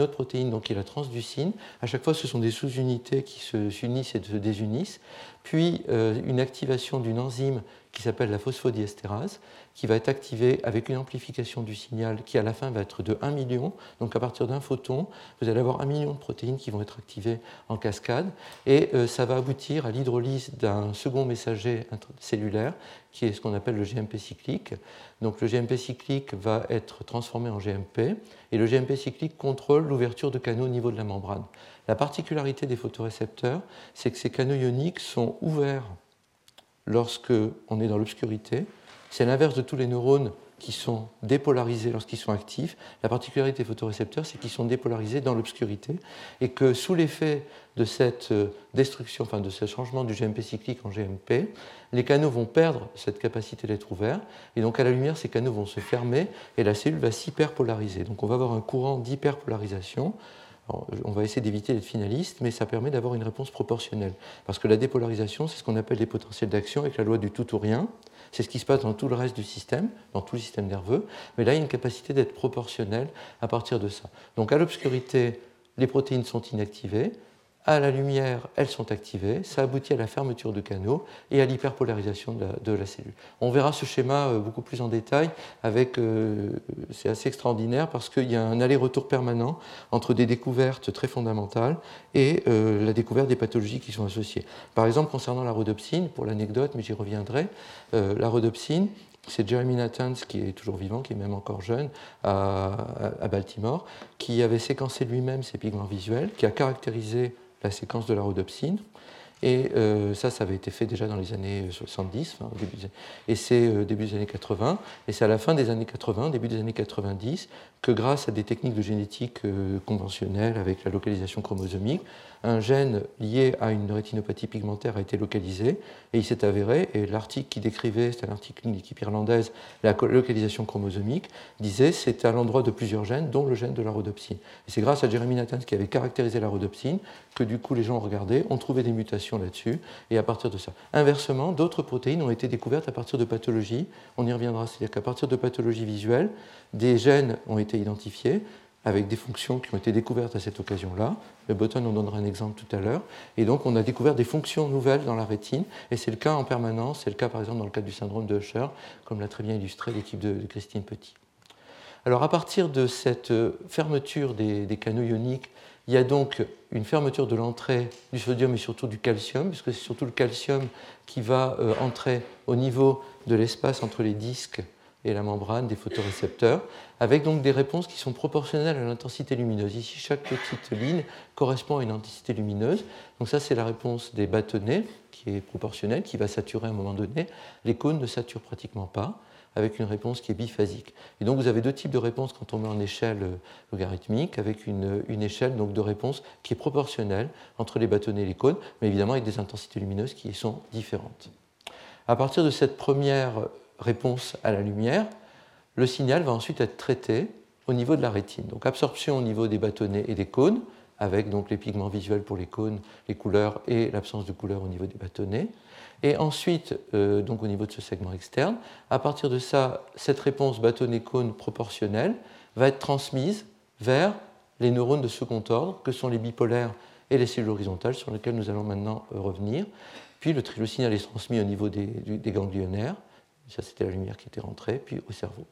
autre 0.02 0.12
protéine, 0.12 0.50
donc 0.50 0.64
qui 0.64 0.72
est 0.72 0.76
la 0.76 0.82
transducine. 0.82 1.52
À 1.82 1.86
chaque 1.86 2.02
fois, 2.02 2.14
ce 2.14 2.26
sont 2.26 2.38
des 2.38 2.50
sous-unités 2.50 3.22
qui 3.22 3.40
s'unissent 3.40 4.14
et 4.14 4.22
se 4.22 4.36
désunissent. 4.36 5.00
Puis 5.42 5.82
euh, 5.88 6.20
une 6.26 6.40
activation 6.40 7.00
d'une 7.00 7.18
enzyme 7.18 7.62
qui 7.92 8.02
s'appelle 8.02 8.30
la 8.30 8.38
phosphodiestérase, 8.38 9.40
qui 9.74 9.86
va 9.86 9.96
être 9.96 10.08
activée 10.08 10.60
avec 10.64 10.88
une 10.88 10.96
amplification 10.96 11.62
du 11.62 11.74
signal 11.74 12.22
qui 12.24 12.38
à 12.38 12.42
la 12.42 12.52
fin 12.52 12.70
va 12.70 12.80
être 12.80 13.02
de 13.02 13.16
1 13.22 13.30
million. 13.30 13.72
Donc 14.00 14.14
à 14.16 14.20
partir 14.20 14.46
d'un 14.46 14.60
photon, 14.60 15.06
vous 15.40 15.48
allez 15.48 15.60
avoir 15.60 15.80
1 15.80 15.86
million 15.86 16.12
de 16.12 16.18
protéines 16.18 16.58
qui 16.58 16.70
vont 16.70 16.82
être 16.82 16.98
activées 16.98 17.38
en 17.68 17.76
cascade 17.76 18.30
et 18.66 18.90
euh, 18.94 19.06
ça 19.06 19.24
va 19.24 19.36
aboutir 19.36 19.86
à 19.86 19.90
l'hydrolyse 19.90 20.50
d'un 20.58 20.92
second 20.92 21.24
messager 21.24 21.86
cellulaire 22.18 22.74
qui 23.12 23.26
est 23.26 23.32
ce 23.32 23.40
qu'on 23.40 23.54
appelle 23.54 23.76
le 23.76 23.84
GMP 23.84 24.16
cyclique. 24.18 24.74
Donc 25.20 25.40
le 25.40 25.48
GMP 25.48 25.76
cyclique 25.76 26.34
va 26.34 26.66
être 26.68 27.04
transformé 27.04 27.50
en 27.50 27.58
GMP 27.58 28.16
et 28.52 28.58
le 28.58 28.66
GMP 28.66 28.96
cyclique 28.96 29.36
contrôle 29.36 29.86
l'ouverture 29.86 30.30
de 30.30 30.38
canaux 30.38 30.64
au 30.64 30.68
niveau 30.68 30.90
de 30.90 30.96
la 30.96 31.04
membrane. 31.04 31.44
La 31.88 31.96
particularité 31.96 32.66
des 32.66 32.76
photorécepteurs, 32.76 33.62
c'est 33.94 34.10
que 34.10 34.18
ces 34.18 34.30
canaux 34.30 34.54
ioniques 34.54 35.00
sont 35.00 35.36
ouverts 35.40 35.86
lorsque 36.86 37.32
on 37.68 37.80
est 37.80 37.88
dans 37.88 37.98
l'obscurité. 37.98 38.66
C'est 39.10 39.24
l'inverse 39.24 39.54
de 39.54 39.62
tous 39.62 39.76
les 39.76 39.86
neurones 39.86 40.32
qui 40.60 40.72
sont 40.72 41.08
dépolarisés 41.22 41.90
lorsqu'ils 41.90 42.18
sont 42.18 42.32
actifs. 42.32 42.76
La 43.02 43.08
particularité 43.08 43.62
des 43.62 43.66
photorécepteurs, 43.66 44.24
c'est 44.24 44.38
qu'ils 44.38 44.50
sont 44.50 44.66
dépolarisés 44.66 45.20
dans 45.20 45.34
l'obscurité 45.34 45.96
et 46.40 46.50
que 46.50 46.74
sous 46.74 46.94
l'effet 46.94 47.42
de 47.76 47.84
cette 47.84 48.30
euh, 48.30 48.48
destruction, 48.74 49.24
enfin 49.24 49.40
de 49.40 49.50
ce 49.50 49.66
changement 49.66 50.04
du 50.04 50.14
GMP 50.14 50.42
cyclique 50.42 50.80
en 50.84 50.90
GMP, 50.90 51.48
les 51.92 52.04
canaux 52.04 52.30
vont 52.30 52.44
perdre 52.44 52.88
cette 52.94 53.18
capacité 53.18 53.66
d'être 53.66 53.90
ouverts 53.90 54.20
et 54.54 54.60
donc 54.60 54.78
à 54.78 54.84
la 54.84 54.90
lumière, 54.90 55.16
ces 55.16 55.28
canaux 55.28 55.52
vont 55.52 55.66
se 55.66 55.80
fermer 55.80 56.28
et 56.56 56.62
la 56.62 56.74
cellule 56.74 57.00
va 57.00 57.10
s'hyperpolariser. 57.10 58.04
Donc 58.04 58.22
on 58.22 58.26
va 58.26 58.34
avoir 58.34 58.52
un 58.52 58.60
courant 58.60 58.98
d'hyperpolarisation 58.98 60.14
on 61.04 61.10
va 61.12 61.24
essayer 61.24 61.40
d'éviter 61.40 61.74
d'être 61.74 61.84
finaliste, 61.84 62.40
mais 62.40 62.50
ça 62.50 62.66
permet 62.66 62.90
d'avoir 62.90 63.14
une 63.14 63.22
réponse 63.22 63.50
proportionnelle. 63.50 64.12
Parce 64.46 64.58
que 64.58 64.68
la 64.68 64.76
dépolarisation, 64.76 65.48
c'est 65.48 65.58
ce 65.58 65.64
qu'on 65.64 65.76
appelle 65.76 65.98
les 65.98 66.06
potentiels 66.06 66.50
d'action 66.50 66.82
avec 66.82 66.96
la 66.96 67.04
loi 67.04 67.18
du 67.18 67.30
tout 67.30 67.54
ou 67.54 67.58
rien. 67.58 67.88
C'est 68.32 68.42
ce 68.42 68.48
qui 68.48 68.58
se 68.58 68.66
passe 68.66 68.82
dans 68.82 68.94
tout 68.94 69.08
le 69.08 69.14
reste 69.14 69.34
du 69.34 69.42
système, 69.42 69.88
dans 70.12 70.22
tout 70.22 70.36
le 70.36 70.40
système 70.40 70.66
nerveux. 70.66 71.06
Mais 71.36 71.44
là, 71.44 71.52
il 71.52 71.56
y 71.56 71.58
a 71.58 71.62
une 71.62 71.68
capacité 71.68 72.12
d'être 72.14 72.34
proportionnelle 72.34 73.08
à 73.40 73.48
partir 73.48 73.80
de 73.80 73.88
ça. 73.88 74.08
Donc 74.36 74.52
à 74.52 74.58
l'obscurité, 74.58 75.40
les 75.76 75.86
protéines 75.86 76.24
sont 76.24 76.42
inactivées 76.42 77.12
à 77.66 77.78
la 77.78 77.90
lumière, 77.90 78.48
elles 78.56 78.68
sont 78.68 78.90
activées, 78.90 79.42
ça 79.44 79.62
aboutit 79.62 79.92
à 79.92 79.96
la 79.96 80.06
fermeture 80.06 80.52
de 80.52 80.62
canaux 80.62 81.04
et 81.30 81.42
à 81.42 81.46
l'hyperpolarisation 81.46 82.34
de, 82.64 82.72
la 82.72 82.86
cellule. 82.86 83.12
On 83.42 83.50
verra 83.50 83.72
ce 83.72 83.84
schéma 83.84 84.28
euh, 84.28 84.38
beaucoup 84.38 84.62
plus 84.62 84.80
en 84.80 84.88
détail, 84.88 85.30
avec, 85.62 85.98
euh, 85.98 86.50
c'est 86.90 87.10
assez 87.10 87.28
extraordinaire 87.28 87.88
parce 87.88 88.08
qu'il 88.08 88.30
y 88.30 88.36
a 88.36 88.42
un 88.42 88.60
aller-retour 88.62 89.08
permanent 89.08 89.58
entre 89.92 90.14
des 90.14 90.24
découvertes 90.24 90.90
très 90.92 91.06
fondamentales 91.06 91.76
et 92.14 92.42
euh, 92.48 92.84
la 92.84 92.94
découverte 92.94 93.28
des 93.28 93.36
pathologies 93.36 93.80
qui 93.80 93.92
sont 93.92 94.06
associées. 94.06 94.46
Par 94.74 94.86
exemple, 94.86 95.10
concernant 95.10 95.44
la 95.44 95.52
rhodopsine, 95.52 96.08
pour 96.08 96.24
l'anecdote, 96.24 96.72
mais 96.74 96.82
j'y 96.82 96.94
reviendrai, 96.94 97.46
la 97.92 98.28
rhodopsine, 98.28 98.88
c'est 99.26 99.48
Jeremy 99.48 99.74
Nathans, 99.74 100.14
qui 100.26 100.40
est 100.40 100.52
toujours 100.52 100.76
vivant, 100.76 101.02
qui 101.02 101.12
est 101.12 101.16
même 101.16 101.34
encore 101.34 101.60
jeune, 101.60 101.88
à, 102.22 102.76
à 103.20 103.28
Baltimore, 103.28 103.84
qui 104.18 104.42
avait 104.42 104.58
séquencé 104.58 105.04
lui-même 105.04 105.42
ses 105.42 105.58
pigments 105.58 105.84
visuels, 105.84 106.30
qui 106.36 106.46
a 106.46 106.50
caractérisé 106.50 107.34
la 107.62 107.70
séquence 107.70 108.06
de 108.06 108.14
la 108.14 108.22
rhodopsine. 108.22 108.78
Et 109.42 109.70
euh, 109.74 110.12
ça, 110.12 110.30
ça 110.30 110.44
avait 110.44 110.54
été 110.54 110.70
fait 110.70 110.84
déjà 110.84 111.06
dans 111.06 111.16
les 111.16 111.32
années 111.32 111.68
70, 111.70 112.36
et 113.26 113.34
c'est 113.34 113.68
euh, 113.68 113.84
début 113.84 114.04
des 114.04 114.16
années 114.16 114.26
80. 114.26 114.78
Et 115.08 115.12
c'est 115.12 115.24
à 115.24 115.28
la 115.28 115.38
fin 115.38 115.54
des 115.54 115.70
années 115.70 115.86
80, 115.86 116.28
début 116.28 116.48
des 116.48 116.60
années 116.60 116.74
90, 116.74 117.48
que 117.80 117.90
grâce 117.90 118.28
à 118.28 118.32
des 118.32 118.44
techniques 118.44 118.74
de 118.74 118.82
génétique 118.82 119.38
euh, 119.46 119.78
conventionnelles 119.86 120.58
avec 120.58 120.84
la 120.84 120.90
localisation 120.90 121.40
chromosomique, 121.40 122.02
un 122.42 122.60
gène 122.60 123.02
lié 123.18 123.54
à 123.60 123.72
une 123.72 123.90
rétinopathie 123.92 124.46
pigmentaire 124.46 124.96
a 124.96 125.00
été 125.00 125.16
localisé 125.16 125.78
et 126.12 126.18
il 126.18 126.24
s'est 126.24 126.44
avéré, 126.44 126.88
et 126.94 127.06
l'article 127.06 127.48
qui 127.48 127.60
décrivait, 127.60 128.12
c'était 128.12 128.28
un 128.28 128.32
article 128.32 128.62
d'une 128.62 128.74
équipe 128.74 129.00
irlandaise, 129.00 129.52
la 129.82 129.94
localisation 130.00 130.64
chromosomique, 130.64 131.28
disait 131.60 131.92
c'est 131.92 132.24
à 132.24 132.32
l'endroit 132.32 132.62
de 132.62 132.70
plusieurs 132.70 133.04
gènes, 133.04 133.30
dont 133.30 133.46
le 133.46 133.54
gène 133.54 133.74
de 133.74 133.82
la 133.82 133.90
rhodopsine. 133.90 134.38
Et 134.66 134.70
c'est 134.70 134.80
grâce 134.80 135.04
à 135.04 135.10
Jeremy 135.10 135.34
Nathans 135.34 135.58
qui 135.58 135.74
avait 135.74 135.86
caractérisé 135.86 136.40
la 136.40 136.48
rhodopsine 136.48 136.98
que 137.34 137.44
du 137.44 137.58
coup 137.58 137.74
les 137.74 137.82
gens 137.82 137.96
ont 137.96 138.00
regardé, 138.00 138.44
ont 138.50 138.58
trouvé 138.58 138.82
des 138.82 138.92
mutations 138.92 139.38
là-dessus, 139.38 139.78
et 140.10 140.18
à 140.18 140.22
partir 140.22 140.50
de 140.50 140.58
ça. 140.58 140.72
Inversement, 140.92 141.52
d'autres 141.52 141.82
protéines 141.82 142.22
ont 142.22 142.30
été 142.30 142.48
découvertes 142.48 142.88
à 142.88 142.92
partir 142.92 143.18
de 143.18 143.24
pathologies, 143.24 143.86
on 144.16 144.26
y 144.26 144.32
reviendra, 144.32 144.66
c'est-à-dire 144.66 144.90
qu'à 144.90 145.02
partir 145.02 145.28
de 145.28 145.36
pathologies 145.36 145.84
visuelles, 145.84 146.30
des 146.72 146.98
gènes 146.98 147.36
ont 147.46 147.58
été 147.58 147.78
identifiés, 147.78 148.42
avec 148.84 149.08
des 149.08 149.16
fonctions 149.16 149.58
qui 149.58 149.74
ont 149.74 149.78
été 149.78 149.92
découvertes 149.92 150.36
à 150.36 150.40
cette 150.40 150.58
occasion-là. 150.58 151.16
Le 151.48 151.54
Button 151.54 151.84
en 151.84 151.92
donnera 151.92 152.18
un 152.18 152.24
exemple 152.24 152.62
tout 152.62 152.74
à 152.74 152.80
l'heure. 152.80 153.02
Et 153.36 153.44
donc, 153.44 153.66
on 153.66 153.76
a 153.76 153.82
découvert 153.82 154.14
des 154.14 154.24
fonctions 154.24 154.68
nouvelles 154.68 155.04
dans 155.04 155.16
la 155.16 155.24
rétine, 155.24 155.64
et 155.90 155.96
c'est 155.96 156.10
le 156.10 156.16
cas 156.16 156.32
en 156.32 156.44
permanence. 156.44 157.02
C'est 157.04 157.10
le 157.10 157.16
cas, 157.16 157.28
par 157.28 157.40
exemple, 157.40 157.58
dans 157.58 157.64
le 157.64 157.70
cas 157.70 157.82
du 157.82 157.92
syndrome 157.92 158.26
de 158.26 158.38
Usher, 158.38 158.66
comme 159.04 159.20
l'a 159.20 159.28
très 159.28 159.42
bien 159.42 159.54
illustré 159.54 159.92
l'équipe 159.92 160.18
de, 160.18 160.46
Christine 160.46 160.82
Petit. 160.82 161.14
Alors, 162.06 162.22
à 162.22 162.30
partir 162.30 162.70
de 162.70 162.86
cette 162.86 163.30
euh, 163.30 163.58
fermeture 163.68 164.32
des, 164.32 164.78
canaux 164.80 165.02
ioniques, 165.02 165.50
il 165.86 165.94
y 165.94 165.98
a 165.98 166.04
donc 166.04 166.42
une 166.72 166.84
fermeture 166.84 167.26
de 167.26 167.36
l'entrée 167.36 167.90
du 168.12 168.18
sodium 168.18 168.54
et 168.54 168.58
surtout 168.58 168.86
du 168.86 168.98
calcium, 168.98 169.48
puisque 169.48 169.74
c'est 169.74 169.84
surtout 169.84 170.06
le 170.06 170.10
calcium 170.10 170.66
qui 171.04 171.20
va 171.20 171.56
euh, 171.58 171.74
entrer 171.80 172.22
au 172.46 172.56
niveau 172.56 173.02
de 173.26 173.34
l'espace 173.34 173.82
entre 173.82 174.02
les 174.02 174.14
disques 174.14 174.62
et 175.04 175.14
la 175.14 175.22
membrane 175.22 175.66
des 175.66 175.76
photorécepteurs, 175.76 176.62
avec 176.98 177.22
donc 177.22 177.42
des 177.42 177.50
réponses 177.50 177.86
qui 177.86 177.98
sont 177.98 178.12
proportionnelles 178.12 178.76
à 178.76 178.84
l'intensité 178.84 179.34
lumineuse. 179.34 179.74
Ici, 179.74 179.98
chaque 179.98 180.22
petite 180.22 180.70
ligne 180.70 181.04
correspond 181.34 181.78
à 181.78 181.82
une 181.82 181.90
intensité 181.90 182.32
lumineuse. 182.32 182.84
Donc 183.18 183.28
ça, 183.28 183.40
c'est 183.40 183.54
la 183.54 183.64
réponse 183.64 184.14
des 184.14 184.26
bâtonnets, 184.26 184.84
qui 185.10 185.30
est 185.30 185.40
proportionnelle, 185.40 186.02
qui 186.02 186.16
va 186.16 186.28
saturer 186.28 186.66
à 186.66 186.70
un 186.70 186.74
moment 186.74 186.92
donné. 186.92 187.26
Les 187.64 187.74
cônes 187.74 187.98
ne 187.98 188.06
saturent 188.06 188.42
pratiquement 188.42 188.86
pas, 188.86 189.20
avec 189.56 189.78
une 189.78 189.86
réponse 189.86 190.20
qui 190.20 190.32
est 190.32 190.34
biphasique. 190.34 190.94
Et 191.20 191.24
donc 191.24 191.36
vous 191.36 191.48
avez 191.48 191.60
deux 191.60 191.72
types 191.72 191.90
de 191.90 191.98
réponses 191.98 192.32
quand 192.32 192.54
on 192.54 192.58
met 192.58 192.68
en 192.68 192.78
échelle 192.78 193.22
euh, 193.22 193.36
logarithmique, 193.72 194.38
avec 194.38 194.66
une, 194.66 195.02
une 195.08 195.22
échelle 195.22 195.56
donc, 195.56 195.72
de 195.72 195.80
réponse 195.80 196.22
qui 196.42 196.54
est 196.54 196.56
proportionnelle 196.56 197.28
entre 197.58 197.78
les 197.78 197.86
bâtonnets 197.86 198.22
et 198.22 198.26
les 198.26 198.34
cônes, 198.34 198.56
mais 198.80 198.88
évidemment 198.88 199.12
avec 199.12 199.24
des 199.24 199.40
intensités 199.40 199.80
lumineuses 199.80 200.14
qui 200.14 200.32
sont 200.34 200.60
différentes. 200.72 201.30
À 202.06 202.16
partir 202.16 202.44
de 202.44 202.50
cette 202.50 202.76
première 202.76 203.48
réponse 203.80 204.36
à 204.44 204.52
la 204.52 204.60
lumière, 204.60 205.06
le 205.76 205.86
signal 205.86 206.22
va 206.22 206.32
ensuite 206.32 206.60
être 206.60 206.76
traité 206.76 207.28
au 207.66 207.72
niveau 207.72 207.96
de 207.96 208.02
la 208.02 208.10
rétine. 208.10 208.44
Donc 208.46 208.66
absorption 208.66 209.18
au 209.18 209.22
niveau 209.22 209.46
des 209.46 209.58
bâtonnets 209.58 210.04
et 210.08 210.14
des 210.14 210.26
cônes, 210.26 210.60
avec 210.98 211.30
donc 211.30 211.50
les 211.50 211.56
pigments 211.56 211.88
visuels 211.88 212.22
pour 212.22 212.36
les 212.36 212.46
cônes, 212.46 212.80
les 213.08 213.14
couleurs 213.14 213.60
et 213.66 213.90
l'absence 213.90 214.26
de 214.26 214.32
couleurs 214.32 214.62
au 214.62 214.68
niveau 214.68 214.86
des 214.86 214.98
bâtonnets. 214.98 215.48
Et 216.02 216.16
ensuite, 216.16 216.78
euh, 216.94 217.22
donc 217.22 217.42
au 217.42 217.46
niveau 217.46 217.66
de 217.66 217.72
ce 217.72 217.80
segment 217.80 218.12
externe, 218.12 218.56
à 218.90 218.98
partir 218.98 219.30
de 219.30 219.38
ça, 219.38 219.84
cette 219.96 220.20
réponse 220.20 220.60
bâtonnet-cône 220.60 221.34
proportionnelle 221.34 222.14
va 222.56 222.68
être 222.68 222.78
transmise 222.78 223.46
vers 223.80 224.14
les 224.60 224.70
neurones 224.70 225.00
de 225.00 225.08
second 225.08 225.42
ordre, 225.48 225.80
que 225.82 225.92
sont 225.92 226.08
les 226.08 226.18
bipolaires 226.18 226.72
et 227.10 227.18
les 227.18 227.26
cellules 227.26 227.50
horizontales, 227.50 227.94
sur 227.94 228.10
lesquelles 228.10 228.34
nous 228.34 228.50
allons 228.50 228.64
maintenant 228.64 229.04
euh, 229.14 229.20
revenir. 229.20 229.66
Puis 230.20 230.32
le, 230.32 230.42
le, 230.58 230.66
signal 230.66 230.92
est 230.92 230.98
transmis 230.98 231.40
au 231.40 231.44
niveau 231.44 231.68
des, 231.70 231.86
des 231.86 232.32
ganglionnaires, 232.32 232.94
ça, 233.50 233.62
c'était 233.62 233.84
la 233.84 233.90
lumière 233.90 234.16
qui 234.16 234.28
était 234.28 234.40
rentrée, 234.40 234.80
puis 234.84 235.00
au 235.08 235.12
cerveau. 235.12 235.44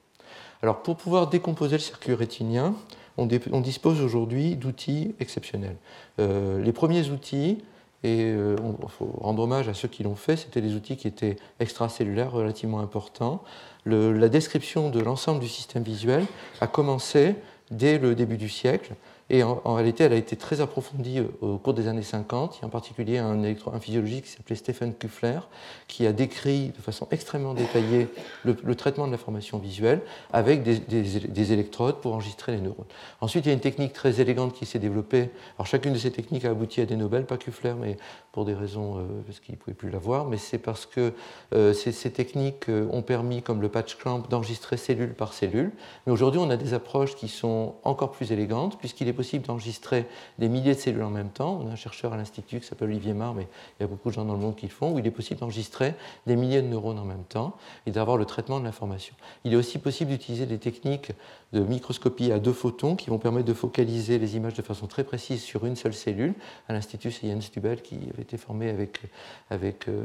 Alors, 0.62 0.82
pour 0.82 0.96
pouvoir 0.96 1.28
décomposer 1.28 1.76
le 1.76 1.82
circuit 1.82 2.14
rétinien, 2.14 2.74
on, 3.16 3.26
dispose 3.26 4.00
aujourd'hui 4.00 4.56
d'outils 4.56 5.14
exceptionnels. 5.18 5.76
Euh, 6.20 6.62
les 6.62 6.72
premiers 6.72 7.11
outils, 7.11 7.58
et 8.04 8.22
euh, 8.26 8.56
faut 8.88 9.12
rendre 9.20 9.42
hommage 9.42 9.68
à 9.68 9.74
ceux 9.74 9.88
qui 9.88 10.04
l'ont 10.04 10.14
fait, 10.14 10.37
c'était 10.37 10.61
des 10.61 10.74
outils 10.74 10.96
qui 10.96 11.08
étaient 11.08 11.37
extracellulaires 11.58 12.30
relativement 12.30 12.80
importants. 12.80 13.42
la 13.87 14.28
description 14.28 14.90
de 14.90 15.00
l'ensemble 15.00 15.40
du 15.40 15.48
système 15.48 15.82
visuel 15.82 16.24
a 16.61 16.68
commencé 16.68 17.34
dès 17.70 17.98
le 17.98 18.14
début 18.14 18.37
du 18.37 18.48
siècle 18.48 18.94
et 19.31 19.43
en, 19.43 19.75
réalité, 19.75 20.05
elle 20.05 20.14
a 20.14 20.17
été 20.17 20.37
très 20.37 20.62
approfondie 20.62 21.19
euh, 21.19 21.27
au 21.43 21.59
cours 21.59 21.75
des 21.75 21.87
années 21.87 22.03
50. 22.03 22.57
Il 22.57 22.62
y 22.62 22.64
a 22.64 22.67
en 22.67 22.71
particulier 22.71 23.19
un, 23.19 23.38
physiologiste 23.79 24.25
qui 24.25 24.31
s'appelait 24.31 24.57
Stephen 24.57 24.95
Kuffler, 24.95 25.41
qui 25.87 26.07
a 26.07 26.14
décrit 26.14 26.71
de 26.71 26.81
façon 26.81 27.07
extrêmement 27.11 27.53
détaillée 27.53 28.09
le, 28.45 28.75
traitement 28.75 29.07
de 29.07 29.12
l'information 29.12 29.59
visuelle 29.59 30.01
avec 30.33 30.62
des, 30.62 31.53
électrodes 31.53 32.01
pour 32.01 32.14
enregistrer 32.14 32.53
les 32.53 32.61
neurones. 32.61 32.87
Ensuite, 33.21 33.45
il 33.45 33.49
y 33.49 33.51
a 33.51 33.55
une 33.55 33.61
technique 33.61 33.93
très 33.93 34.21
élégante 34.21 34.55
qui 34.55 34.64
s'est 34.64 34.79
développée. 34.79 35.31
Alors, 35.59 35.67
chacune 35.67 35.93
de 35.93 35.99
ces 35.99 36.11
techniques 36.11 36.47
a 36.47 36.51
abouti 36.51 36.81
à 36.81 36.87
des 36.87 36.97
Nobel, 36.97 37.27
pas 37.27 37.37
Kuffler, 37.37 37.75
mais 37.79 37.99
pour 38.38 38.44
des 38.44 38.55
raisons, 38.55 38.98
euh, 38.98 39.03
parce 39.27 39.40
qu'il 39.40 39.57
ne 39.57 39.59
pouvait 39.59 39.74
plus 39.74 39.90
l'avoir, 39.90 40.27
mais 40.27 40.37
c'est 40.37 40.59
parce 40.59 40.87
que 40.87 41.12
euh, 41.55 41.72
ces, 41.72 42.12
techniques 42.12 42.66
ont 42.68 43.03
permis, 43.03 43.42
comme 43.42 43.61
le 43.61 43.68
patch 43.68 43.96
clamp, 43.96 44.20
d'enregistrer 44.31 44.77
cellule 44.77 45.12
par 45.14 45.33
cellule. 45.33 45.72
Mais 46.07 46.12
aujourd'hui, 46.12 46.40
on 46.40 46.48
a 46.48 46.57
des 46.57 46.72
approches 46.72 47.16
qui 47.16 47.27
sont 47.27 47.74
encore 47.83 48.12
plus 48.12 48.31
élégantes, 48.31 48.79
puisqu'il 48.79 49.09
est 49.09 49.12
possible 49.12 49.44
d'enregistrer 49.44 50.07
des 50.38 50.48
milliers 50.48 50.77
de 50.77 50.79
cellules 50.79 51.03
en 51.03 51.11
même 51.11 51.31
temps. 51.31 51.61
On 51.61 51.68
a 51.68 51.72
un 51.72 51.74
chercheur 51.74 52.12
à 52.12 52.16
l'Institut 52.16 52.61
qui 52.61 52.66
s'appelle 52.68 52.90
Olivier 52.90 53.12
Marr, 53.12 53.35
mais 53.35 53.48
il 53.81 53.83
y 53.83 53.85
a 53.85 53.88
beaucoup 53.88 54.11
de 54.11 54.14
gens 54.14 54.24
dans 54.24 54.35
le 54.35 54.38
monde 54.38 54.55
qui 54.55 54.66
le 54.66 54.72
font, 54.72 54.92
où 54.92 55.01
il 55.01 55.07
est 55.09 55.11
possible 55.11 55.40
d'enregistrer 55.40 55.94
des 56.29 56.37
milliers 56.37 56.62
de 56.62 56.68
neurones 56.68 57.01
en 57.01 57.05
même 57.05 57.24
temps 57.24 57.57
et 57.87 57.90
d'avoir 57.90 58.18
le 58.18 58.24
traitement 58.24 58.61
de 58.61 58.64
l'information. 58.64 59.16
Il 59.42 59.53
est 59.53 59.57
aussi 59.57 59.79
possible 59.79 60.12
d'utiliser 60.12 60.46
des 60.46 60.59
techniques 60.59 61.11
de 61.53 61.61
microscopie 61.61 62.31
à 62.31 62.38
deux 62.38 62.53
photons 62.53 62.94
qui 62.94 63.11
vont 63.11 63.18
permettre 63.18 63.46
de 63.46 63.55
focaliser 63.55 64.18
les 64.18 64.37
images 64.37 64.55
de 64.55 64.62
façon 64.62 64.87
très 64.87 65.03
précise 65.03 65.42
sur 65.42 65.64
une 65.64 65.77
seule 65.77 65.94
cellule. 65.94 66.35
À 66.68 66.74
l'Institut, 66.74 67.11
c'est 67.11 67.27
Jens 67.27 67.44
Stubel 67.44 67.81
qui 67.81 67.98
avait 68.12 68.24
été 68.29 68.37
formé 68.37 68.69
avec, 68.69 69.01
avec 69.49 69.88
euh, 69.88 70.05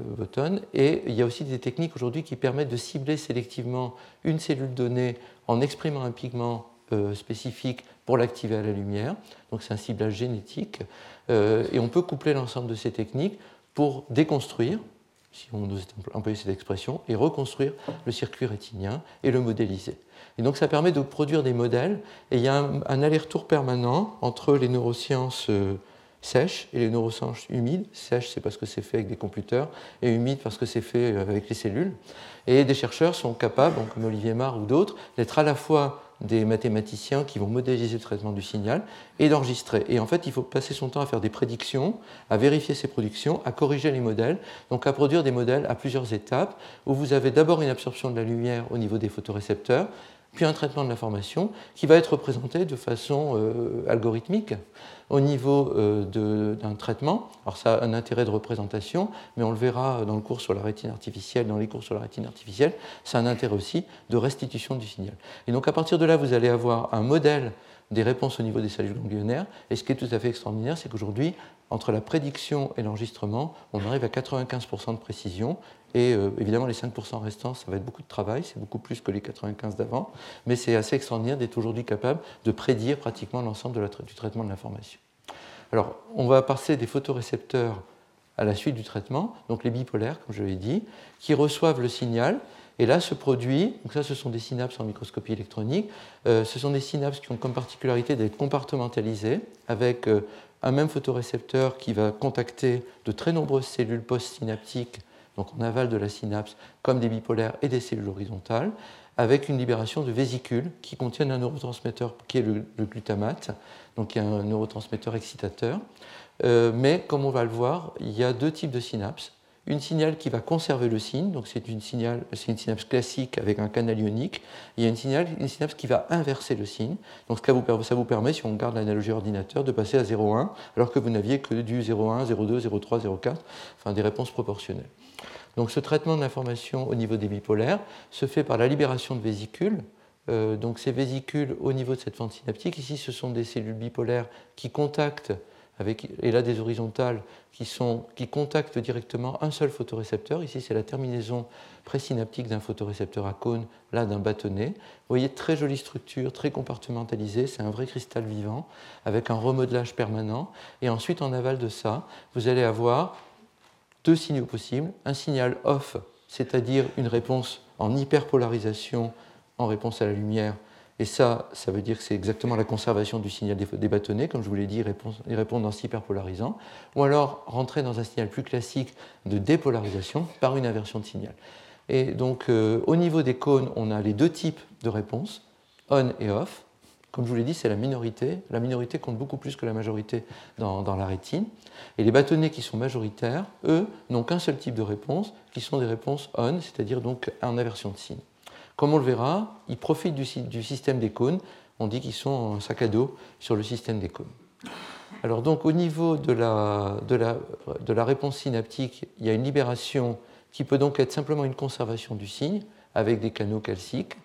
Et 0.73 1.03
il 1.07 1.13
y 1.13 1.21
a 1.21 1.25
aussi 1.25 1.43
des 1.43 1.59
techniques 1.59 1.95
aujourd'hui 1.95 2.23
qui 2.23 2.35
permettent 2.37 2.69
de 2.69 2.77
cibler 2.77 3.17
sélectivement 3.17 3.95
une 4.23 4.39
cellule 4.39 4.73
donnée 4.73 5.17
en 5.47 5.59
exprimant 5.59 6.03
un 6.03 6.11
pigment 6.11 6.65
euh, 6.93 7.13
spécifique 7.15 7.83
pour 8.05 8.17
l'activer 8.17 8.55
à 8.55 8.61
la 8.61 8.71
lumière. 8.71 9.15
Donc 9.51 9.61
c'est 9.61 9.73
un 9.73 9.77
ciblage 9.77 10.13
génétique. 10.13 10.79
Euh, 11.29 11.65
et 11.73 11.79
on 11.79 11.89
peut 11.89 12.01
coupler 12.01 12.33
l'ensemble 12.33 12.67
de 12.67 12.75
ces 12.75 12.91
techniques 12.91 13.37
pour 13.73 14.05
déconstruire, 14.09 14.79
si 15.33 15.47
on 15.51 15.69
ose 15.69 15.85
employer 16.13 16.37
cette 16.37 16.53
expression, 16.53 17.01
et 17.09 17.15
reconstruire 17.15 17.73
le 18.05 18.11
circuit 18.11 18.45
rétinien 18.45 19.01
et 19.23 19.31
le 19.31 19.41
modéliser. 19.41 19.97
Et 20.37 20.43
donc 20.43 20.55
ça 20.55 20.67
permet 20.69 20.93
de 20.93 21.01
produire 21.01 21.43
des 21.43 21.53
modèles, 21.53 21.99
et 22.31 22.37
il 22.37 22.43
y 22.43 22.47
a 22.47 22.57
un, 22.57 23.01
aller-retour 23.01 23.47
permanent 23.47 24.17
entre 24.21 24.55
les 24.55 24.69
neurosciences 24.69 25.49
sèches 26.23 26.67
et 26.73 26.79
les 26.79 26.89
neurosens 26.89 27.33
humides. 27.49 27.85
Sèches, 27.93 28.29
c'est 28.29 28.41
parce 28.41 28.57
que 28.57 28.65
c'est 28.65 28.81
fait 28.81 28.97
avec 28.97 29.09
des 29.09 29.15
computers, 29.15 29.67
et 30.01 30.09
humides 30.09 30.39
parce 30.39 30.57
que 30.57 30.65
c'est 30.65 30.81
fait 30.81 31.15
avec 31.17 31.47
les 31.49 31.55
cellules. 31.55 31.93
Et 32.47 32.63
des 32.63 32.73
chercheurs 32.73 33.13
sont 33.13 33.33
capables, 33.33 33.75
comme 33.93 34.05
Olivier 34.05 34.33
Marr 34.33 34.57
ou 34.57 34.65
d'autres, 34.65 34.95
d'être 35.17 35.37
à 35.37 35.43
la 35.43 35.53
fois 35.53 36.01
des 36.21 36.45
mathématiciens 36.45 37.23
qui 37.23 37.37
vont 37.37 37.47
modéliser 37.47 37.95
le 37.95 37.99
traitement 37.99 38.31
du 38.31 38.41
signal 38.41 38.83
et 39.19 39.27
d'enregistrer. 39.27 39.83
Et 39.89 39.99
en 39.99 40.07
fait, 40.07 40.25
il 40.25 40.31
faut 40.31 40.41
passer 40.41 40.73
son 40.73 40.87
temps 40.87 41.01
à 41.01 41.05
faire 41.05 41.19
des 41.19 41.29
prédictions, 41.29 41.95
à 42.29 42.37
vérifier 42.37 42.75
ces 42.75 42.87
prédictions, 42.87 43.41
à 43.45 43.51
corriger 43.51 43.91
les 43.91 43.99
modèles, 43.99 44.37
donc 44.69 44.87
à 44.87 44.93
produire 44.93 45.23
des 45.23 45.31
modèles 45.31 45.65
à 45.67 45.75
plusieurs 45.75 46.13
étapes, 46.13 46.57
où 46.85 46.93
vous 46.93 47.11
avez 47.13 47.31
d'abord 47.31 47.61
une 47.61 47.69
absorption 47.69 48.09
de 48.09 48.15
la 48.15 48.23
lumière 48.23 48.65
au 48.71 48.77
niveau 48.77 48.97
des 48.97 49.09
photorécepteurs, 49.09 49.87
puis 50.33 50.45
un 50.45 50.53
traitement 50.53 50.83
de 50.83 50.89
l'information 50.89 51.51
qui 51.75 51.85
va 51.85 51.95
être 51.95 52.13
représenté 52.13 52.65
de 52.65 52.75
façon 52.75 53.33
euh, 53.35 53.85
algorithmique 53.87 54.55
au 55.09 55.19
niveau 55.19 55.73
euh, 55.75 56.55
d'un 56.55 56.75
traitement. 56.75 57.29
Alors 57.45 57.57
ça 57.57 57.75
a 57.75 57.83
un 57.83 57.93
intérêt 57.93 58.25
de 58.25 58.29
représentation, 58.29 59.09
mais 59.37 59.43
on 59.43 59.51
le 59.51 59.57
verra 59.57 60.05
dans 60.05 60.15
le 60.15 60.21
cours 60.21 60.41
sur 60.41 60.53
la 60.53 60.61
rétine 60.61 60.89
artificielle, 60.89 61.47
dans 61.47 61.57
les 61.57 61.67
cours 61.67 61.83
sur 61.83 61.95
la 61.95 62.01
rétine 62.01 62.25
artificielle, 62.25 62.73
ça 63.03 63.17
a 63.17 63.21
un 63.21 63.25
intérêt 63.25 63.55
aussi 63.55 63.85
de 64.09 64.17
restitution 64.17 64.75
du 64.75 64.87
signal. 64.87 65.15
Et 65.47 65.51
donc 65.51 65.67
à 65.67 65.71
partir 65.71 65.97
de 65.97 66.05
là, 66.05 66.17
vous 66.17 66.33
allez 66.33 66.49
avoir 66.49 66.93
un 66.93 67.01
modèle 67.01 67.51
des 67.91 68.03
réponses 68.03 68.39
au 68.39 68.43
niveau 68.43 68.59
des 68.59 68.69
cellules 68.69 68.93
ganglionnaires. 68.93 69.45
Et 69.69 69.75
ce 69.75 69.83
qui 69.83 69.91
est 69.91 69.95
tout 69.95 70.07
à 70.11 70.19
fait 70.19 70.29
extraordinaire, 70.29 70.77
c'est 70.77 70.89
qu'aujourd'hui, 70.89 71.33
entre 71.69 71.91
la 71.91 72.01
prédiction 72.01 72.71
et 72.77 72.83
l'enregistrement, 72.83 73.55
on 73.71 73.85
arrive 73.85 74.03
à 74.03 74.07
95% 74.07 74.93
de 74.93 74.97
précision. 74.97 75.57
Et 75.93 76.13
euh, 76.13 76.31
évidemment, 76.39 76.65
les 76.65 76.73
5% 76.73 77.21
restants, 77.21 77.53
ça 77.53 77.65
va 77.69 77.77
être 77.77 77.85
beaucoup 77.85 78.01
de 78.01 78.07
travail, 78.07 78.43
c'est 78.43 78.59
beaucoup 78.59 78.79
plus 78.79 79.01
que 79.01 79.11
les 79.11 79.21
95 79.21 79.75
d'avant, 79.75 80.11
mais 80.45 80.55
c'est 80.55 80.75
assez 80.75 80.95
extraordinaire 80.95 81.37
d'être 81.37 81.57
aujourd'hui 81.57 81.85
capable 81.85 82.19
de 82.45 82.51
prédire 82.51 82.97
pratiquement 82.97 83.41
l'ensemble 83.41 83.79
du 84.05 84.13
traitement 84.15 84.43
de 84.43 84.49
l'information. 84.49 84.99
Alors, 85.71 85.95
on 86.15 86.27
va 86.27 86.41
passer 86.41 86.77
des 86.77 86.87
photorécepteurs 86.87 87.81
à 88.37 88.43
la 88.43 88.55
suite 88.55 88.75
du 88.75 88.83
traitement, 88.83 89.35
donc 89.49 89.63
les 89.63 89.69
bipolaires, 89.69 90.19
comme 90.25 90.35
je 90.35 90.43
l'ai 90.43 90.55
dit, 90.55 90.83
qui 91.19 91.33
reçoivent 91.33 91.81
le 91.81 91.89
signal. 91.89 92.39
Et 92.79 92.87
là 92.87 92.99
se 92.99 93.13
produit, 93.13 93.75
donc 93.83 93.93
ça 93.93 94.01
ce 94.01 94.15
sont 94.15 94.31
des 94.31 94.39
synapses 94.39 94.79
en 94.79 94.83
microscopie 94.83 95.33
électronique, 95.33 95.89
euh, 96.25 96.43
ce 96.43 96.57
sont 96.57 96.71
des 96.71 96.79
synapses 96.79 97.19
qui 97.19 97.31
ont 97.31 97.37
comme 97.37 97.53
particularité 97.53 98.15
d'être 98.15 98.35
compartimentalisées, 98.35 99.41
avec 99.67 100.07
euh, 100.07 100.21
un 100.63 100.71
même 100.71 100.89
photorécepteur 100.89 101.77
qui 101.77 101.93
va 101.93 102.11
contacter 102.11 102.83
de 103.05 103.11
très 103.11 103.31
nombreuses 103.31 103.67
cellules 103.67 104.01
postsynaptiques 104.01 104.99
donc 105.37 105.47
en 105.57 105.61
aval 105.61 105.89
de 105.89 105.97
la 105.97 106.09
synapse, 106.09 106.55
comme 106.81 106.99
des 106.99 107.09
bipolaires 107.09 107.55
et 107.61 107.67
des 107.67 107.79
cellules 107.79 108.07
horizontales, 108.07 108.71
avec 109.17 109.49
une 109.49 109.57
libération 109.57 110.01
de 110.03 110.11
vésicules 110.11 110.71
qui 110.81 110.95
contiennent 110.95 111.31
un 111.31 111.37
neurotransmetteur 111.37 112.15
qui 112.27 112.39
est 112.39 112.41
le, 112.41 112.65
glutamate, 112.85 113.51
donc 113.95 114.09
qui 114.09 114.19
est 114.19 114.21
un 114.21 114.43
neurotransmetteur 114.43 115.15
excitateur. 115.15 115.79
Euh, 116.43 116.71
mais 116.73 117.03
comme 117.07 117.25
on 117.25 117.29
va 117.29 117.43
le 117.43 117.49
voir, 117.49 117.93
il 117.99 118.11
y 118.11 118.23
a 118.23 118.33
deux 118.33 118.51
types 118.51 118.71
de 118.71 118.79
synapses. 118.79 119.33
Une 119.65 119.79
signal 119.79 120.17
qui 120.17 120.29
va 120.29 120.41
conserver 120.41 120.89
le 120.89 120.99
signe, 120.99 121.31
donc 121.31 121.47
c'est 121.47 121.69
une, 121.69 121.79
synapse 121.79 122.83
classique 122.83 123.37
avec 123.37 123.59
un 123.59 123.69
canal 123.69 123.97
ionique. 123.97 124.41
Il 124.75 124.83
y 124.83 124.87
a 124.87 124.89
une 124.89 124.97
synapse 125.47 125.75
qui 125.75 125.87
va 125.87 126.05
inverser 126.09 126.55
le 126.55 126.65
signe. 126.65 126.97
Donc 127.29 127.39
ça 127.45 127.53
vous 127.95 128.03
permet, 128.03 128.33
si 128.33 128.45
on 128.45 128.55
garde 128.55 128.75
l'analogie 128.75 129.11
ordinateur, 129.11 129.63
de 129.63 129.71
passer 129.71 129.97
à 129.97 130.03
0,1 130.03 130.49
alors 130.75 130.91
que 130.91 130.99
vous 130.99 131.09
n'aviez 131.09 131.39
que 131.39 131.55
du 131.55 131.81
0,1, 131.81 132.25
0,2, 132.27 132.59
0,3, 132.67 133.05
0,4, 133.05 133.35
enfin 133.79 133.93
des 133.93 134.01
réponses 134.01 134.31
proportionnelles. 134.31 134.89
Donc 135.55 135.71
ce 135.71 135.79
traitement 135.79 136.17
de 136.17 136.21
l'information 136.21 136.89
au 136.89 136.95
niveau 136.95 137.15
des 137.15 137.29
bipolaires 137.29 137.79
se 138.11 138.25
fait 138.25 138.43
par 138.43 138.57
la 138.57 138.67
libération 138.67 139.15
de 139.15 139.21
vésicules. 139.21 139.81
Euh, 140.29 140.57
donc 140.57 140.77
ces 140.79 140.91
vésicules 140.91 141.55
au 141.61 141.71
niveau 141.71 141.95
de 141.95 141.99
cette 141.99 142.17
fente 142.17 142.33
synaptique, 142.33 142.77
ici 142.77 142.97
ce 142.97 143.13
sont 143.13 143.29
des 143.29 143.45
cellules 143.45 143.73
bipolaires 143.73 144.27
qui 144.55 144.69
contactent 144.69 145.33
et 146.21 146.31
là 146.31 146.41
des 146.41 146.59
horizontales 146.59 147.21
qui, 147.51 147.69
qui 148.15 148.27
contactent 148.27 148.77
directement 148.77 149.41
un 149.43 149.51
seul 149.51 149.69
photorécepteur. 149.69 150.43
Ici, 150.43 150.61
c'est 150.61 150.73
la 150.73 150.83
terminaison 150.83 151.45
présynaptique 151.83 152.47
d'un 152.47 152.59
photorécepteur 152.59 153.25
à 153.25 153.33
cône, 153.33 153.65
là 153.91 154.05
d'un 154.05 154.19
bâtonnet. 154.19 154.67
Vous 154.67 155.09
voyez, 155.09 155.29
très 155.29 155.57
jolie 155.57 155.77
structure, 155.77 156.31
très 156.31 156.51
compartimentalisée, 156.51 157.47
c'est 157.47 157.63
un 157.63 157.71
vrai 157.71 157.85
cristal 157.85 158.23
vivant, 158.23 158.67
avec 159.05 159.29
un 159.29 159.35
remodelage 159.35 159.95
permanent. 159.95 160.51
Et 160.81 160.89
ensuite, 160.89 161.21
en 161.21 161.33
aval 161.33 161.57
de 161.57 161.69
ça, 161.69 162.07
vous 162.35 162.47
allez 162.47 162.63
avoir 162.63 163.17
deux 164.03 164.15
signaux 164.15 164.45
possibles. 164.45 164.91
Un 165.05 165.13
signal 165.13 165.57
off, 165.63 165.97
c'est-à-dire 166.27 166.85
une 166.97 167.07
réponse 167.07 167.61
en 167.79 167.95
hyperpolarisation 167.95 169.11
en 169.57 169.67
réponse 169.67 170.01
à 170.01 170.05
la 170.05 170.13
lumière. 170.13 170.55
Et 171.03 171.05
ça, 171.05 171.49
ça 171.51 171.69
veut 171.73 171.81
dire 171.81 171.97
que 171.97 172.03
c'est 172.03 172.15
exactement 172.15 172.55
la 172.55 172.63
conservation 172.63 173.19
du 173.19 173.29
signal 173.29 173.57
des 173.57 173.87
bâtonnets, 173.89 174.29
comme 174.29 174.41
je 174.41 174.47
vous 174.47 174.55
l'ai 174.55 174.67
dit, 174.67 174.81
ils 175.27 175.35
répondent 175.35 175.65
en 175.65 175.71
s'hyperpolarisant. 175.71 176.57
Ou 176.95 177.03
alors 177.03 177.43
rentrer 177.45 177.83
dans 177.83 177.99
un 177.99 178.05
signal 178.05 178.29
plus 178.29 178.41
classique 178.41 178.93
de 179.25 179.37
dépolarisation 179.37 180.25
par 180.39 180.55
une 180.55 180.65
inversion 180.65 180.99
de 180.99 181.05
signal. 181.05 181.33
Et 181.89 182.13
donc, 182.13 182.45
euh, 182.47 182.79
au 182.87 182.95
niveau 182.95 183.21
des 183.21 183.33
cônes, 183.33 183.69
on 183.75 183.91
a 183.91 183.99
les 183.99 184.13
deux 184.13 184.29
types 184.29 184.61
de 184.81 184.87
réponses, 184.87 185.41
on 185.89 186.13
et 186.21 186.29
off. 186.29 186.63
Comme 187.11 187.25
je 187.25 187.29
vous 187.31 187.35
l'ai 187.35 187.43
dit, 187.43 187.53
c'est 187.53 187.67
la 187.67 187.75
minorité. 187.75 188.37
La 188.49 188.61
minorité 188.61 188.97
compte 188.97 189.17
beaucoup 189.17 189.35
plus 189.35 189.57
que 189.57 189.65
la 189.65 189.73
majorité 189.73 190.23
dans, 190.57 190.95
la 190.95 191.05
rétine. 191.05 191.43
Et 191.97 192.05
les 192.05 192.11
bâtonnets 192.13 192.49
qui 192.49 192.61
sont 192.61 192.77
majoritaires, 192.77 193.43
eux, 193.65 193.87
n'ont 194.09 194.23
qu'un 194.23 194.39
seul 194.39 194.55
type 194.55 194.75
de 194.75 194.81
réponse, 194.81 195.33
qui 195.51 195.59
sont 195.59 195.79
des 195.79 195.85
réponses 195.85 196.29
on, 196.35 196.61
c'est-à-dire 196.61 197.01
donc 197.01 197.29
en 197.41 197.57
aversion 197.57 197.89
de 197.89 197.97
signe. 197.97 198.19
Comme 198.75 198.93
on 198.93 198.97
le 198.97 199.03
verra, 199.03 199.59
ils 199.67 199.77
profitent 199.77 200.15
du, 200.15 200.63
système 200.63 200.99
des 200.99 201.11
cônes. 201.11 201.39
On 201.79 201.87
dit 201.87 202.01
qu'ils 202.01 202.13
sont 202.13 202.29
en 202.29 202.59
sac 202.59 202.81
à 202.81 202.87
dos 202.87 203.15
sur 203.39 203.55
le 203.55 203.63
système 203.63 203.99
des 203.99 204.09
cônes. 204.09 204.27
Alors 205.23 205.41
donc 205.41 205.65
au 205.65 205.71
niveau 205.71 206.17
de 206.17 206.33
la, 206.33 208.03
réponse 208.03 208.37
synaptique, 208.37 209.05
il 209.19 209.25
y 209.25 209.29
a 209.29 209.33
une 209.33 209.43
libération 209.43 210.17
qui 210.51 210.63
peut 210.63 210.77
donc 210.77 210.99
être 210.99 211.11
simplement 211.11 211.45
une 211.45 211.55
conservation 211.55 212.15
du 212.15 212.27
signe 212.27 212.61
avec 212.93 213.19
des 213.19 213.31
canaux 213.31 213.59
calciques 213.59 214.17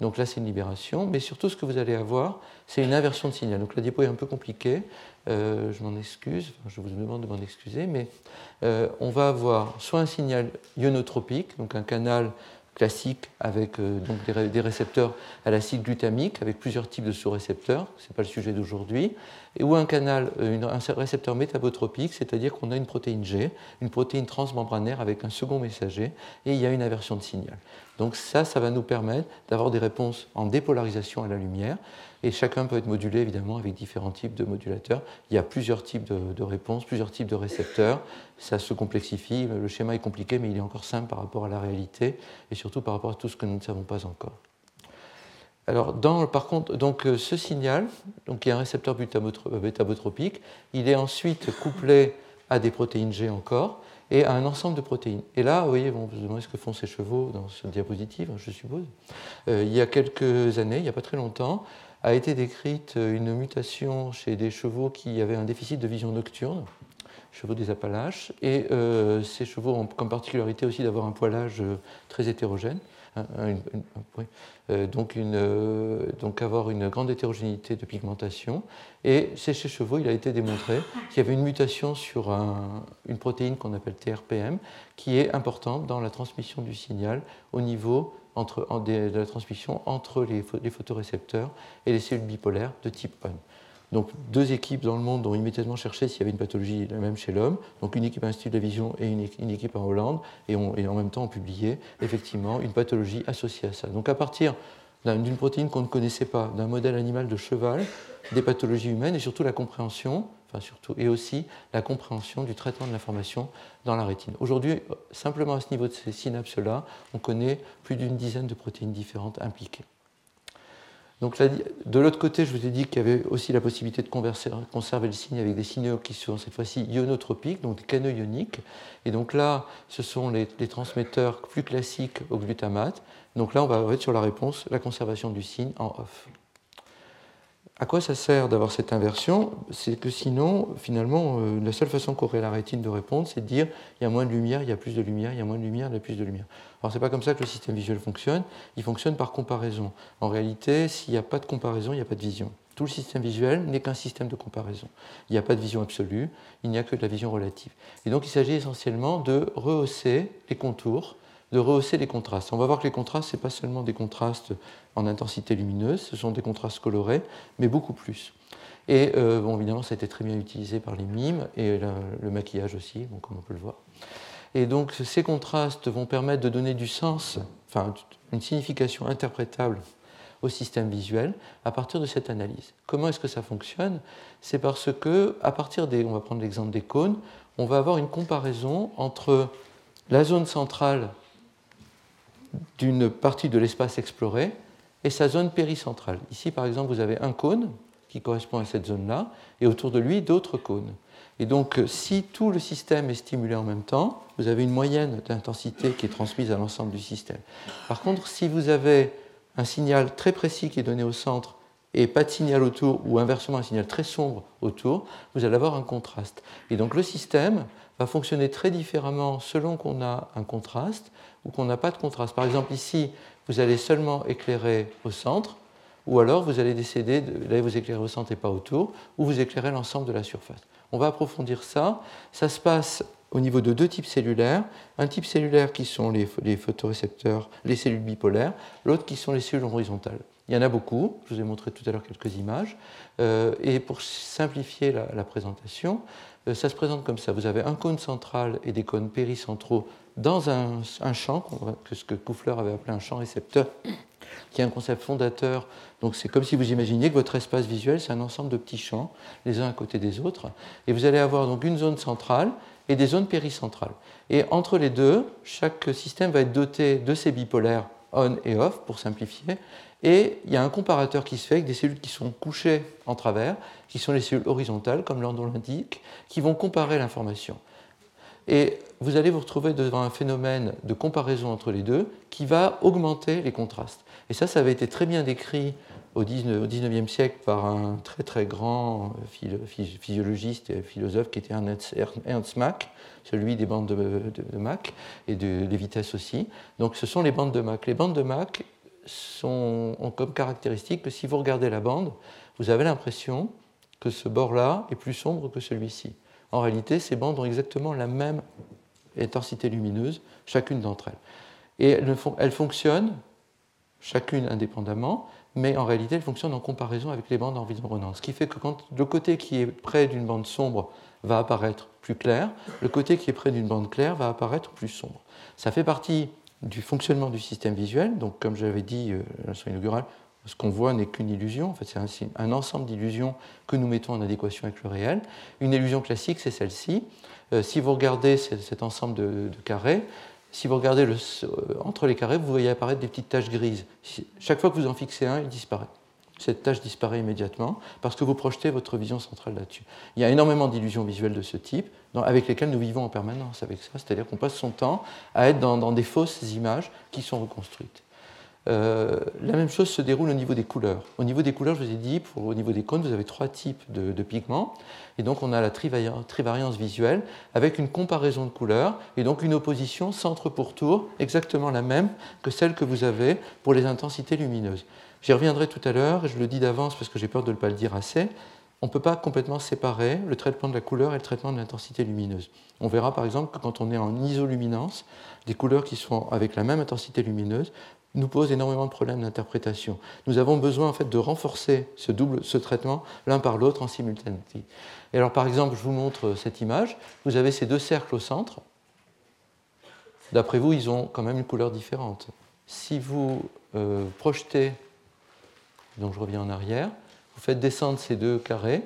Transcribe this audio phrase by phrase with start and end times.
[0.00, 1.06] donc là, c'est une libération.
[1.06, 3.60] Mais surtout, ce que vous allez avoir, c'est une inversion de signal.
[3.60, 4.82] Donc la diapo est un peu compliquée.
[5.28, 6.52] Euh, je m'en excuse.
[6.66, 7.86] je vous demande de m'en excuser.
[7.86, 8.08] Mais
[8.62, 12.32] euh, on va avoir soit un signal ionotropique, donc un canal
[12.80, 15.14] classique avec euh, donc des, récepteurs
[15.44, 19.12] à l'acide glutamique avec plusieurs types de sous-récepteurs, ce n'est pas le sujet d'aujourd'hui,
[19.60, 23.50] ou un canal, un récepteur métabotropique, c'est-à-dire qu'on a une protéine G,
[23.82, 26.12] une protéine transmembranaire avec un second messager,
[26.46, 27.58] et il y a une inversion de signal.
[27.98, 31.76] Donc ça, ça va nous permettre d'avoir des réponses en dépolarisation à la lumière.
[32.22, 35.02] Et chacun peut être modulé évidemment avec différents types de modulateurs.
[35.30, 38.02] Il y a plusieurs types de, réponses, plusieurs types de récepteurs.
[38.36, 39.46] Ça se complexifie.
[39.46, 42.18] Le schéma est compliqué, mais il est encore simple par rapport à la réalité
[42.50, 44.38] et surtout par rapport à tout ce que nous ne savons pas encore.
[45.66, 45.94] Alors,
[46.30, 47.86] par contre, donc, euh, ce signal,
[48.26, 52.14] donc, qui est un récepteur bêta-botropique, il est ensuite couplé
[52.48, 53.80] à des protéines G encore
[54.10, 55.22] et à un ensemble de protéines.
[55.36, 58.30] Et là, vous voyez, bon, vous demandez ce que font ces chevaux dans cette diapositive,
[58.36, 58.84] je suppose.
[59.48, 61.64] Euh, il y a quelques années, il n'y a pas très longtemps,
[62.02, 66.64] a été décrite une mutation chez des chevaux qui avaient un déficit de vision nocturne,
[67.32, 71.62] chevaux des Appalaches, et euh, ces chevaux ont comme particularité aussi d'avoir un poilage
[72.08, 72.78] très hétérogène.
[74.70, 78.62] Euh, donc, une, euh, donc, avoir une grande hétérogénéité de pigmentation.
[79.04, 82.30] Et chez ces chevaux, il a été démontré qu'il y avait une mutation sur
[83.08, 84.58] une protéine qu'on appelle TRPM,
[84.96, 90.44] qui est importante dans la transmission du signal au niveau de la transmission entre les,
[90.62, 91.50] les photorécepteurs
[91.86, 93.30] et les cellules bipolaires de type 1.
[93.92, 96.98] Donc deux équipes dans le monde ont immédiatement cherché s'il y avait une pathologie la
[96.98, 97.56] même chez l'homme.
[97.80, 100.20] Donc une équipe à l'Institut de la Vision et une, équipe en Hollande.
[100.48, 103.88] Et, en même temps ont publié effectivement une pathologie associée à ça.
[103.88, 104.54] Donc à partir
[105.04, 107.84] d'une protéine qu'on ne connaissait pas, d'un modèle animal de cheval,
[108.32, 110.26] des pathologies humaines et surtout la compréhension
[110.96, 113.48] et aussi la compréhension du traitement de l'information
[113.84, 114.34] dans la rétine.
[114.40, 116.84] Aujourd'hui, simplement à ce niveau de ces synapses-là,
[117.14, 119.84] on connaît plus d'une dizaine de protéines différentes impliquées.
[121.20, 124.08] Donc de l'autre côté, je vous ai dit qu'il y avait aussi la possibilité de
[124.08, 128.60] conserver le signe avec des signaux qui sont cette fois-ci ionotropiques, donc canaux ioniques.
[129.04, 133.02] Et donc là, ce sont les, transmetteurs plus classiques au glutamate.
[133.36, 136.26] Donc là, on va être sur la réponse, la conservation du signe en off.
[137.82, 139.52] À quoi ça sert d'avoir cette inversion?
[139.70, 143.46] C'est que sinon, finalement, euh, la seule façon qu'aurait la rétine de répondre, c'est de
[143.46, 145.40] dire il y a moins de lumière, il y a plus de lumière, il y
[145.40, 146.44] a moins de lumière, il y a plus de lumière.
[146.82, 148.42] Alors, ce n'est pas comme ça que le système visuel fonctionne.
[148.76, 149.92] Il fonctionne par comparaison.
[150.20, 152.52] En réalité, s'il n'y a pas de comparaison, il n'y a pas de vision.
[152.74, 154.88] Tout le système visuel n'est qu'un système de comparaison.
[155.30, 156.28] Il n'y a pas de vision absolue,
[156.64, 157.72] il n'y a que de la vision relative.
[158.04, 161.16] Et donc, il s'agit essentiellement de rehausser les contours
[161.52, 162.52] de rehausser les contrastes.
[162.52, 164.52] On va voir que les contrastes, ce n'est pas seulement des contrastes
[164.94, 167.22] en intensité lumineuse, ce sont des contrastes colorés,
[167.58, 168.32] mais beaucoup plus.
[168.88, 172.30] Et euh, bon, évidemment, ça a été très bien utilisé par les mimes et le,
[172.30, 173.74] maquillage aussi, comme on peut le voir.
[174.54, 177.94] Et donc, ces contrastes vont permettre de donner du sens, enfin,
[178.32, 179.80] une signification interprétable
[180.42, 181.34] au système visuel
[181.64, 182.72] à partir de cette analyse.
[182.86, 184.00] Comment est-ce que ça fonctionne?
[184.40, 187.16] C'est parce que, à partir des, on va prendre l'exemple des cônes,
[187.58, 189.48] on va avoir une comparaison entre
[190.08, 191.10] la zone centrale
[192.78, 194.52] d'une partie de l'espace exploré
[195.04, 196.18] et sa zone péricentrale.
[196.30, 197.70] Ici, par exemple, vous avez un cône
[198.10, 200.92] qui correspond à cette zone-là, et autour de lui, d'autres cônes.
[201.38, 205.22] Et donc, si tout le système est stimulé en même temps, vous avez une moyenne
[205.26, 207.38] d'intensité qui est transmise à l'ensemble du système.
[207.88, 209.12] Par contre, si vous avez
[209.56, 211.54] un signal très précis qui est donné au centre
[211.94, 215.76] et pas de signal autour, ou inversement un signal très sombre autour, vous allez avoir
[215.76, 216.42] un contraste.
[216.70, 217.64] Et donc le système
[217.98, 221.10] va fonctionner très différemment selon qu'on a un contraste
[221.44, 222.34] ou qu'on n'a pas de contraste.
[222.34, 223.10] Par exemple, ici,
[223.48, 225.56] vous allez seulement éclairer au centre,
[226.06, 229.40] ou alors vous allez décider de vous éclairer au centre et pas autour, ou vous
[229.40, 230.60] éclairez l'ensemble de la surface.
[230.92, 232.00] On va approfondir ça.
[232.32, 234.64] Ça se passe au niveau de deux types cellulaires.
[234.98, 238.52] Un type cellulaire qui sont les, photorécepteurs, les cellules bipolaires,
[238.84, 240.18] l'autre qui sont les cellules horizontales.
[240.48, 242.76] Il y en a beaucoup, je vous ai montré tout à l'heure quelques images.
[243.20, 246.00] Euh, et pour simplifier la, présentation,
[246.48, 247.30] euh, ça se présente comme ça.
[247.30, 251.44] Vous avez un cône central et des cônes péricentraux dans un, champ,
[251.84, 253.66] que ce que Koufler avait appelé un champ récepteur,
[254.50, 255.66] qui est un concept fondateur.
[256.00, 258.78] Donc c'est comme si vous imaginiez que votre espace visuel, c'est un ensemble de petits
[258.78, 259.12] champs,
[259.46, 260.50] les uns à côté des autres.
[260.86, 262.50] Et vous allez avoir donc une zone centrale
[262.88, 263.92] et des zones péricentrales.
[264.30, 268.80] Et entre les deux, chaque système va être doté de ces bipolaires on et off,
[268.86, 269.56] pour simplifier.
[270.02, 272.82] Et il y a un comparateur qui se fait avec des cellules qui sont couchées
[273.06, 273.56] en travers,
[273.88, 277.58] qui sont les cellules horizontales, comme nom l'indique, qui vont comparer l'information.
[278.50, 282.80] Et vous allez vous retrouver devant un phénomène de comparaison entre les deux qui va
[282.82, 284.04] augmenter les contrastes.
[284.28, 285.72] Et ça, ça avait été très bien décrit
[286.16, 289.14] au 19e siècle par un très très grand
[290.00, 292.90] physiologiste et philosophe qui était Ernst Mach,
[293.22, 294.92] celui des bandes de, Mach
[295.28, 296.48] et de, des vitesses aussi.
[296.80, 297.86] Donc ce sont les bandes de Mach.
[297.86, 298.64] Les bandes de Mach
[299.06, 302.12] sont, ont comme caractéristique que si vous regardez la bande,
[302.58, 303.48] vous avez l'impression
[304.00, 306.14] que ce bord-là est plus sombre que celui-ci.
[306.52, 308.42] En réalité, ces bandes ont exactement la même
[309.18, 311.18] intensité lumineuse, chacune d'entre elles.
[311.78, 311.90] Et
[312.38, 313.16] elles, fonctionnent
[314.00, 318.16] chacune indépendamment, mais en réalité, elles fonctionnent en comparaison avec les bandes environnantes.
[318.16, 320.90] Ce qui fait que quand le côté qui est près d'une bande sombre
[321.22, 322.50] va apparaître plus clair,
[322.82, 325.20] le côté qui est près d'une bande claire va apparaître plus sombre.
[325.56, 326.28] Ça fait partie
[326.62, 328.18] du fonctionnement du système visuel.
[328.18, 330.04] Donc, comme j'avais dit euh, à l'instant inaugural,
[330.46, 331.74] ce qu'on voit n'est qu'une illusion.
[331.82, 331.98] C'est
[332.36, 333.34] un, ensemble d'illusions
[333.66, 335.20] que nous mettons en adéquation avec le réel.
[335.60, 337.04] Une illusion classique, c'est celle-ci.
[337.52, 340.02] Euh, si vous regardez cet ensemble de, carrés,
[340.50, 341.46] si vous regardez euh,
[341.80, 343.84] entre les carrés, vous voyez apparaître des petites taches grises.
[344.38, 345.88] chaque fois que vous en fixez un, il disparaît.
[346.38, 349.84] Cette tache disparaît immédiatement parce que vous projetez votre vision centrale là-dessus.
[350.16, 353.62] Il y a énormément d'illusions visuelles de ce type avec lesquelles nous vivons en permanence
[353.62, 357.40] avec ça, c'est-à-dire qu'on passe son temps à être dans des fausses images qui sont
[357.40, 358.02] reconstruites.
[358.68, 361.02] Euh, la même chose se déroule au niveau des couleurs.
[361.16, 363.24] Au niveau des couleurs, je vous ai dit, pour, au niveau des cônes, vous avez
[363.24, 364.74] trois types de, pigments.
[365.18, 367.22] Et donc, on a la trivariance visuelle
[367.54, 372.10] avec une comparaison de couleurs et donc une opposition centre pour tour, exactement la même
[372.42, 374.84] que celle que vous avez pour les intensités lumineuses.
[375.22, 377.56] J'y reviendrai tout à l'heure, je le dis d'avance parce que j'ai peur de ne
[377.56, 378.28] pas le dire assez.
[378.82, 381.58] On ne peut pas complètement séparer le traitement de la couleur et le traitement de
[381.58, 382.48] l'intensité lumineuse.
[382.80, 385.04] On verra par exemple que quand on est en isoluminance,
[385.46, 387.72] des couleurs qui sont avec la même intensité lumineuse
[388.14, 389.98] nous pose énormément de problèmes d'interprétation.
[390.26, 394.62] Nous avons besoin en fait de renforcer ce double, traitement l'un par l'autre en simultanéité.
[395.12, 396.96] Et alors par exemple, je vous montre cette image.
[397.24, 398.60] Vous avez ces deux cercles au centre.
[400.32, 402.28] D'après vous, ils ont quand même une couleur différente.
[402.66, 403.42] Si vous
[403.74, 404.72] euh, projetez,
[405.98, 406.88] donc je reviens en arrière,
[407.34, 408.82] vous faites descendre ces deux carrés,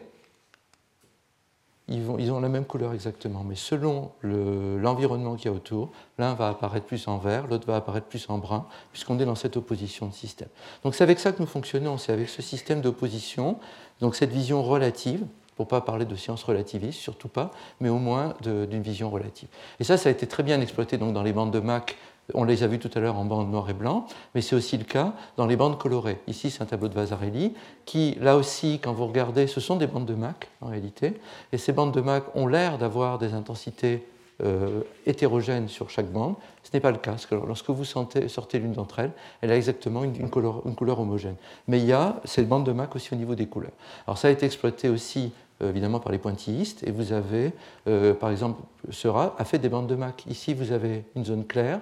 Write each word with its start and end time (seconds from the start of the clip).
ils, 1.88 2.32
ont 2.32 2.40
la 2.40 2.48
même 2.48 2.64
couleur 2.64 2.94
exactement, 2.94 3.44
mais 3.44 3.56
selon 3.56 4.12
l'environnement 4.22 5.34
qu'il 5.34 5.50
y 5.50 5.54
a 5.54 5.56
autour, 5.56 5.90
l'un 6.18 6.34
va 6.34 6.48
apparaître 6.48 6.86
plus 6.86 7.08
en 7.08 7.18
vert, 7.18 7.46
l'autre 7.46 7.66
va 7.66 7.76
apparaître 7.76 8.06
plus 8.06 8.26
en 8.30 8.38
brun, 8.38 8.66
puisqu'on 8.90 9.18
est 9.18 9.26
dans 9.26 9.34
cette 9.34 9.56
opposition 9.58 10.06
de 10.06 10.14
système. 10.14 10.48
Donc 10.82 10.94
c'est 10.94 11.04
avec 11.04 11.18
ça 11.18 11.32
que 11.32 11.40
nous 11.40 11.46
fonctionnons, 11.46 11.98
c'est 11.98 12.12
avec 12.12 12.30
ce 12.30 12.40
système 12.40 12.80
d'opposition, 12.80 13.58
donc 14.00 14.16
cette 14.16 14.30
vision 14.30 14.62
relative, 14.62 15.26
pour 15.56 15.66
ne 15.66 15.70
pas 15.70 15.82
parler 15.82 16.04
de 16.04 16.16
science 16.16 16.42
relativiste, 16.42 16.98
surtout 16.98 17.28
pas, 17.28 17.50
mais 17.80 17.90
au 17.90 17.98
moins 17.98 18.34
d'une 18.40 18.82
vision 18.82 19.10
relative. 19.10 19.48
Et 19.78 19.84
ça, 19.84 19.96
ça 19.96 20.08
a 20.08 20.12
été 20.12 20.26
très 20.26 20.42
bien 20.42 20.60
exploité 20.60 20.96
dans 20.96 21.22
les 21.22 21.32
bandes 21.32 21.52
de 21.52 21.60
Mach 21.60 21.94
on 22.32 22.44
les 22.44 22.62
a 22.62 22.66
vus 22.66 22.78
tout 22.78 22.90
à 22.94 23.00
l'heure 23.00 23.16
en 23.16 23.24
bande 23.24 23.50
noir 23.50 23.68
et 23.68 23.74
blanc, 23.74 24.06
mais 24.34 24.40
c'est 24.40 24.56
aussi 24.56 24.78
le 24.78 24.84
cas 24.84 25.12
dans 25.36 25.46
les 25.46 25.56
bandes 25.56 25.78
colorées. 25.78 26.20
Ici, 26.26 26.50
c'est 26.50 26.62
un 26.62 26.66
tableau 26.66 26.88
de 26.88 26.94
Vasarely 26.94 27.52
qui, 27.84 28.16
là 28.20 28.36
aussi, 28.36 28.78
quand 28.82 28.92
vous 28.92 29.06
regardez, 29.06 29.46
ce 29.46 29.60
sont 29.60 29.76
des 29.76 29.86
bandes 29.86 30.06
de 30.06 30.14
Mach 30.14 30.36
en 30.60 30.68
réalité, 30.68 31.20
et 31.52 31.58
ces 31.58 31.72
bandes 31.72 31.92
de 31.92 32.00
Mach 32.00 32.22
ont 32.34 32.46
l'air 32.46 32.78
d'avoir 32.78 33.18
des 33.18 33.34
intensités 33.34 34.06
euh, 34.42 34.80
hétérogènes 35.06 35.68
sur 35.68 35.90
chaque 35.90 36.10
bande. 36.10 36.34
Ce 36.64 36.70
n'est 36.74 36.80
pas 36.80 36.90
le 36.90 36.96
cas, 36.96 37.12
parce 37.12 37.26
que 37.26 37.36
lorsque 37.36 37.70
vous 37.70 37.84
sortez 37.84 38.58
l'une 38.58 38.72
d'entre 38.72 38.98
elles, 38.98 39.12
elle 39.42 39.52
a 39.52 39.56
exactement 39.56 40.02
une, 40.02 40.28
couleur, 40.28 40.98
homogène. 40.98 41.36
Mais 41.68 41.78
il 41.78 41.84
y 41.84 41.92
a 41.92 42.20
cette 42.24 42.48
bande 42.48 42.66
de 42.66 42.72
Mach 42.72 42.96
aussi 42.96 43.12
au 43.12 43.16
niveau 43.16 43.36
des 43.36 43.46
couleurs. 43.46 43.70
Alors 44.08 44.18
ça 44.18 44.26
a 44.28 44.30
été 44.32 44.44
exploité 44.44 44.88
aussi 44.88 45.30
euh, 45.62 45.70
évidemment 45.70 46.00
par 46.00 46.10
les 46.10 46.18
pointillistes, 46.18 46.82
et 46.84 46.90
vous 46.90 47.12
avez, 47.12 47.52
euh, 47.86 48.12
par 48.12 48.30
exemple, 48.30 48.60
Seurat 48.90 49.36
a 49.38 49.44
fait 49.44 49.58
des 49.58 49.68
bandes 49.68 49.86
de 49.86 49.94
Mach. 49.94 50.26
Ici, 50.28 50.52
vous 50.52 50.72
avez 50.72 51.04
une 51.14 51.24
zone 51.24 51.44
claire, 51.44 51.80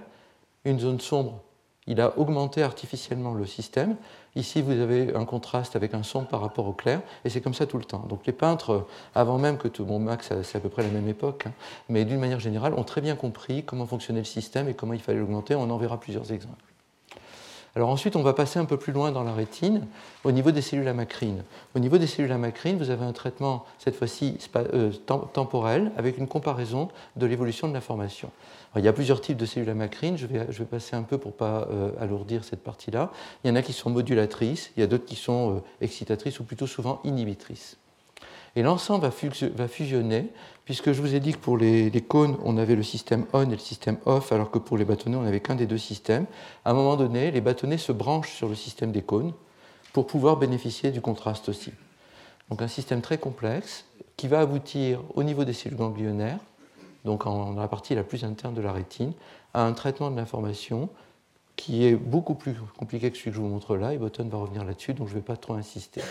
une 0.65 0.79
zone 0.79 1.01
sombre. 1.01 1.41
Il 1.89 2.01
a 2.01 2.17
augmenté 2.17 2.63
artificiellement 2.63 3.35
le 3.35 3.45
système. 3.45 3.97
Ici, 4.37 4.63
vous 4.63 4.71
avez 4.71 5.15
un 5.17 5.25
contraste 5.25 5.75
avec 5.75 5.95
un 5.95 6.05
sombre 6.05 6.29
par 6.29 6.41
rapport 6.41 6.67
au 6.67 6.73
clair, 6.73 7.01
et 7.25 7.29
c'est 7.29 7.41
comme 7.41 7.55
ça 7.55 7.67
tout 7.67 7.77
le 7.77 7.85
temps. 7.85 8.07
Donc 8.09 8.25
les 8.25 8.33
peintres, 8.33 8.87
avant 9.15 9.37
même 9.37 9.59
que 9.59 9.67
tout, 9.67 9.85
bon, 9.85 9.99
Max, 9.99 10.33
c'est 10.43 10.59
à 10.59 10.61
peu 10.61 10.69
près 10.69 10.83
la 10.83 10.91
même 10.91 11.09
époque, 11.09 11.47
hein, 11.47 11.53
mais 11.89 12.05
d'une 12.05 12.21
manière 12.21 12.41
générale, 12.41 12.75
ont 12.75 12.85
très 12.85 13.01
bien 13.01 13.17
compris 13.17 13.65
comment 13.65 13.87
fonctionnait 13.87 14.21
le 14.21 14.25
système 14.25 14.69
et 14.69 14.75
comment 14.75 14.93
il 14.93 15.01
fallait 15.01 15.19
l'augmenter. 15.19 15.57
On 15.57 15.69
en 15.71 15.77
verra 15.77 15.99
plusieurs 15.99 16.33
exemples. 16.33 16.72
Alors 17.75 17.89
ensuite, 17.89 18.17
on 18.17 18.23
va 18.23 18.35
passer 18.35 18.59
un 18.59 18.67
peu 18.67 18.77
plus 18.77 18.93
loin 18.93 19.13
dans 19.13 19.23
la 19.23 19.33
rétine, 19.33 19.87
au 20.25 20.33
niveau 20.33 20.51
des 20.51 20.61
cellules 20.61 20.89
à 20.89 20.93
macrine. 20.93 21.43
Au 21.75 21.79
niveau 21.79 21.97
des 21.97 22.07
cellules 22.07 22.33
à 22.33 22.37
macrine, 22.37 22.77
vous 22.77 22.91
avez 22.91 23.05
un 23.05 23.13
traitement, 23.13 23.65
cette 23.79 23.97
fois-ci 23.97 24.37
euh, 24.57 24.93
temporel, 25.33 25.91
avec 25.97 26.19
une 26.19 26.29
comparaison 26.29 26.89
de 27.17 27.25
l'évolution 27.25 27.69
de 27.69 27.73
l'information. 27.73 28.31
Il 28.77 28.85
y 28.85 28.89
a 28.89 28.93
plusieurs 28.93 29.23
types 29.23 29.39
de 29.39 29.47
cellules 29.47 29.71
à 29.71 29.75
macrine, 29.75 30.19
je 30.19 30.27
vais, 30.27 30.65
passer 30.65 30.97
un 30.97 31.03
peu 31.03 31.17
pour 31.17 31.33
ne 31.33 31.37
pas 31.37 31.67
euh, 31.71 31.91
alourdir 31.99 32.45
cette 32.45 32.63
partie-là. 32.63 33.11
Il 33.43 33.49
y 33.49 33.51
en 33.51 33.57
a 33.57 33.63
qui 33.63 33.73
sont 33.73 33.89
modulatrices, 33.89 34.71
il 34.77 34.81
y 34.81 34.83
a 34.83 34.87
d'autres 34.87 35.07
qui 35.07 35.17
sont 35.17 35.57
euh, 35.57 35.61
excitatrices 35.81 36.41
ou 36.41 36.45
plutôt 36.45 36.67
souvent 36.67 37.01
inhibitrices. 37.05 37.79
Et 38.55 38.63
l'ensemble 38.63 39.07
va, 39.07 39.69
fusionner, 39.69 40.29
puisque 40.65 40.93
je 40.93 41.01
vous 41.01 41.15
ai 41.15 41.21
dit 41.21 41.33
que 41.33 41.39
pour 41.39 41.57
les, 41.57 41.91
cônes, 42.07 42.37
on 42.45 42.59
avait 42.59 42.75
le 42.75 42.83
système 42.83 43.25
on 43.33 43.49
et 43.49 43.53
le 43.53 43.59
système 43.59 43.97
off, 44.05 44.33
alors 44.33 44.51
que 44.51 44.59
pour 44.59 44.77
les 44.77 44.85
bâtonnets, 44.85 45.17
on 45.17 45.23
n'avait 45.23 45.41
qu'un 45.41 45.55
des 45.55 45.67
deux 45.67 45.79
systèmes. 45.79 46.27
À 46.65 46.71
un 46.71 46.75
moment 46.75 46.97
donné, 46.97 47.31
les 47.31 47.41
bâtonnets 47.41 47.79
se 47.79 47.93
branchent 47.93 48.35
sur 48.35 48.49
le 48.49 48.55
système 48.55 48.93
des 48.93 49.03
cônes 49.03 49.33
pour 49.93 50.07
pouvoir 50.07 50.37
bénéficier 50.37 50.91
du 50.91 51.01
contraste 51.01 51.49
aussi. 51.49 51.73
Donc 52.51 52.61
un 52.61 52.69
système 52.69 53.01
très 53.01 53.17
complexe 53.17 53.87
qui 54.17 54.29
va 54.29 54.41
aboutir 54.41 55.01
au 55.15 55.23
niveau 55.23 55.45
des 55.45 55.55
cellules 55.55 55.79
ganglionnaires, 55.79 56.39
donc 57.05 57.27
en, 57.27 57.53
dans 57.53 57.61
la 57.61 57.69
partie 57.69 57.95
la 57.95 58.05
plus 58.05 58.25
interne 58.25 58.55
de 58.55 58.61
la 58.61 58.73
rétine, 58.73 59.13
à 59.55 59.65
un 59.65 59.73
traitement 59.73 60.11
de 60.11 60.17
l'information 60.17 60.91
qui 61.57 61.87
est 61.87 61.95
beaucoup 61.95 62.35
plus 62.35 62.55
compliqué 62.77 63.11
que 63.11 63.17
celui 63.17 63.31
que 63.31 63.37
je 63.37 63.41
vous 63.41 63.49
montre 63.49 63.77
là, 63.77 63.95
et 63.95 63.99
Botton 63.99 64.29
va 64.29 64.39
revenir 64.39 64.65
là-dessus, 64.65 64.95
donc 64.95 65.09
je 65.09 65.15
ne 65.15 65.19
vais 65.19 65.25
pas 65.25 65.37
trop 65.37 65.55
insister. 65.55 66.03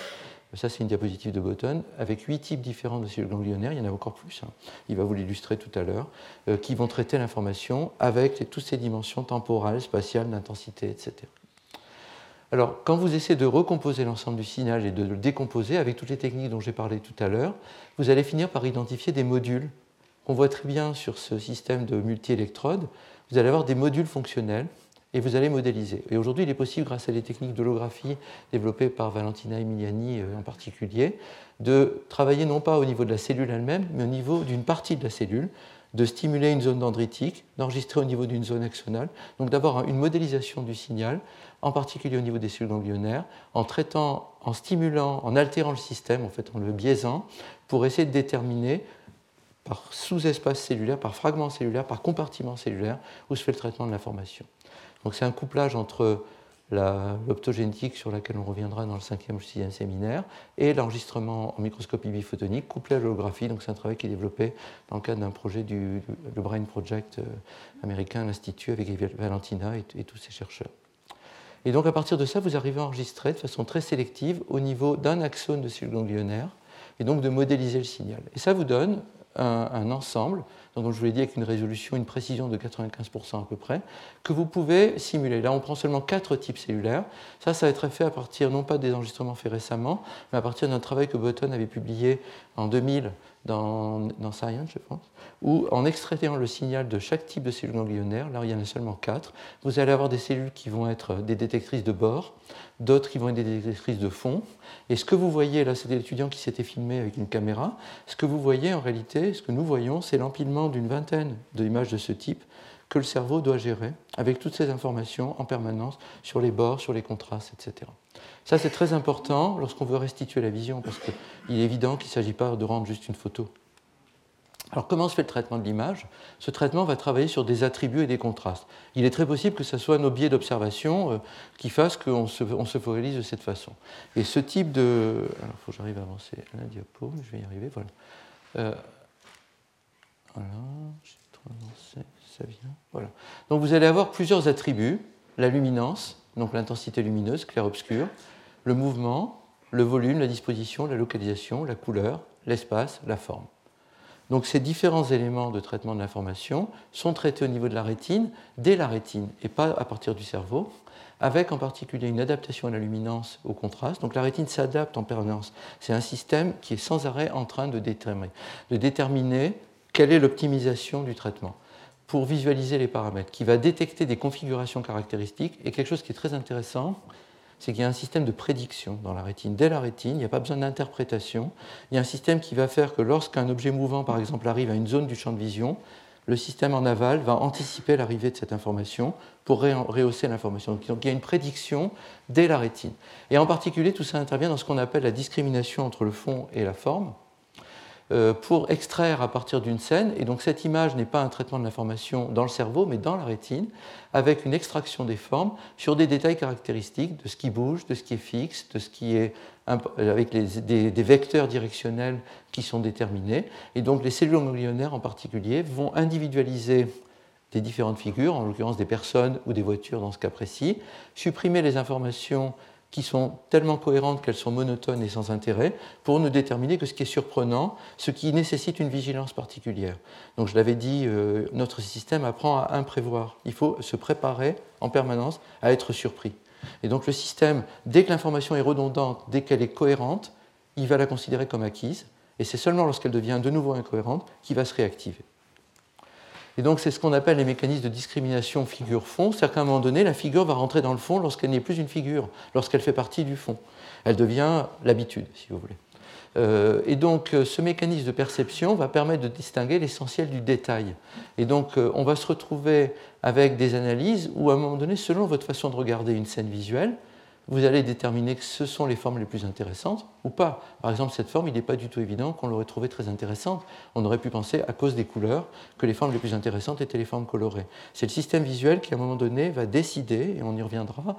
Ça, 0.54 0.68
c'est 0.68 0.80
une 0.80 0.88
diapositive 0.88 1.32
de 1.32 1.40
Botton 1.40 1.84
avec 1.98 2.22
huit 2.24 2.40
types 2.40 2.62
différents 2.62 3.00
de 3.00 3.08
cellules 3.08 3.30
ganglionnaires. 3.30 3.72
Il 3.72 3.78
y 3.78 3.82
en 3.82 3.86
a 3.86 3.92
encore 3.92 4.14
plus. 4.14 4.42
Hein. 4.44 4.50
Il 4.90 4.98
va 4.98 5.06
vous 5.06 5.14
l'illustrer 5.14 5.58
tout 5.58 5.80
à 5.80 5.84
l'heure, 5.84 6.08
euh, 6.50 6.58
qui 6.58 6.76
vont 6.76 6.88
traiter 6.88 7.18
l'information 7.18 7.92
avec 8.00 8.50
toutes 8.50 8.64
ces 8.64 8.76
dimensions 8.76 9.24
temporales, 9.24 9.80
spatiales, 9.80 10.30
d'intensité, 10.30 10.90
etc. 10.90 11.14
Alors, 12.52 12.84
quand 12.84 12.98
vous 12.98 13.16
essayez 13.16 13.38
de 13.38 13.46
recomposer 13.46 14.04
l'ensemble 14.04 14.36
du 14.36 14.44
signal 14.44 14.86
et 14.86 14.92
de 14.92 15.04
le 15.04 15.16
décomposer 15.16 15.78
avec 15.78 15.96
toutes 15.96 16.10
les 16.10 16.18
techniques 16.18 16.50
dont 16.50 16.60
j'ai 16.60 16.74
parlé 16.74 17.00
tout 17.00 17.24
à 17.24 17.30
l'heure, 17.30 17.56
vous 17.98 18.10
allez 18.10 18.24
finir 18.24 18.50
par 18.50 18.66
identifier 18.66 19.14
des 19.14 19.24
modules 19.24 19.70
qu'on 20.26 20.34
voit 20.34 20.50
très 20.50 20.68
bien 20.68 20.94
sur 20.94 21.18
ce 21.18 21.40
système 21.40 21.86
de 21.86 21.96
multi-électrodes. 21.96 22.88
Vous 23.32 23.38
allez 23.38 23.48
avoir 23.48 23.64
des 23.64 23.76
modules 23.76 24.06
fonctionnels 24.06 24.68
et 25.14 25.20
vous 25.20 25.36
allez 25.36 25.50
modéliser. 25.50 26.04
Et 26.10 26.18
aujourd'hui, 26.18 26.44
il 26.44 26.50
est 26.50 26.56
possible, 26.56 26.86
grâce 26.86 27.10
à 27.10 27.12
des 27.12 27.22
techniques 27.22 27.54
d'holographie 27.54 28.16
développées 28.52 28.90
par 28.90 29.12
Valentina 29.12 29.60
Emiliani 29.60 30.22
euh, 30.22 30.38
en 30.38 30.42
particulier, 30.42 31.18
de 31.60 32.04
travailler 32.10 32.46
non 32.46 32.62
pas 32.62 32.78
au 32.78 32.86
niveau 32.86 33.06
de 33.06 33.12
la 33.12 33.18
cellule 33.18 33.50
elle-même, 33.50 33.88
mais 33.94 34.04
au 34.04 34.08
niveau 34.08 34.44
d'une 34.44 34.64
partie 34.64 34.96
de 34.96 35.04
la 35.04 35.10
cellule, 35.10 35.50
de 35.94 36.06
stimuler 36.06 36.52
une 36.52 36.62
zone 36.62 36.80
dendritique, 36.80 37.44
d'enregistrer 37.58 38.00
au 38.00 38.06
niveau 38.06 38.26
d'une 38.26 38.46
zone 38.46 38.64
axonale, 38.64 39.10
donc 39.40 39.50
d'avoir 39.50 39.86
une 39.88 39.98
modélisation 39.98 40.62
du 40.62 40.74
signal, 40.74 41.20
en 41.62 41.74
particulier 41.74 42.18
au 42.18 42.22
niveau 42.22 42.38
des 42.38 42.48
cellules 42.48 42.70
ganglionnaires, 42.70 43.26
en 43.54 43.66
traitant, 43.66 44.32
en 44.42 44.54
stimulant, 44.54 45.20
en 45.26 45.36
altérant 45.36 45.72
le 45.72 45.78
système, 45.78 46.24
en 46.24 46.30
fait, 46.30 46.52
en 46.56 46.60
le 46.60 46.72
biaisant, 46.72 47.26
pour 47.68 47.86
essayer 47.86 48.06
de 48.06 48.12
déterminer 48.12 48.86
par 49.66 49.84
sous-espace 49.92 50.60
cellulaire, 50.60 50.98
par 50.98 51.14
fragment 51.14 51.50
cellulaire, 51.50 51.86
par 51.86 52.02
compartiment 52.02 52.56
cellulaire, 52.56 52.98
où 53.30 53.36
se 53.36 53.44
fait 53.44 53.52
le 53.52 53.58
traitement 53.58 53.86
de 53.86 53.92
l'information. 53.92 54.46
Donc 55.04 55.16
c'est 55.16 55.26
un 55.26 55.32
couplage 55.32 55.76
entre 55.76 56.24
l'optogénétique 56.72 57.98
sur 57.98 58.12
laquelle 58.12 58.38
on 58.38 58.44
reviendra 58.44 58.86
dans 58.86 58.94
le 58.94 59.02
cinquième 59.02 59.36
ou 59.36 59.42
sixième 59.42 59.72
séminaire, 59.72 60.24
et 60.58 60.74
l'enregistrement 60.74 61.54
en 61.58 61.62
microscopie 61.62 62.10
biphotonique 62.10 62.68
couplé 62.68 62.96
à 62.96 63.00
l'holographie. 63.00 63.50
Donc 63.50 63.62
c'est 63.62 63.72
un 63.72 63.76
travail 63.76 63.98
qui 63.98 64.08
est 64.08 64.10
développé 64.10 64.54
dans 64.90 64.96
le 64.96 65.02
cadre 65.02 65.20
d'un 65.20 65.32
projet 65.32 65.64
du 65.64 66.02
Brain 66.36 66.64
Project 66.64 67.20
euh, 67.20 67.24
américain, 67.84 68.26
l'Institut, 68.26 68.72
avec 68.72 68.90
Valentina 69.18 69.78
et, 69.78 69.84
et 69.98 70.04
tous 70.06 70.18
ses 70.18 70.32
chercheurs. 70.32 70.70
Et 71.66 71.74
donc 71.74 71.86
à 71.86 71.92
partir 71.92 72.18
de 72.18 72.26
ça, 72.26 72.40
vous 72.40 72.56
arrivez 72.56 72.80
à 72.80 72.86
enregistrer 72.86 73.34
de 73.34 73.38
façon 73.38 73.66
très 73.66 73.82
sélective 73.82 74.42
au 74.48 74.62
niveau 74.62 74.96
d'un 74.96 75.22
axone 75.22 75.62
de 75.62 75.68
cellules 75.68 75.94
ganglionnaires, 75.94 76.50
et 77.00 77.04
donc 77.04 77.22
de 77.22 77.30
modéliser 77.30 77.80
le 77.80 77.84
signal. 77.84 78.22
Et 78.34 78.40
ça 78.40 78.54
vous 78.54 78.64
donne 78.64 79.02
un, 79.36 79.92
ensemble, 79.92 80.44
donc 80.76 80.94
je 80.94 81.00
vous 81.00 81.06
l'ai 81.06 81.12
dit, 81.12 81.20
avec 81.20 81.36
une 81.36 81.44
résolution, 81.44 81.98
une 81.98 82.06
précision 82.06 82.48
de 82.48 82.58
95% 82.58 83.42
à 83.42 83.46
peu 83.48 83.58
près, 83.58 83.82
que 84.24 84.32
vous 84.32 84.46
pouvez 84.46 84.98
simuler. 85.00 85.42
Là, 85.42 85.52
on 85.52 85.60
prend 85.60 85.76
seulement 85.76 86.02
quatre 86.02 86.36
types 86.36 86.58
cellulaires. 86.58 87.04
Ça, 87.40 87.54
ça 87.54 87.66
va 87.66 87.70
être 87.72 87.90
fait 87.90 88.06
à 88.06 88.10
partir, 88.10 88.50
non 88.50 88.64
pas 88.64 88.78
des 88.78 88.94
enregistrements 88.94 89.36
faits 89.36 89.52
récemment, 89.52 90.04
mais 90.32 90.40
à 90.40 90.42
partir 90.42 90.70
d'un 90.70 90.80
travail 90.80 91.08
que 91.08 91.18
Button 91.18 91.52
avait 91.52 91.68
publié 91.68 92.22
en 92.56 92.68
2000 92.68 93.12
dans, 93.46 94.08
dans, 94.20 94.32
Science, 94.32 94.70
je 94.72 94.80
pense, 94.80 95.02
où 95.42 95.68
en 95.72 95.86
extrayant 95.86 96.36
le 96.36 96.46
signal 96.46 96.88
de 96.88 97.00
chaque 97.00 97.26
type 97.26 97.44
de 97.44 97.52
cellule 97.52 97.76
ganglionnaire, 97.76 98.30
là 98.30 98.42
il 98.44 98.52
y 98.52 98.54
en 98.54 98.60
a 98.60 98.66
seulement 98.66 98.94
quatre, 98.94 99.34
vous 99.64 99.80
allez 99.80 99.92
avoir 99.92 100.10
des 100.10 100.20
cellules 100.20 100.52
qui 100.52 100.70
vont 100.70 100.88
être 100.88 101.16
des 101.16 101.36
détectrices 101.36 101.84
de 101.84 101.92
bord, 101.92 102.34
d'autres 102.80 103.10
qui 103.10 103.18
vont 103.18 103.30
être 103.30 103.36
des 103.36 103.44
détectrices 103.44 103.98
de 103.98 104.10
fond. 104.10 104.44
Et 104.90 104.96
ce 104.96 105.06
que 105.06 105.16
vous 105.16 105.32
voyez, 105.32 105.64
là 105.64 105.74
c'était 105.74 105.96
l'étudiant 105.96 106.30
qui 106.30 106.38
s'était 106.38 106.64
filmé 106.64 107.00
avec 107.00 107.18
une 107.18 107.28
caméra, 107.28 107.78
ce 108.06 108.16
que 108.16 108.28
vous 108.28 108.40
voyez 108.40 108.74
en 108.74 108.80
réalité, 108.80 109.34
ce 109.34 109.42
que 109.42 109.52
nous 109.52 109.66
voyons, 109.66 110.02
c'est 110.02 110.18
l'empilement 110.18 110.61
d'une 110.70 110.88
vingtaine 110.88 111.36
d'images 111.54 111.90
de 111.90 111.98
ce 111.98 112.12
type 112.12 112.44
que 112.90 113.00
le 113.00 113.06
cerveau 113.06 113.40
doit 113.40 113.58
gérer 113.58 113.94
avec 114.18 114.40
toutes 114.40 114.54
ces 114.54 114.70
informations 114.70 115.40
en 115.40 115.46
permanence 115.46 115.98
sur 116.24 116.42
les 116.42 116.52
bords, 116.52 116.82
sur 116.82 116.92
les 116.92 117.02
contrastes, 117.02 117.54
etc. 117.54 117.90
Ça, 118.44 118.58
c'est 118.58 118.70
très 118.70 118.92
important 118.92 119.58
lorsqu'on 119.58 119.86
veut 119.86 119.98
restituer 119.98 120.42
la 120.42 120.50
vision, 120.50 120.82
parce 120.82 121.00
qu'il 121.00 121.60
est 121.60 121.64
évident 121.64 121.96
qu'il 121.96 122.08
ne 122.08 122.14
s'agit 122.14 122.34
pas 122.34 122.56
de 122.58 122.66
rendre 122.66 122.86
juste 122.86 123.08
une 123.08 123.16
photo. 123.16 123.48
Alors 124.72 124.88
comment 124.88 125.10
se 125.10 125.16
fait 125.16 125.24
le 125.24 125.28
traitement 125.28 125.58
de 125.58 125.64
l'image? 125.64 126.08
Ce 126.40 126.50
traitement 126.50 126.86
va 126.86 126.96
travailler 126.96 127.28
sur 127.28 127.44
des 127.44 127.64
attributs 127.64 128.04
et 128.04 128.08
des 128.08 128.18
contrastes. 128.18 128.68
Il 128.96 129.04
est 129.04 129.10
très 129.10 129.26
possible 129.26 129.56
que 129.56 129.66
ce 129.66 129.78
soit 129.78 129.98
nos 129.98 130.10
biais 130.10 130.30
d'observation 130.30 131.12
euh, 131.12 131.18
qui 131.58 131.70
fassent 131.70 131.98
qu'on 131.98 132.28
se, 132.28 132.44
focalise 132.80 133.18
de 133.18 133.22
cette 133.22 133.42
façon. 133.42 133.74
Et 134.16 134.24
ce 134.24 134.40
type 134.40 134.72
de... 134.72 135.28
Alors 135.42 135.56
il 135.56 135.66
faut 135.66 135.72
que 135.72 135.78
j'arrive 135.78 135.98
à 135.98 136.04
avancer 136.04 136.38
la 136.54 136.64
diapo, 136.66 137.12
je 137.22 137.32
vais 137.32 137.44
y 137.44 137.46
arriver, 137.46 137.70
voilà. 137.74 137.90
Euh, 138.58 138.74
voilà, 140.34 140.50
ça 141.94 142.44
vient. 142.46 142.70
Voilà. 142.92 143.10
Donc 143.50 143.62
vous 143.62 143.74
allez 143.74 143.86
avoir 143.86 144.12
plusieurs 144.12 144.48
attributs, 144.48 145.00
la 145.38 145.50
luminance, 145.50 146.22
donc 146.38 146.54
l'intensité 146.54 147.02
lumineuse, 147.02 147.46
clair-obscur, 147.46 148.08
le 148.64 148.74
mouvement, 148.74 149.42
le 149.72 149.84
volume, 149.84 150.20
la 150.20 150.28
disposition, 150.28 150.86
la 150.86 150.96
localisation, 150.96 151.64
la 151.64 151.76
couleur, 151.76 152.22
l'espace, 152.46 153.02
la 153.08 153.18
forme. 153.18 153.46
Donc 154.30 154.46
ces 154.46 154.62
différents 154.62 155.04
éléments 155.04 155.52
de 155.52 155.60
traitement 155.60 155.94
de 155.94 156.00
l'information 156.00 156.70
sont 156.94 157.14
traités 157.14 157.44
au 157.44 157.50
niveau 157.50 157.68
de 157.68 157.76
la 157.76 157.84
rétine, 157.84 158.30
dès 158.58 158.78
la 158.78 158.88
rétine, 158.88 159.28
et 159.44 159.50
pas 159.50 159.72
à 159.72 159.84
partir 159.84 160.16
du 160.16 160.24
cerveau, 160.24 160.72
avec 161.20 161.52
en 161.52 161.58
particulier 161.58 162.08
une 162.08 162.20
adaptation 162.20 162.68
à 162.68 162.72
la 162.72 162.80
luminance, 162.80 163.40
au 163.44 163.54
contraste. 163.54 164.02
Donc 164.02 164.16
la 164.16 164.22
rétine 164.22 164.48
s'adapte 164.48 164.98
en 164.98 165.04
permanence. 165.04 165.54
C'est 165.80 165.94
un 165.94 166.02
système 166.02 166.54
qui 166.62 166.76
est 166.76 166.78
sans 166.78 167.06
arrêt 167.06 167.30
en 167.30 167.46
train 167.46 167.68
de 167.68 167.78
déterminer, 167.78 168.32
de 168.72 168.78
déterminer 168.78 169.60
quelle 169.94 170.12
est 170.12 170.20
l'optimisation 170.20 171.04
du 171.04 171.16
traitement 171.16 171.56
pour 172.08 172.26
visualiser 172.26 172.78
les 172.78 172.90
paramètres, 172.90 173.32
qui 173.32 173.46
va 173.46 173.56
détecter 173.56 174.06
des 174.06 174.18
configurations 174.18 174.82
caractéristiques. 174.82 175.58
Et 175.64 175.72
quelque 175.72 175.88
chose 175.88 176.02
qui 176.02 176.12
est 176.12 176.16
très 176.16 176.34
intéressant, 176.34 177.00
c'est 177.58 177.72
qu'il 177.72 177.84
y 177.84 177.86
a 177.86 177.88
un 177.88 177.94
système 177.94 178.26
de 178.26 178.32
prédiction 178.32 179.00
dans 179.02 179.14
la 179.14 179.24
rétine. 179.24 179.56
Dès 179.56 179.70
la 179.70 179.80
rétine, 179.80 180.12
il 180.12 180.18
n'y 180.18 180.26
a 180.26 180.30
pas 180.30 180.42
besoin 180.42 180.58
d'interprétation. 180.58 181.52
Il 181.90 181.96
y 181.96 181.98
a 181.98 182.02
un 182.02 182.04
système 182.04 182.42
qui 182.42 182.54
va 182.54 182.68
faire 182.68 182.96
que 182.96 183.02
lorsqu'un 183.02 183.48
objet 183.48 183.72
mouvant, 183.72 184.04
par 184.04 184.20
exemple, 184.20 184.48
arrive 184.50 184.70
à 184.70 184.74
une 184.74 184.88
zone 184.88 185.08
du 185.08 185.16
champ 185.16 185.32
de 185.32 185.38
vision, 185.38 185.78
le 186.26 186.36
système 186.36 186.74
en 186.74 186.86
aval 186.86 187.20
va 187.20 187.36
anticiper 187.36 187.96
l'arrivée 187.96 188.32
de 188.32 188.36
cette 188.36 188.52
information 188.52 189.14
pour 189.46 189.62
rehausser 189.62 190.28
l'information. 190.28 190.74
Donc 190.74 190.84
il 191.06 191.08
y 191.08 191.12
a 191.12 191.14
une 191.14 191.22
prédiction 191.22 191.92
dès 192.28 192.50
la 192.50 192.58
rétine. 192.58 192.92
Et 193.30 193.38
en 193.38 193.46
particulier, 193.46 193.94
tout 193.94 194.04
ça 194.04 194.18
intervient 194.18 194.50
dans 194.50 194.58
ce 194.58 194.66
qu'on 194.66 194.78
appelle 194.78 195.04
la 195.04 195.12
discrimination 195.12 195.86
entre 195.86 196.04
le 196.04 196.12
fond 196.12 196.48
et 196.54 196.64
la 196.64 196.74
forme. 196.74 197.14
Euh, 198.12 198.34
pour 198.34 198.70
extraire 198.70 199.22
à 199.22 199.32
partir 199.32 199.62
d'une 199.62 199.80
scène. 199.80 200.14
Et 200.18 200.26
donc 200.26 200.42
cette 200.42 200.66
image 200.66 200.98
n'est 200.98 201.06
pas 201.06 201.22
un 201.22 201.30
traitement 201.30 201.60
de 201.60 201.64
l'information 201.64 202.28
dans 202.28 202.42
le 202.42 202.50
cerveau, 202.50 202.86
mais 202.86 202.98
dans 202.98 203.16
la 203.16 203.24
rétine, 203.24 203.68
avec 204.12 204.44
une 204.44 204.54
extraction 204.54 205.06
des 205.06 205.16
formes 205.16 205.52
sur 205.78 205.96
des 205.96 206.08
détails 206.08 206.36
caractéristiques 206.36 207.24
de 207.24 207.30
ce 207.30 207.38
qui 207.38 207.50
bouge, 207.50 207.86
de 207.86 207.94
ce 207.94 208.04
qui 208.04 208.16
est 208.16 208.18
fixe, 208.18 208.68
de 208.74 208.80
ce 208.80 208.90
qui 208.90 209.16
est 209.16 209.34
avec 209.66 210.30
des, 210.32 211.04
vecteurs 211.04 211.48
directionnels 211.48 212.20
qui 212.52 212.64
sont 212.64 212.80
déterminés. 212.80 213.46
Et 213.76 213.82
donc 213.82 214.04
les 214.04 214.12
cellules 214.12 214.34
ganglionnaires 214.34 214.94
en 214.94 215.00
particulier 215.00 215.62
vont 215.62 215.96
individualiser 215.96 216.88
des 217.54 217.62
différentes 217.62 218.00
figures, 218.00 218.36
en 218.36 218.46
l'occurrence 218.46 218.76
des 218.76 218.86
personnes 218.86 219.40
ou 219.46 219.54
des 219.54 219.62
voitures 219.62 220.02
dans 220.02 220.12
ce 220.12 220.18
cas 220.18 220.30
précis, 220.30 220.80
supprimer 221.16 221.62
les 221.62 221.78
informations 221.78 222.54
qui 222.92 223.04
sont 223.04 223.40
tellement 223.50 223.78
cohérentes 223.78 224.22
qu'elles 224.22 224.36
sont 224.36 224.52
monotones 224.52 225.02
et 225.02 225.10
sans 225.10 225.32
intérêt, 225.32 225.76
pour 226.04 226.20
ne 226.20 226.30
déterminer 226.30 226.78
que 226.78 226.86
ce 226.86 226.94
qui 226.94 227.04
est 227.04 227.06
surprenant, 227.06 227.76
ce 227.98 228.12
qui 228.12 228.34
nécessite 228.34 228.80
une 228.80 228.90
vigilance 228.90 229.34
particulière. 229.34 229.98
Donc 230.38 230.50
je 230.50 230.56
l'avais 230.56 230.76
dit, 230.76 231.04
euh, 231.06 231.48
notre 231.54 231.82
système 231.82 232.26
apprend 232.26 232.60
à 232.60 232.76
imprévoir. 232.76 233.38
Il 233.46 233.54
faut 233.54 233.78
se 233.82 233.96
préparer 233.96 234.56
en 234.82 234.90
permanence 234.90 235.40
à 235.62 235.72
être 235.72 235.94
surpris. 235.94 236.34
Et 236.84 236.90
donc 236.90 237.08
le 237.08 237.14
système, 237.14 237.64
dès 237.86 238.04
que 238.04 238.10
l'information 238.10 238.56
est 238.56 238.62
redondante, 238.62 239.24
dès 239.30 239.42
qu'elle 239.42 239.62
est 239.62 239.70
cohérente, 239.70 240.34
il 240.76 240.88
va 240.88 240.98
la 240.98 241.06
considérer 241.06 241.48
comme 241.48 241.64
acquise, 241.64 242.06
et 242.40 242.44
c'est 242.44 242.58
seulement 242.58 242.86
lorsqu'elle 242.86 243.12
devient 243.12 243.40
de 243.42 243.50
nouveau 243.50 243.74
incohérente 243.74 244.26
qu'il 244.42 244.56
va 244.56 244.66
se 244.66 244.74
réactiver. 244.74 245.24
Et 246.58 246.62
donc 246.62 246.80
c'est 246.80 246.92
ce 246.92 247.00
qu'on 247.00 247.14
appelle 247.14 247.38
les 247.38 247.46
mécanismes 247.46 247.84
de 247.84 247.90
discrimination 247.90 248.66
figure-fond, 248.66 249.32
c'est-à-dire 249.32 249.54
qu'à 249.54 249.62
un 249.62 249.66
moment 249.66 249.80
donné, 249.80 250.04
la 250.04 250.14
figure 250.14 250.46
va 250.46 250.54
rentrer 250.54 250.82
dans 250.82 250.92
le 250.92 250.98
fond 250.98 251.20
lorsqu'elle 251.20 251.52
n'est 251.52 251.62
plus 251.62 251.78
une 251.78 251.88
figure, 251.88 252.30
lorsqu'elle 252.54 252.82
fait 252.82 252.94
partie 252.94 253.24
du 253.24 253.36
fond. 253.36 253.58
Elle 254.04 254.16
devient 254.16 254.66
l'habitude, 254.84 255.28
si 255.34 255.48
vous 255.50 255.60
voulez. 255.60 255.78
Euh, 256.38 256.82
et 256.86 256.96
donc 256.96 257.34
euh, 257.34 257.44
ce 257.44 257.62
mécanisme 257.62 258.06
de 258.06 258.12
perception 258.12 258.76
va 258.76 258.88
permettre 258.88 259.22
de 259.22 259.28
distinguer 259.28 259.80
l'essentiel 259.80 260.30
du 260.30 260.40
détail. 260.40 260.96
Et 261.38 261.46
donc 261.46 261.78
euh, 261.78 261.92
on 261.94 262.04
va 262.04 262.16
se 262.16 262.26
retrouver 262.26 262.94
avec 263.22 263.58
des 263.58 263.76
analyses 263.76 264.32
où 264.36 264.50
à 264.50 264.54
un 264.54 264.58
moment 264.58 264.78
donné, 264.78 264.96
selon 264.96 265.26
votre 265.26 265.46
façon 265.46 265.70
de 265.70 265.76
regarder 265.76 266.14
une 266.14 266.26
scène 266.26 266.50
visuelle, 266.50 266.94
vous 267.48 267.66
allez 267.66 267.84
déterminer 267.84 268.36
que 268.36 268.44
ce 268.44 268.66
sont 268.66 268.86
les 268.86 268.96
formes 268.96 269.20
les 269.20 269.26
plus 269.26 269.46
intéressantes 269.46 270.06
ou 270.24 270.30
pas. 270.30 270.62
Par 270.82 270.92
exemple, 270.92 271.14
cette 271.14 271.28
forme, 271.28 271.48
il 271.48 271.54
n'est 271.54 271.62
pas 271.62 271.76
du 271.76 271.90
tout 271.90 272.00
évident 272.00 272.34
qu'on 272.34 272.48
l'aurait 272.48 272.66
trouvée 272.66 272.88
très 272.88 273.10
intéressante. 273.10 273.66
On 273.96 274.06
aurait 274.06 274.20
pu 274.20 274.30
penser, 274.30 274.62
à 274.68 274.74
cause 274.74 274.96
des 274.96 275.06
couleurs, 275.06 275.48
que 275.78 275.86
les 275.86 275.94
formes 275.94 276.14
les 276.14 276.20
plus 276.20 276.34
intéressantes 276.34 276.82
étaient 276.82 276.98
les 276.98 277.06
formes 277.06 277.26
colorées. 277.26 277.66
C'est 277.94 278.06
le 278.06 278.12
système 278.12 278.44
visuel 278.44 278.80
qui, 278.80 278.94
à 278.94 278.98
un 278.98 279.00
moment 279.00 279.16
donné, 279.16 279.50
va 279.50 279.66
décider, 279.66 280.36
et 280.38 280.44
on 280.44 280.56
y 280.56 280.62
reviendra, 280.62 281.18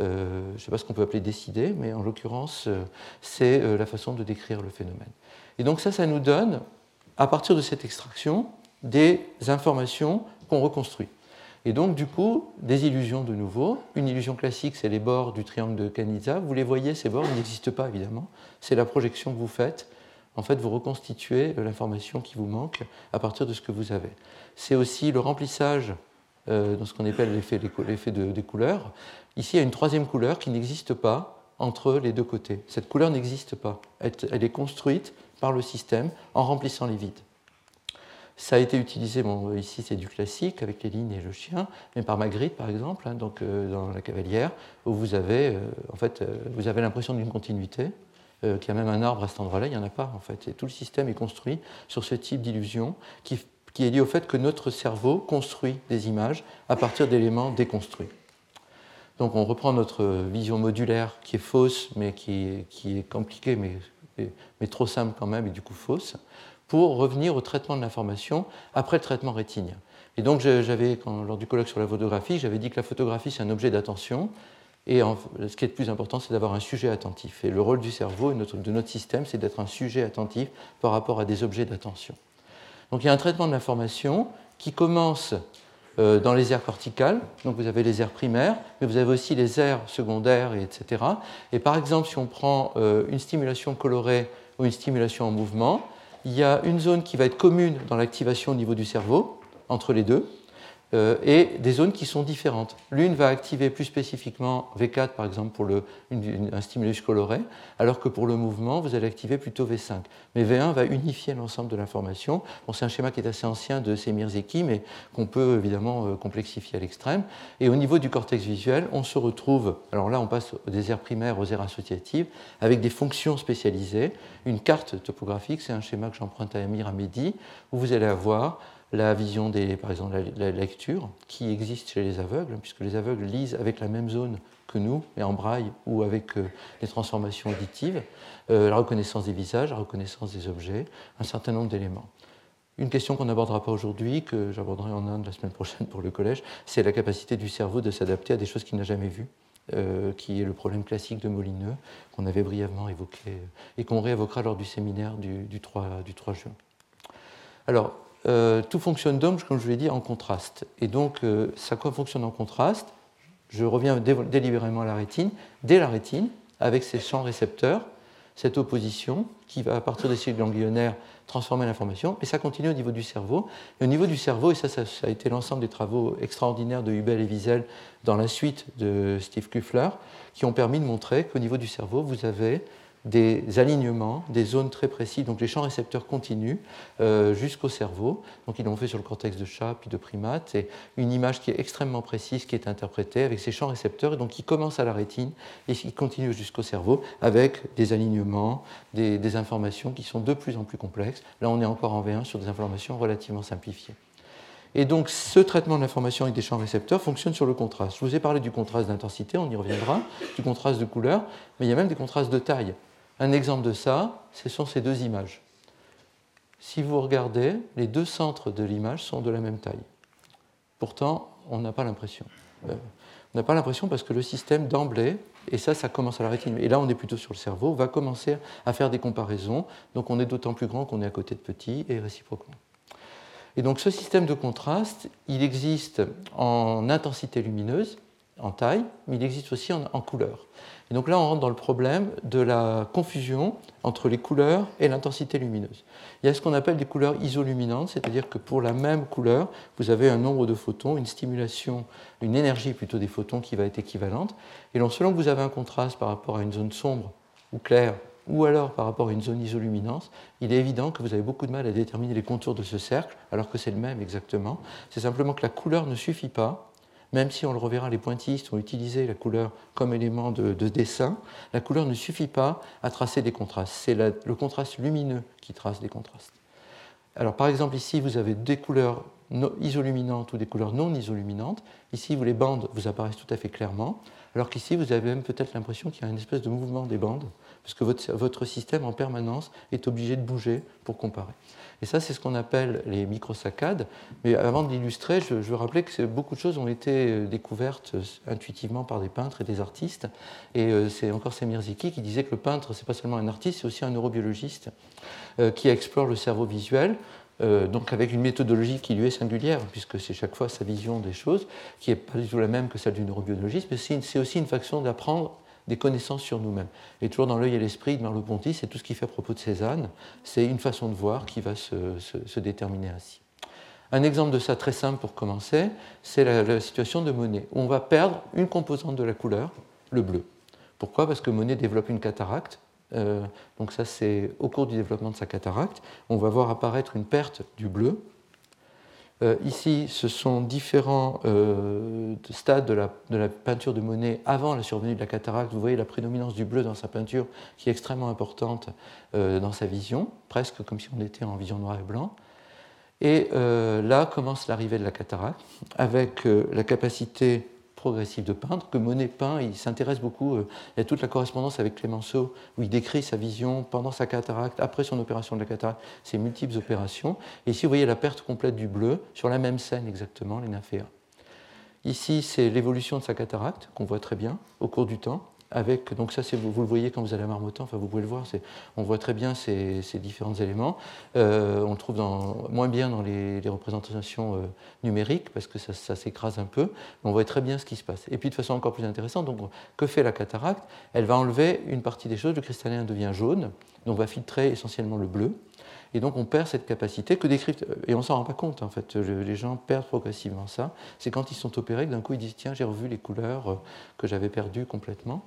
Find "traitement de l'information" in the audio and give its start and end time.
67.42-68.46, 83.18-84.28, 205.40-206.26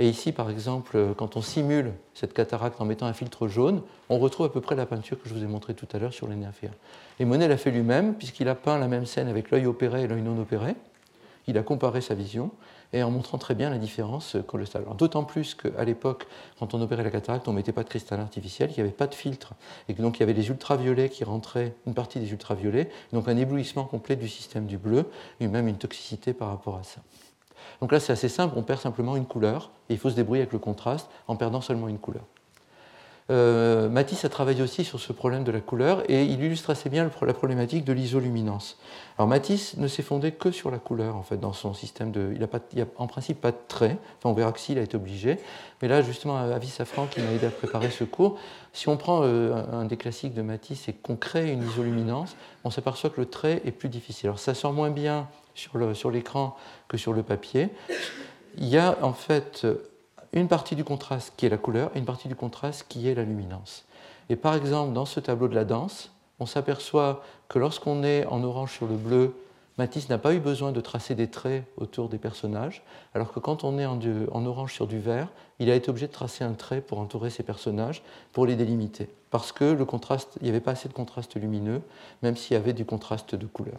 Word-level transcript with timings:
Et 0.00 0.08
ici, 0.08 0.32
par 0.32 0.48
exemple, 0.48 1.14
quand 1.18 1.36
on 1.36 1.42
simule 1.42 1.92
cette 2.14 2.32
cataracte 2.32 2.80
en 2.80 2.86
mettant 2.86 3.04
un 3.04 3.12
filtre 3.12 3.48
jaune, 3.48 3.82
on 4.08 4.18
retrouve 4.18 4.46
à 4.46 4.48
peu 4.48 4.62
près 4.62 4.74
la 4.74 4.86
peinture 4.86 5.22
que 5.22 5.28
je 5.28 5.34
vous 5.34 5.44
ai 5.44 5.46
montrée 5.46 5.74
tout 5.74 5.86
à 5.92 5.98
l'heure 5.98 6.14
sur 6.14 6.26
les 6.26 6.36
nymphéas. 6.36 6.70
Et 7.18 7.26
Monet 7.26 7.46
l'a 7.48 7.58
fait 7.58 7.70
lui-même, 7.70 8.14
puisqu'il 8.14 8.48
a 8.48 8.54
peint 8.54 8.78
la 8.78 8.88
même 8.88 9.04
scène 9.04 9.28
avec 9.28 9.50
l'œil 9.50 9.66
opéré 9.66 10.04
et 10.04 10.08
l'œil 10.08 10.22
non 10.22 10.40
opéré. 10.40 10.74
Il 11.48 11.58
a 11.58 11.62
comparé 11.62 12.00
sa 12.00 12.14
vision 12.14 12.50
et 12.94 13.02
en 13.02 13.10
montrant 13.10 13.36
très 13.36 13.54
bien 13.54 13.68
la 13.68 13.76
différence 13.76 14.38
colossale. 14.46 14.84
D'autant 14.96 15.24
plus 15.24 15.54
qu'à 15.54 15.84
l'époque, 15.84 16.26
quand 16.58 16.72
on 16.72 16.80
opérait 16.80 17.04
la 17.04 17.10
cataracte, 17.10 17.46
on 17.46 17.50
ne 17.50 17.56
mettait 17.56 17.72
pas 17.72 17.84
de 17.84 17.88
cristal 17.90 18.20
artificiel, 18.20 18.70
il 18.70 18.76
n'y 18.76 18.80
avait 18.80 18.90
pas 18.90 19.06
de 19.06 19.14
filtre, 19.14 19.52
et 19.88 19.92
donc 19.92 20.16
il 20.16 20.20
y 20.20 20.22
avait 20.22 20.32
les 20.32 20.48
ultraviolets 20.48 21.10
qui 21.10 21.24
rentraient, 21.24 21.74
une 21.86 21.94
partie 21.94 22.20
des 22.20 22.32
ultraviolets, 22.32 22.90
donc 23.12 23.28
un 23.28 23.36
éblouissement 23.36 23.84
complet 23.84 24.16
du 24.16 24.28
système 24.28 24.66
du 24.66 24.78
bleu, 24.78 25.10
et 25.40 25.46
même 25.46 25.68
une 25.68 25.78
toxicité 25.78 26.32
par 26.32 26.48
rapport 26.48 26.76
à 26.76 26.84
ça. 26.84 27.00
Donc 27.80 27.92
là, 27.92 28.00
c'est 28.00 28.12
assez 28.12 28.28
simple, 28.28 28.54
on 28.56 28.62
perd 28.62 28.80
simplement 28.80 29.16
une 29.16 29.26
couleur, 29.26 29.70
et 29.88 29.94
il 29.94 29.98
faut 29.98 30.10
se 30.10 30.16
débrouiller 30.16 30.42
avec 30.42 30.52
le 30.52 30.58
contraste 30.58 31.08
en 31.28 31.36
perdant 31.36 31.60
seulement 31.60 31.88
une 31.88 31.98
couleur. 31.98 32.24
Euh, 33.30 33.88
Matisse 33.88 34.24
a 34.24 34.28
travaillé 34.28 34.60
aussi 34.60 34.82
sur 34.82 34.98
ce 34.98 35.12
problème 35.12 35.44
de 35.44 35.52
la 35.52 35.60
couleur 35.60 36.02
et 36.10 36.24
il 36.24 36.42
illustre 36.42 36.70
assez 36.70 36.88
bien 36.88 37.08
la 37.22 37.32
problématique 37.32 37.84
de 37.84 37.92
l'isoluminance. 37.92 38.76
Alors 39.18 39.28
Matisse 39.28 39.76
ne 39.76 39.86
s'est 39.86 40.02
fondé 40.02 40.32
que 40.32 40.50
sur 40.50 40.72
la 40.72 40.78
couleur 40.78 41.14
en 41.14 41.22
fait 41.22 41.36
dans 41.36 41.52
son 41.52 41.72
système 41.72 42.10
de. 42.10 42.32
Il 42.34 42.40
n'a 42.40 42.48
en 42.96 43.06
principe 43.06 43.40
pas 43.40 43.52
de 43.52 43.56
traits. 43.68 43.98
Enfin, 44.18 44.30
on 44.30 44.32
verra 44.32 44.50
que 44.50 44.58
s'il 44.58 44.78
a 44.78 44.82
été 44.82 44.96
obligé. 44.96 45.38
Mais 45.80 45.86
là 45.86 46.02
justement, 46.02 46.38
Avis 46.38 46.68
Safran 46.70 47.06
qui 47.06 47.20
m'a 47.20 47.30
aidé 47.30 47.46
à 47.46 47.50
préparer 47.50 47.90
ce 47.90 48.02
cours, 48.02 48.36
si 48.72 48.88
on 48.88 48.96
prend 48.96 49.20
euh, 49.22 49.62
un 49.72 49.84
des 49.84 49.96
classiques 49.96 50.34
de 50.34 50.42
Matisse 50.42 50.88
et 50.88 50.92
qu'on 50.92 51.14
crée 51.14 51.52
une 51.52 51.62
isoluminance, 51.62 52.34
on 52.64 52.70
s'aperçoit 52.70 53.10
que 53.10 53.20
le 53.20 53.26
trait 53.26 53.62
est 53.64 53.70
plus 53.70 53.88
difficile. 53.88 54.26
Alors 54.28 54.40
ça 54.40 54.54
sort 54.54 54.72
moins 54.72 54.90
bien 54.90 55.28
sur 55.54 56.10
l'écran 56.10 56.56
que 56.88 56.96
sur 56.96 57.12
le 57.12 57.22
papier. 57.22 57.68
Il 58.58 58.68
y 58.68 58.78
a 58.78 58.98
en 59.02 59.12
fait 59.12 59.66
une 60.32 60.48
partie 60.48 60.76
du 60.76 60.84
contraste 60.84 61.32
qui 61.36 61.46
est 61.46 61.48
la 61.48 61.56
couleur 61.56 61.90
et 61.94 61.98
une 61.98 62.04
partie 62.04 62.28
du 62.28 62.36
contraste 62.36 62.86
qui 62.88 63.08
est 63.08 63.14
la 63.14 63.24
luminance. 63.24 63.84
Et 64.28 64.36
par 64.36 64.54
exemple, 64.54 64.92
dans 64.92 65.06
ce 65.06 65.18
tableau 65.20 65.48
de 65.48 65.54
la 65.54 65.64
danse, 65.64 66.12
on 66.38 66.46
s'aperçoit 66.46 67.22
que 67.48 67.58
lorsqu'on 67.58 68.02
est 68.04 68.26
en 68.26 68.42
orange 68.44 68.72
sur 68.72 68.86
le 68.86 68.94
bleu, 68.94 69.34
Matisse 69.76 70.08
n'a 70.08 70.18
pas 70.18 70.34
eu 70.34 70.40
besoin 70.40 70.72
de 70.72 70.80
tracer 70.80 71.14
des 71.14 71.28
traits 71.28 71.64
autour 71.76 72.08
des 72.08 72.18
personnages, 72.18 72.82
alors 73.14 73.32
que 73.32 73.40
quand 73.40 73.64
on 73.64 73.78
est 73.78 73.86
en, 73.86 74.46
orange 74.46 74.74
sur 74.74 74.86
du 74.86 74.98
vert, 74.98 75.28
il 75.58 75.70
a 75.70 75.74
été 75.74 75.88
obligé 75.90 76.06
de 76.06 76.12
tracer 76.12 76.44
un 76.44 76.52
trait 76.52 76.80
pour 76.80 76.98
entourer 76.98 77.30
ses 77.30 77.42
personnages, 77.42 78.02
pour 78.32 78.46
les 78.46 78.56
délimiter, 78.56 79.08
parce 79.30 79.52
que 79.52 79.64
le 79.64 79.84
contraste, 79.84 80.36
il 80.40 80.44
n'y 80.44 80.50
avait 80.50 80.60
pas 80.60 80.72
assez 80.72 80.88
de 80.88 80.92
contraste 80.92 81.34
lumineux, 81.36 81.82
même 82.22 82.36
s'il 82.36 82.54
y 82.54 82.56
avait 82.56 82.74
du 82.74 82.84
contraste 82.84 83.34
de 83.34 83.46
couleur. 83.46 83.78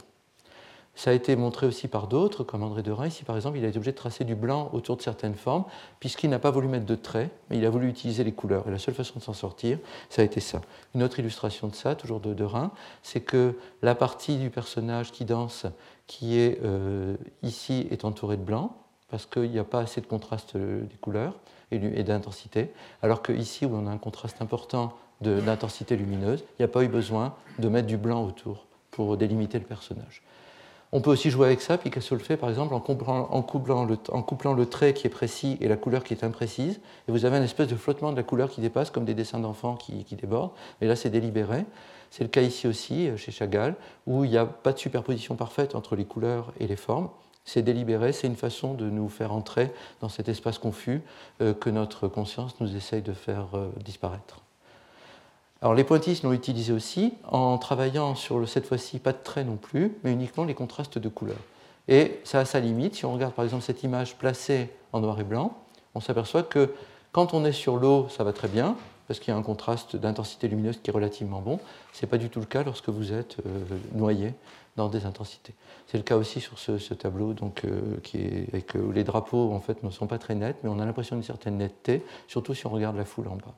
Ça 0.96 1.12
a 1.12 1.14
été 1.14 1.36
montré 1.36 1.66
aussi 1.66 1.88
par 1.88 2.08
d'autres, 2.08 2.44
comme 2.44 2.64
André 2.64 2.84
Derain. 2.84 3.08
Ici, 3.08 3.24
par 3.24 3.36
exemple, 3.36 3.58
il 3.58 3.66
a 3.66 3.70
été 3.70 3.78
obligé 3.78 3.92
de 3.92 3.98
tracer 3.98 4.24
du 4.24 4.36
blanc 4.36 4.70
autour 4.74 4.98
de 4.98 5.02
certaines 5.02 5.36
formes, 5.36 5.64
puisqu'il 6.00 6.30
n'a 6.30 6.40
pas 6.40 6.52
voulu 6.52 6.68
mettre 6.68 6.86
de 6.86 6.96
traits, 6.96 7.32
mais 7.50 7.58
il 7.58 7.66
a 7.66 7.70
voulu 7.70 7.88
utiliser 7.88 8.24
les 8.24 8.34
couleurs. 8.34 8.68
Et 8.68 8.72
la 8.72 8.78
seule 8.78 8.94
façon 8.94 9.20
de 9.20 9.24
s'en 9.24 9.34
sortir, 9.34 9.80
ça 10.10 10.22
a 10.22 10.26
été 10.26 10.40
ça. 10.40 10.62
Une 10.94 11.02
autre 11.02 11.20
illustration 11.20 11.68
de 11.70 11.76
ça, 11.76 11.96
toujours 11.96 12.20
de 12.20 12.34
Derain, 12.34 12.72
c'est 13.04 13.22
que 13.22 13.56
la 13.82 13.96
partie 13.96 14.38
du 14.38 14.50
personnage 14.50 15.12
qui 15.12 15.26
danse, 15.26 15.66
qui 16.08 16.38
est 16.38 16.60
euh, 16.64 17.16
ici, 17.42 17.88
est 17.90 18.04
entourée 18.04 18.38
de 18.38 18.44
blanc, 18.44 18.76
parce 19.10 19.26
qu'il 19.26 19.50
n'y 19.50 19.60
a 19.60 19.64
pas 19.64 19.80
assez 19.80 20.02
de 20.02 20.08
contraste 20.08 20.56
euh, 20.56 20.82
des 20.82 20.98
couleurs 20.98 21.36
et 21.72 22.04
d'intensité, 22.04 22.74
alors 23.02 23.24
qu'ici, 23.24 23.66
où 23.66 23.74
on 23.74 23.88
a 23.88 23.92
un 23.92 23.98
contraste 23.98 24.42
important 24.42 24.94
d'intensité 25.22 25.96
lumineuse, 25.96 26.44
il 26.60 26.62
n'y 26.62 26.66
a 26.66 26.68
pas 26.68 26.84
eu 26.84 26.90
besoin 26.90 27.34
de 27.60 27.70
mettre 27.70 27.88
du 27.88 27.96
blanc 27.96 28.26
autour 28.26 28.66
pour 28.90 29.16
délimiter 29.16 29.58
le 29.58 29.64
personnage. 29.64 30.22
On 30.94 31.00
peut 31.00 31.12
aussi 31.12 31.30
jouer 31.30 31.46
avec 31.46 31.62
ça. 31.62 31.78
Picasso 31.78 32.16
le 32.16 32.22
fait 32.22 32.36
par 32.36 32.50
exemple 32.50 32.74
en 32.74 32.82
couplant, 32.82 33.86
le, 33.86 34.66
trait 34.66 34.94
qui 34.94 35.08
est 35.08 35.10
précis 35.10 35.58
et 35.62 35.70
la 35.70 35.78
couleur 35.78 36.04
qui 36.04 36.14
est 36.14 36.24
imprécise. 36.24 36.82
Et 37.08 37.12
vous 37.12 37.24
avez 37.24 37.38
un 37.38 37.44
espèce 37.44 37.70
de 37.70 37.76
flottement 37.76 38.12
de 38.12 38.18
la 38.18 38.24
couleur 38.24 38.50
qui 38.50 38.60
dépasse, 38.60 38.90
comme 38.90 39.06
des 39.06 39.14
dessins 39.14 39.40
d'enfants 39.40 39.76
qui, 39.76 40.04
débordent. 40.16 40.52
Mais 40.82 40.88
là, 40.88 40.98
c'est 40.98 41.10
délibéré. 41.10 41.66
C'est 42.10 42.26
le 42.26 42.30
cas 42.30 42.42
ici 42.42 42.68
aussi, 42.68 43.08
euh, 43.08 43.16
chez 43.16 43.32
Chagall, 43.32 43.76
où 44.06 44.26
il 44.26 44.32
n'y 44.32 44.38
a 44.38 44.46
pas 44.46 44.74
de 44.74 44.78
superposition 44.78 45.36
parfaite 45.36 45.76
entre 45.76 45.96
les 45.96 46.04
couleurs 46.04 46.52
et 46.60 46.68
les 46.68 46.76
formes. 46.76 47.08
C'est 47.46 47.62
délibéré, 47.62 48.12
c'est 48.12 48.28
une 48.28 48.36
façon 48.36 48.74
de 48.74 48.90
nous 48.90 49.08
faire 49.08 49.32
entrer 49.32 49.72
dans 50.02 50.10
cet 50.10 50.28
espace 50.28 50.58
confus 50.58 51.02
euh, 51.40 51.54
que 51.54 51.70
notre 51.70 52.10
conscience 52.10 52.60
nous 52.60 52.76
essaye 52.76 53.02
de 53.02 53.14
faire 53.14 53.48
euh, 53.54 53.70
disparaître. 53.84 54.42
Alors 55.62 55.76
les 55.76 55.84
pointillistes 55.84 56.24
l'ont 56.24 56.34
utilisé 56.34 56.74
aussi 56.74 57.14
en 57.28 57.58
travaillant 57.60 58.16
sur 58.16 58.50
cette 58.50 58.66
fois-ci 58.66 58.98
pas 58.98 59.12
de 59.12 59.20
traits 59.24 59.46
non 59.46 59.58
plus, 59.58 59.96
mais 60.04 60.12
uniquement 60.12 60.44
les 60.44 60.56
contrastes 60.56 60.98
de 60.98 61.08
couleurs. 61.08 61.38
Et 61.88 62.20
ça 62.24 62.40
a 62.40 62.46
sa 62.46 62.60
limite. 62.60 62.96
Si 62.96 63.06
on 63.06 63.14
regarde 63.14 63.34
par 63.34 63.46
exemple 63.46 63.64
cette 63.64 63.84
image 63.84 64.16
placée 64.16 64.70
en 64.92 65.02
noir 65.02 65.20
et 65.20 65.24
blanc, 65.24 65.56
on 65.94 66.00
s'aperçoit 66.00 66.42
que 66.42 66.74
quand 67.12 67.36
on 67.36 67.46
est 67.46 67.52
sur 67.52 67.78
l'eau, 67.78 68.08
ça 68.10 68.24
va 68.24 68.34
très 68.34 68.48
bien, 68.48 68.76
parce 69.08 69.20
qu'il 69.20 69.32
y 69.32 69.36
a 69.36 69.38
un 69.38 69.44
contraste 69.44 69.96
d'intensité 69.96 70.48
lumineuse 70.48 70.80
qui 70.82 70.90
est 70.90 70.94
relativement 70.94 71.42
bon. 71.42 71.60
Ce 71.94 72.04
n'est 72.04 72.10
pas 72.10 72.18
du 72.18 72.30
tout 72.30 72.40
le 72.40 72.46
cas 72.46 72.64
lorsque 72.64 72.90
vous 72.90 73.14
êtes 73.14 73.38
euh, 73.46 73.64
noyé 73.94 74.34
dans 74.78 74.88
des 74.88 75.06
intensités. 75.06 75.54
C'est 75.88 75.98
le 75.98 76.04
cas 76.04 76.16
aussi 76.16 76.40
sur 76.40 76.58
ce, 76.58 76.94
tableau 76.94 77.34
donc, 77.34 77.66
euh, 77.66 78.00
où 78.76 78.92
les 78.92 79.04
drapeaux 79.04 79.52
en 79.52 79.60
fait, 79.60 79.84
ne 79.84 79.92
sont 79.92 80.08
pas 80.08 80.18
très 80.18 80.34
nets, 80.34 80.56
mais 80.64 80.70
on 80.70 80.80
a 80.80 80.86
l'impression 80.86 81.18
d'une 81.18 81.26
certaine 81.26 81.58
netteté, 81.58 82.04
surtout 82.28 82.56
si 82.56 82.66
on 82.66 82.70
regarde 82.70 82.96
la 82.96 83.06
foule 83.06 83.28
en 83.28 83.36
bas. 83.36 83.54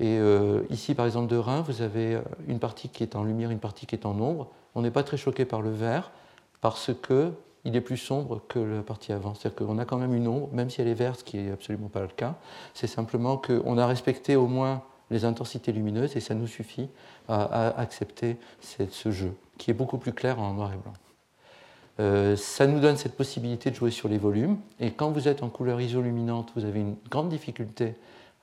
Et 0.00 0.18
euh, 0.18 0.62
ici, 0.70 0.94
par 0.94 1.06
exemple, 1.06 1.28
de 1.28 1.36
Rhin, 1.36 1.62
vous 1.62 1.82
avez 1.82 2.18
une 2.48 2.58
partie 2.58 2.88
qui 2.88 3.02
est 3.02 3.14
en 3.14 3.22
lumière, 3.22 3.50
une 3.50 3.60
partie 3.60 3.86
qui 3.86 3.94
est 3.94 4.06
en 4.06 4.18
ombre. 4.18 4.48
On 4.74 4.82
n'est 4.82 4.90
pas 4.90 5.04
très 5.04 5.16
choqué 5.16 5.44
par 5.44 5.62
le 5.62 5.70
vert 5.70 6.10
parce 6.60 6.90
qu'il 7.06 7.76
est 7.76 7.80
plus 7.80 7.96
sombre 7.96 8.42
que 8.48 8.58
la 8.58 8.82
partie 8.82 9.12
avant. 9.12 9.34
C'est-à-dire 9.34 9.66
qu'on 9.66 9.78
a 9.78 9.84
quand 9.84 9.98
même 9.98 10.14
une 10.14 10.26
ombre, 10.26 10.48
même 10.52 10.70
si 10.70 10.80
elle 10.80 10.88
est 10.88 10.94
verte, 10.94 11.20
ce 11.20 11.24
qui 11.24 11.36
n'est 11.36 11.52
absolument 11.52 11.88
pas 11.88 12.00
le 12.00 12.08
cas. 12.08 12.34
C'est 12.72 12.86
simplement 12.86 13.36
qu'on 13.36 13.78
a 13.78 13.86
respecté 13.86 14.34
au 14.34 14.46
moins 14.46 14.82
les 15.10 15.24
intensités 15.24 15.70
lumineuses 15.70 16.16
et 16.16 16.20
ça 16.20 16.34
nous 16.34 16.46
suffit 16.46 16.88
à, 17.28 17.78
accepter 17.78 18.36
ce 18.60 19.10
jeu, 19.10 19.32
qui 19.58 19.70
est 19.70 19.74
beaucoup 19.74 19.98
plus 19.98 20.12
clair 20.12 20.40
en 20.40 20.54
noir 20.54 20.72
et 20.72 20.76
blanc. 20.76 20.94
Euh, 22.00 22.34
ça 22.34 22.66
nous 22.66 22.80
donne 22.80 22.96
cette 22.96 23.16
possibilité 23.16 23.70
de 23.70 23.76
jouer 23.76 23.90
sur 23.90 24.08
les 24.08 24.18
volumes. 24.18 24.56
Et 24.80 24.90
quand 24.90 25.10
vous 25.10 25.28
êtes 25.28 25.42
en 25.42 25.48
couleur 25.48 25.80
isoluminante, 25.80 26.50
vous 26.56 26.64
avez 26.64 26.80
une 26.80 26.96
grande 27.08 27.28
difficulté 27.28 27.94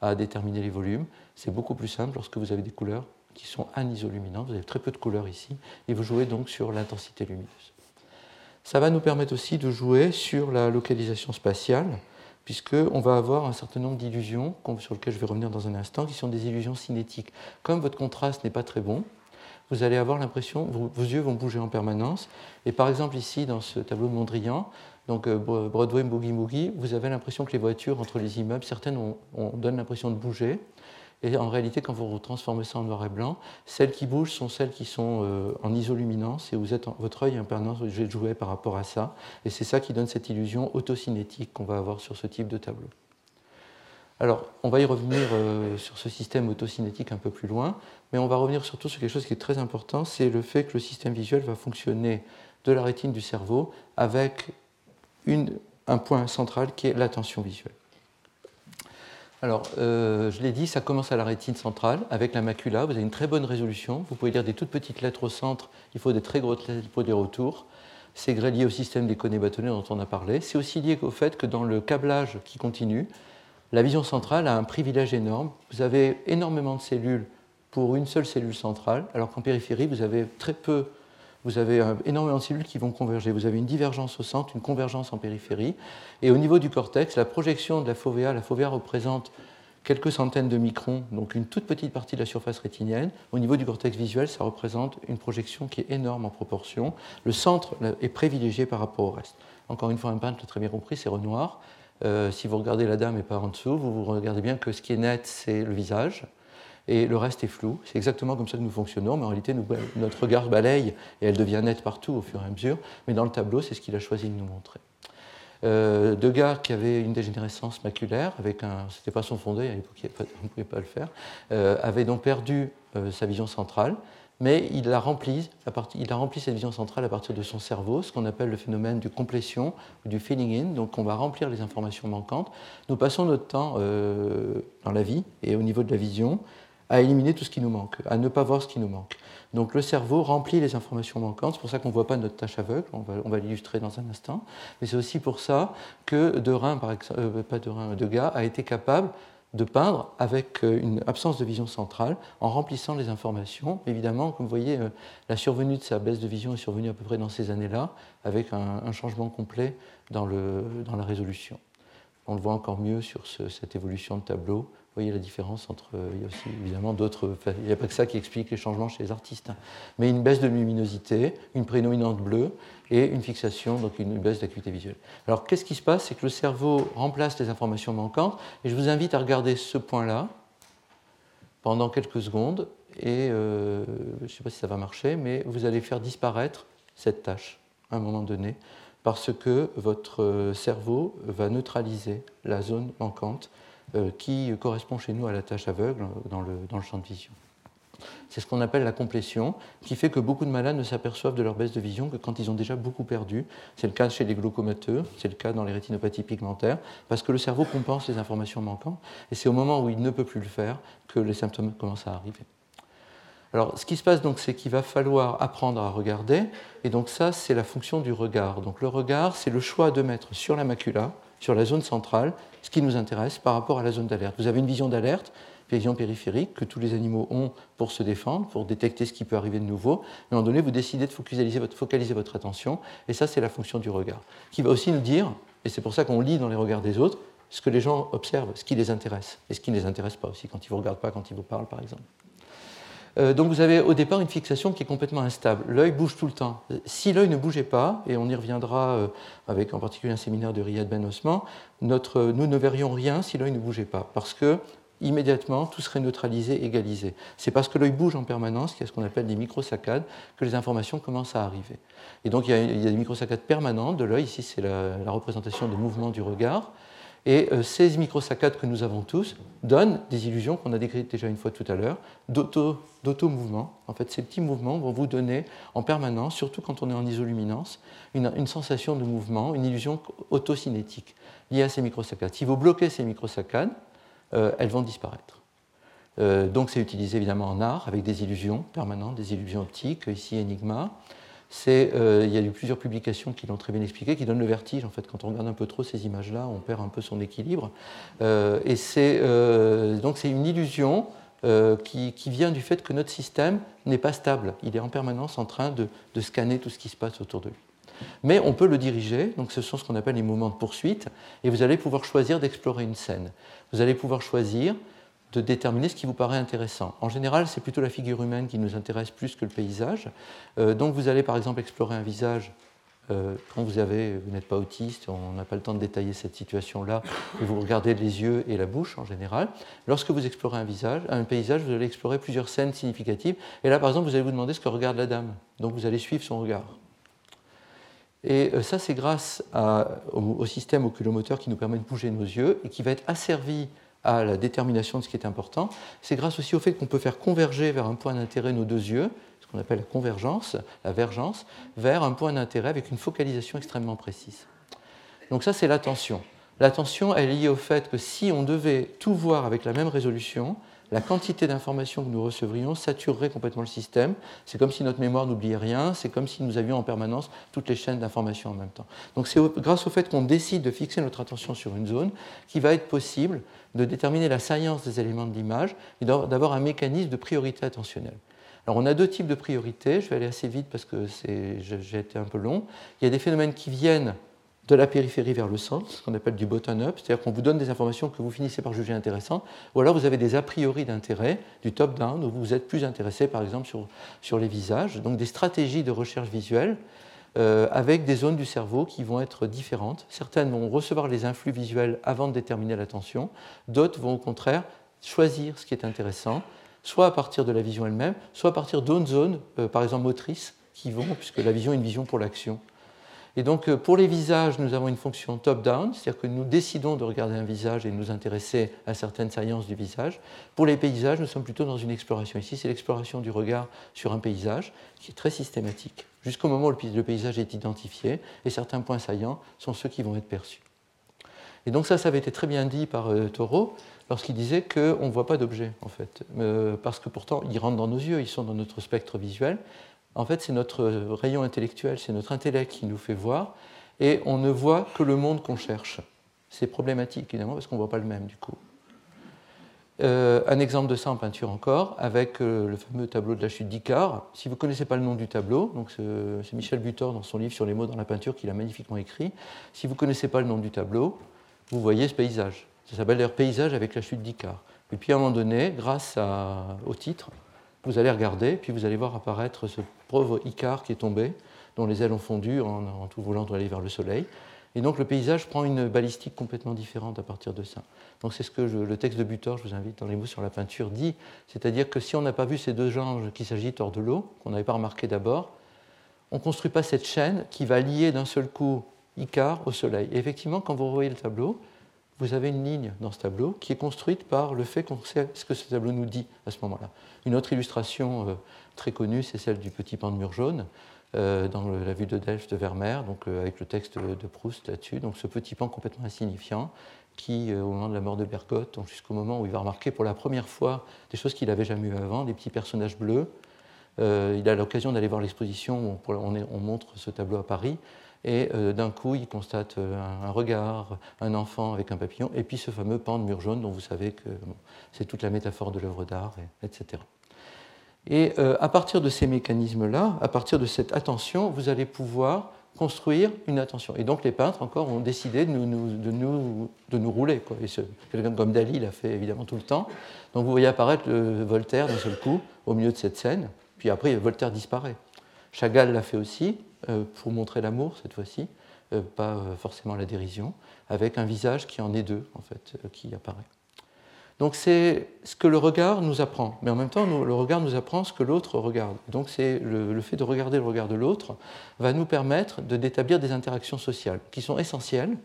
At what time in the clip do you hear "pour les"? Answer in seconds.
413.77-414.07, 420.55-420.77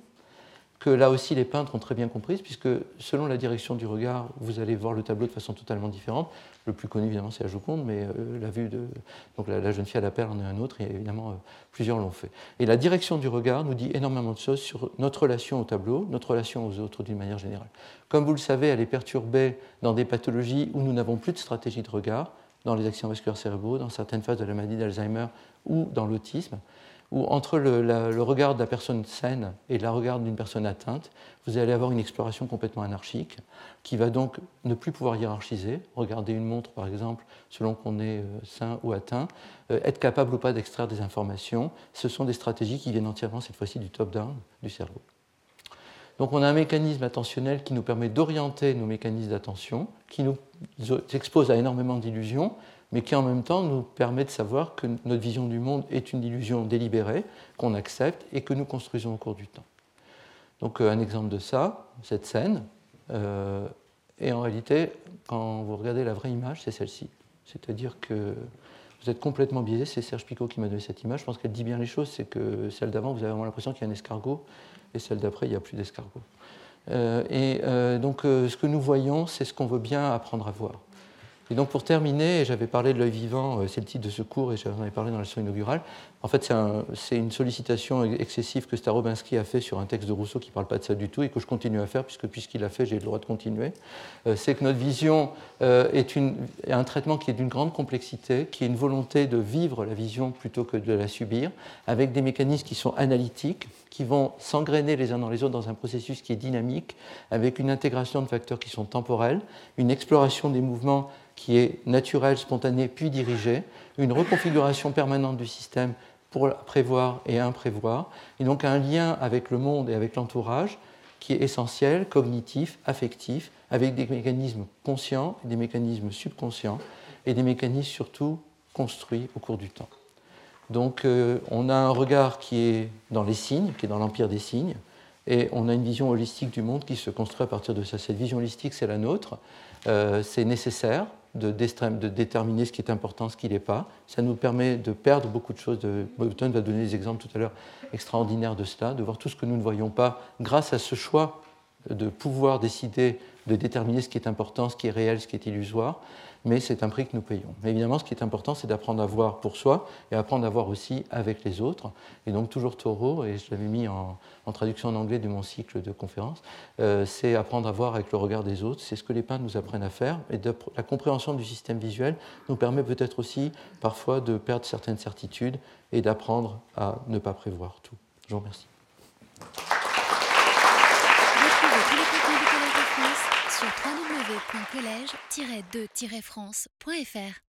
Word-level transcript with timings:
que 0.79 0.91
là 0.91 1.11
aussi 1.11 1.35
les 1.35 1.45
peintres 1.45 1.75
ont 1.75 1.79
très 1.79 1.95
bien 1.95 2.09
comprise, 2.09 2.43
puisque 2.43 2.69
selon 2.99 3.27
la 3.27 3.37
direction 3.37 3.75
du 3.75 3.87
regard, 3.87 4.29
vous 4.41 4.61
allez 4.61 4.77
voir 4.77 4.93
le 4.93 5.03
tableau 5.03 5.27
de 5.27 5.33
façon 5.33 5.53
totalement 5.53 5.89
différente. 5.89 6.31
Le 6.67 6.73
plus 6.73 6.89
connu, 6.89 7.07
évidemment, 7.07 7.31
c'est 7.31 7.45
la 7.45 7.49
Joconde, 7.49 7.85
mais 7.85 8.03
euh, 8.03 8.39
la 8.41 8.51
vue 8.51 8.69
de 8.69 8.89
donc 9.37 9.49
la, 9.49 9.73
jeune 9.73 9.87
fille 9.87 9.99
à 9.99 10.01
la 10.01 10.11
perle 10.11 10.33
en 10.33 10.41
est 10.41 10.45
un 10.45 10.59
autre, 10.59 10.81
et 10.81 10.85
évidemment, 10.85 11.31
euh, 11.31 11.35
plusieurs 11.73 11.99
l'ont 11.99 12.11
fait. 12.11 12.31
Et 12.59 12.67
la 12.67 12.77
direction 12.77 13.19
du 13.19 13.29
regard 13.29 13.65
nous 13.65 13.75
dit 13.75 13.91
énormément 13.95 14.33
de 14.33 14.39
choses 14.39 14.61
sur 14.61 14.91
notre 14.99 15.23
relation 15.23 15.61
au 15.61 15.65
tableau, 15.65 16.07
notre 16.11 16.31
relation 16.31 16.67
aux 16.67 16.79
autres 16.81 17.03
d'une 17.03 17.19
manière 17.19 17.39
générale. 17.39 17.69
Comme 18.09 18.25
vous 18.25 18.33
le 18.33 18.39
savez, 18.39 18.69
elle 18.69 18.81
est 18.81 18.87
perturbée 18.87 19.59
dans 19.83 19.93
des 19.93 20.05
pathologies 20.05 20.71
où 20.75 20.83
nous 20.83 20.93
n'avons 20.93 21.17
plus 21.17 21.33
de 21.33 21.39
stratégie 21.39 21.83
de 21.83 21.91
regard, 21.91 22.33
dans 22.65 22.75
les 22.75 22.87
accidents 22.87 23.09
vasculaires 23.09 23.37
cérébraux, 23.37 23.79
dans 23.79 23.89
certaines 23.89 24.23
phases 24.23 24.39
de 24.39 24.45
la 24.45 24.53
maladie 24.53 24.77
d'Alzheimer 24.77 25.27
ou 25.65 25.89
dans 25.95 26.05
l'autisme 26.05 26.59
où 27.13 27.25
entre 27.27 27.59
le, 27.59 28.23
regard 28.23 28.55
de 28.55 28.61
la 28.61 28.67
personne 28.67 29.05
saine 29.05 29.53
et 29.69 29.79
le 29.79 29.89
regard 29.89 30.19
d'une 30.19 30.35
personne 30.35 30.67
atteinte, 30.67 31.11
vous 31.47 31.59
allez 31.59 31.73
avoir 31.73 31.93
une 31.93 31.99
exploration 31.99 32.47
complètement 32.47 32.83
anarchique 32.83 33.39
qui 33.83 33.97
va 33.97 34.11
donc 34.11 34.39
ne 34.65 34.75
plus 34.75 34.93
pouvoir 34.93 35.17
hiérarchiser, 35.17 35.81
regarder 35.95 36.33
une 36.33 36.45
montre 36.45 36.71
par 36.71 36.87
exemple 36.87 37.25
selon 37.49 37.75
qu'on 37.75 38.01
est 38.01 38.19
euh, 38.19 38.25
sain 38.45 38.81
ou 38.83 38.93
atteint, 38.93 39.29
euh, 39.71 39.79
être 39.85 40.01
capable 40.01 40.35
ou 40.35 40.39
pas 40.39 40.53
d'extraire 40.53 40.89
des 40.89 41.01
informations, 41.01 41.71
ce 41.93 42.09
sont 42.09 42.25
des 42.25 42.33
stratégies 42.33 42.79
qui 42.79 42.91
viennent 42.91 43.07
entièrement 43.07 43.41
cette 43.41 43.57
fois-ci 43.57 43.79
du 43.79 43.91
top-down 43.91 44.35
du 44.63 44.71
cerveau. 44.71 45.01
Donc 46.19 46.33
on 46.33 46.43
a 46.43 46.49
un 46.49 46.53
mécanisme 46.53 47.03
attentionnel 47.03 47.63
qui 47.63 47.75
nous 47.75 47.83
permet 47.83 48.09
d'orienter 48.09 48.75
nos 48.75 48.87
mécanismes 48.87 49.31
d'attention, 49.31 49.89
qui 50.09 50.23
nous 50.23 50.37
expose 51.13 51.51
à 51.51 51.57
énormément 51.57 51.99
d'illusions, 51.99 52.55
mais 52.93 53.03
qui 53.03 53.15
en 53.15 53.23
même 53.23 53.43
temps 53.43 53.63
nous 53.63 53.83
permet 53.83 54.25
de 54.25 54.31
savoir 54.31 54.75
que 54.75 54.87
notre 55.05 55.21
vision 55.21 55.49
du 55.49 55.59
monde 55.59 55.85
est 55.91 56.13
une 56.13 56.23
illusion 56.23 56.65
délibérée, 56.65 57.25
qu'on 57.57 57.75
accepte 57.75 58.25
et 58.33 58.43
que 58.43 58.55
nous 58.55 58.65
construisons 58.65 59.15
au 59.15 59.17
cours 59.17 59.35
du 59.35 59.47
temps. 59.47 59.65
Donc 60.61 60.81
euh, 60.81 60.91
un 60.91 61.01
exemple 61.01 61.29
de 61.29 61.39
ça, 61.39 61.89
cette 62.03 62.27
scène, 62.27 62.65
euh, 63.11 63.67
et 64.19 64.33
en 64.33 64.41
réalité, 64.41 64.93
quand 65.27 65.63
vous 65.63 65.77
regardez 65.77 66.05
la 66.05 66.15
vraie 66.15 66.31
image, 66.31 66.63
c'est 66.63 66.71
celle-ci. 66.71 67.09
C'est-à-dire 67.45 67.99
que 68.01 68.35
vous 69.03 69.11
êtes 69.11 69.21
complètement 69.21 69.63
biaisé, 69.63 69.85
c'est 69.85 70.03
Serge 70.03 70.25
Picot 70.25 70.47
qui 70.47 70.61
m'a 70.61 70.69
donné 70.69 70.81
cette 70.81 71.03
image, 71.03 71.21
je 71.21 71.25
pense 71.27 71.39
qu'elle 71.39 71.53
dit 71.53 71.65
bien 71.65 71.79
les 71.79 71.87
choses, 71.87 72.09
c'est 72.09 72.25
que 72.25 72.71
celle 72.71 72.91
d'avant, 72.91 73.13
vous 73.13 73.19
avez 73.19 73.31
vraiment 73.31 73.45
l'impression 73.45 73.73
qu'il 73.73 73.83
y 73.83 73.85
a 73.85 73.89
un 73.89 73.93
escargot, 73.93 74.45
et 74.95 74.99
celle 74.99 75.19
d'après, 75.19 75.47
il 75.47 75.51
n'y 75.51 75.57
a 75.57 75.61
plus 75.61 75.77
d'escargot. 75.77 76.23
Euh, 76.91 77.25
et 77.29 77.99
donc 77.99 78.23
ce 78.23 78.57
que 78.57 78.67
nous 78.67 78.81
voyons, 78.81 79.27
c'est 79.27 79.45
ce 79.45 79.53
qu'on 79.53 79.67
veut 79.67 79.79
bien 79.79 80.13
apprendre 80.13 80.49
à 80.49 80.53
voir. 80.53 80.81
Et 81.51 81.55
donc 81.55 81.69
pour 81.69 81.85
terminer, 81.85 82.45
j'avais 82.45 82.67
parlé 82.67 82.93
de 82.93 82.99
l'œil 82.99 83.11
vivant, 83.11 83.61
euh, 83.61 83.69
c'est 83.69 83.81
le 83.81 83.87
titre 83.87 84.05
de 84.05 84.11
ce 84.11 84.23
cours 84.23 84.53
et 84.53 84.57
j'en 84.57 84.81
avais 84.81 84.91
parlé 84.91 85.11
dans 85.11 85.19
la 85.19 85.23
leçon 85.23 85.41
inaugurale. 85.41 85.81
En 86.23 86.29
fait, 86.29 86.53
c'est 86.95 87.17
une 87.17 87.31
sollicitation 87.31 88.03
excessive 88.03 88.67
que 88.67 88.77
Starobinski 88.77 89.37
a 89.37 89.45
fait 89.45 89.61
sur 89.61 89.79
un 89.79 89.87
texte 89.87 90.09
de 90.09 90.13
Rousseau 90.13 90.41
qui 90.41 90.49
ne 90.49 90.55
parle 90.55 90.67
pas 90.67 90.79
de 90.79 90.83
ça 90.83 90.97
du 90.97 91.09
tout 91.09 91.23
et 91.23 91.29
que 91.29 91.39
je 91.39 91.47
continue 91.47 91.81
à 91.81 91.87
faire 91.87 92.03
puisque 92.03 92.27
puisqu'il 92.27 92.63
l'a 92.63 92.69
fait, 92.69 92.85
j'ai 92.85 92.97
le 92.97 93.05
droit 93.05 93.21
de 93.21 93.25
continuer. 93.27 93.73
Euh, 94.27 94.35
c'est 94.35 94.57
que 94.57 94.65
notre 94.65 94.79
vision 94.79 95.31
euh, 95.63 95.89
est, 95.93 96.17
une, 96.17 96.35
un 96.69 96.83
traitement 96.83 97.17
qui 97.17 97.31
est 97.31 97.35
d'une 97.35 97.47
grande 97.47 97.73
complexité, 97.73 98.49
qui 98.51 98.65
est 98.65 98.67
une 98.67 98.75
volonté 98.75 99.29
de 99.29 99.37
vivre 99.37 99.85
la 99.85 99.95
vision 99.95 100.33
plutôt 100.33 100.65
que 100.65 100.77
de 100.77 100.93
la 100.93 101.07
subir, 101.07 101.53
avec 101.87 102.11
des 102.11 102.23
mécanismes 102.23 102.67
qui 102.67 102.75
sont 102.75 102.95
analytiques, 102.97 103.69
qui 103.91 104.03
vont 104.03 104.33
s'engrainer 104.39 104.97
les 104.97 105.13
uns 105.13 105.19
dans 105.19 105.31
les 105.31 105.45
autres 105.45 105.53
dans 105.53 105.69
un 105.69 105.75
processus 105.75 106.23
qui 106.23 106.33
est 106.33 106.37
dynamique, 106.37 106.97
avec 107.31 107.61
une 107.61 107.71
intégration 107.71 108.21
de 108.21 108.27
facteurs 108.27 108.59
qui 108.59 108.69
sont 108.69 108.85
temporels, 108.85 109.41
une 109.79 109.93
exploration 109.93 110.51
des 110.51 110.61
mouvements 110.61 111.09
qui 111.37 111.59
est 111.59 111.81
naturelle, 111.87 112.39
spontanée, 112.39 112.89
puis 112.89 113.11
dirigée, 113.11 113.63
une 113.99 114.13
reconfiguration 114.13 114.91
permanente 114.91 115.37
du 115.37 115.47
système 115.47 115.93
pour 116.31 116.53
prévoir 116.67 117.21
et 117.27 117.39
imprévoir, 117.39 118.11
et 118.41 118.45
donc 118.45 118.65
un 118.65 118.79
lien 118.79 119.17
avec 119.21 119.51
le 119.51 119.59
monde 119.59 119.89
et 119.89 119.95
avec 119.95 120.17
l'entourage 120.17 120.79
qui 121.21 121.33
est 121.33 121.43
essentiel, 121.43 122.09
cognitif, 122.09 122.79
affectif, 122.85 123.51
avec 123.71 123.95
des 123.95 124.07
mécanismes 124.07 124.67
conscients, 124.85 125.37
des 125.45 125.57
mécanismes 125.57 126.11
subconscients, 126.11 126.79
et 127.27 127.35
des 127.35 127.43
mécanismes 127.43 127.91
surtout 127.91 128.39
construits 128.73 129.29
au 129.35 129.41
cours 129.41 129.59
du 129.59 129.69
temps. 129.69 129.89
Donc 130.71 131.05
euh, 131.05 131.39
on 131.51 131.69
a 131.69 131.75
un 131.75 131.91
regard 131.91 132.39
qui 132.39 132.59
est 132.59 132.91
dans 133.11 133.25
les 133.25 133.35
signes, 133.35 133.73
qui 133.79 133.87
est 133.87 133.89
dans 133.89 133.99
l'empire 133.99 134.29
des 134.29 134.39
signes, 134.39 134.75
et 135.27 135.49
on 135.53 135.69
a 135.69 135.75
une 135.75 135.83
vision 135.83 136.11
holistique 136.11 136.51
du 136.51 136.63
monde 136.63 136.85
qui 136.85 136.97
se 136.97 137.11
construit 137.11 137.45
à 137.45 137.49
partir 137.49 137.75
de 137.75 137.83
ça. 137.83 137.99
Cette 137.99 138.17
vision 138.17 138.39
holistique, 138.39 138.75
c'est 138.75 138.87
la 138.87 138.99
nôtre, 138.99 139.39
euh, 139.87 140.23
c'est 140.23 140.45
nécessaire, 140.45 141.07
de, 141.37 141.51
déterminer 141.51 142.65
ce 142.65 142.73
qui 142.73 142.81
est 142.81 142.91
important, 142.91 143.29
ce 143.29 143.37
qui 143.37 143.49
n'est 143.49 143.59
pas. 143.59 143.89
Ça 144.07 144.23
nous 144.23 144.35
permet 144.35 144.77
de 144.77 144.93
perdre 144.93 145.29
beaucoup 145.29 145.53
de 145.53 145.59
choses. 145.59 145.79
De, 145.79 146.07
va 146.19 146.61
donner 146.61 146.85
des 146.85 146.95
exemples 146.95 147.23
tout 147.23 147.31
à 147.35 147.39
l'heure 147.39 147.53
extraordinaires 147.93 148.57
de 148.57 148.65
cela, 148.65 148.95
de 148.95 149.03
voir 149.03 149.19
tout 149.19 149.29
ce 149.29 149.37
que 149.37 149.47
nous 149.47 149.57
ne 149.57 149.63
voyons 149.63 149.91
pas 149.91 150.21
grâce 150.41 150.73
à 150.73 150.79
ce 150.79 150.95
choix 150.95 151.43
de 151.89 152.09
pouvoir 152.09 152.59
décider 152.59 153.19
de 153.47 153.55
déterminer 153.55 154.01
ce 154.03 154.09
qui 154.09 154.19
est 154.19 154.27
important, 154.27 154.69
ce 154.69 154.77
qui 154.77 154.89
est 154.89 154.91
réel, 154.91 155.21
ce 155.21 155.29
qui 155.29 155.37
est 155.37 155.47
illusoire 155.47 156.01
mais 156.47 156.61
c'est 156.61 156.85
un 156.85 156.89
prix 156.89 157.07
que 157.07 157.15
nous 157.15 157.23
payons. 157.23 157.55
Mais 157.63 157.71
évidemment, 157.71 157.99
ce 157.99 158.05
qui 158.05 158.15
est 158.15 158.23
important, 158.23 158.55
c'est 158.55 158.69
d'apprendre 158.69 159.03
à 159.03 159.07
voir 159.07 159.41
pour 159.41 159.57
soi 159.57 159.89
et 160.13 160.15
apprendre 160.15 160.47
à 160.47 160.49
voir 160.49 160.69
aussi 160.69 161.05
avec 161.11 161.43
les 161.45 161.61
autres. 161.61 161.91
Et 162.27 162.33
donc, 162.33 162.49
toujours 162.49 162.77
Taureau, 162.77 163.25
et 163.25 163.37
je 163.37 163.51
l'avais 163.51 163.67
mis 163.67 163.89
en, 163.89 164.17
traduction 164.55 164.89
en 164.89 164.95
anglais 164.95 165.19
de 165.19 165.27
mon 165.27 165.43
cycle 165.43 165.83
de 165.83 165.91
conférences, 165.91 166.41
euh, 166.81 167.05
c'est 167.05 167.35
apprendre 167.35 167.69
à 167.69 167.73
voir 167.73 167.97
avec 167.97 168.13
le 168.13 168.19
regard 168.19 168.45
des 168.45 168.63
autres. 168.63 168.81
C'est 168.81 168.95
ce 168.95 169.03
que 169.03 169.13
les 169.13 169.23
peintres 169.23 169.43
nous 169.43 169.57
apprennent 169.57 169.83
à 169.83 169.91
faire. 169.91 170.21
Et 170.31 170.39
la 170.77 170.83
compréhension 170.85 171.35
du 171.35 171.45
système 171.45 171.79
visuel 171.79 172.15
nous 172.49 172.57
permet 172.57 172.85
peut-être 172.85 173.19
aussi 173.19 173.51
parfois 173.81 174.21
de 174.21 174.39
perdre 174.39 174.65
certaines 174.65 174.99
certitudes 174.99 175.59
et 175.91 176.01
d'apprendre 176.01 176.61
à 176.77 177.01
ne 177.09 177.19
pas 177.19 177.35
prévoir 177.35 177.81
tout. 177.83 177.97
Je 178.29 178.35
vous 178.35 178.41
remercie. 178.41 178.69
sur 183.59 183.67
www.colège-2-france.fr. 184.57 187.46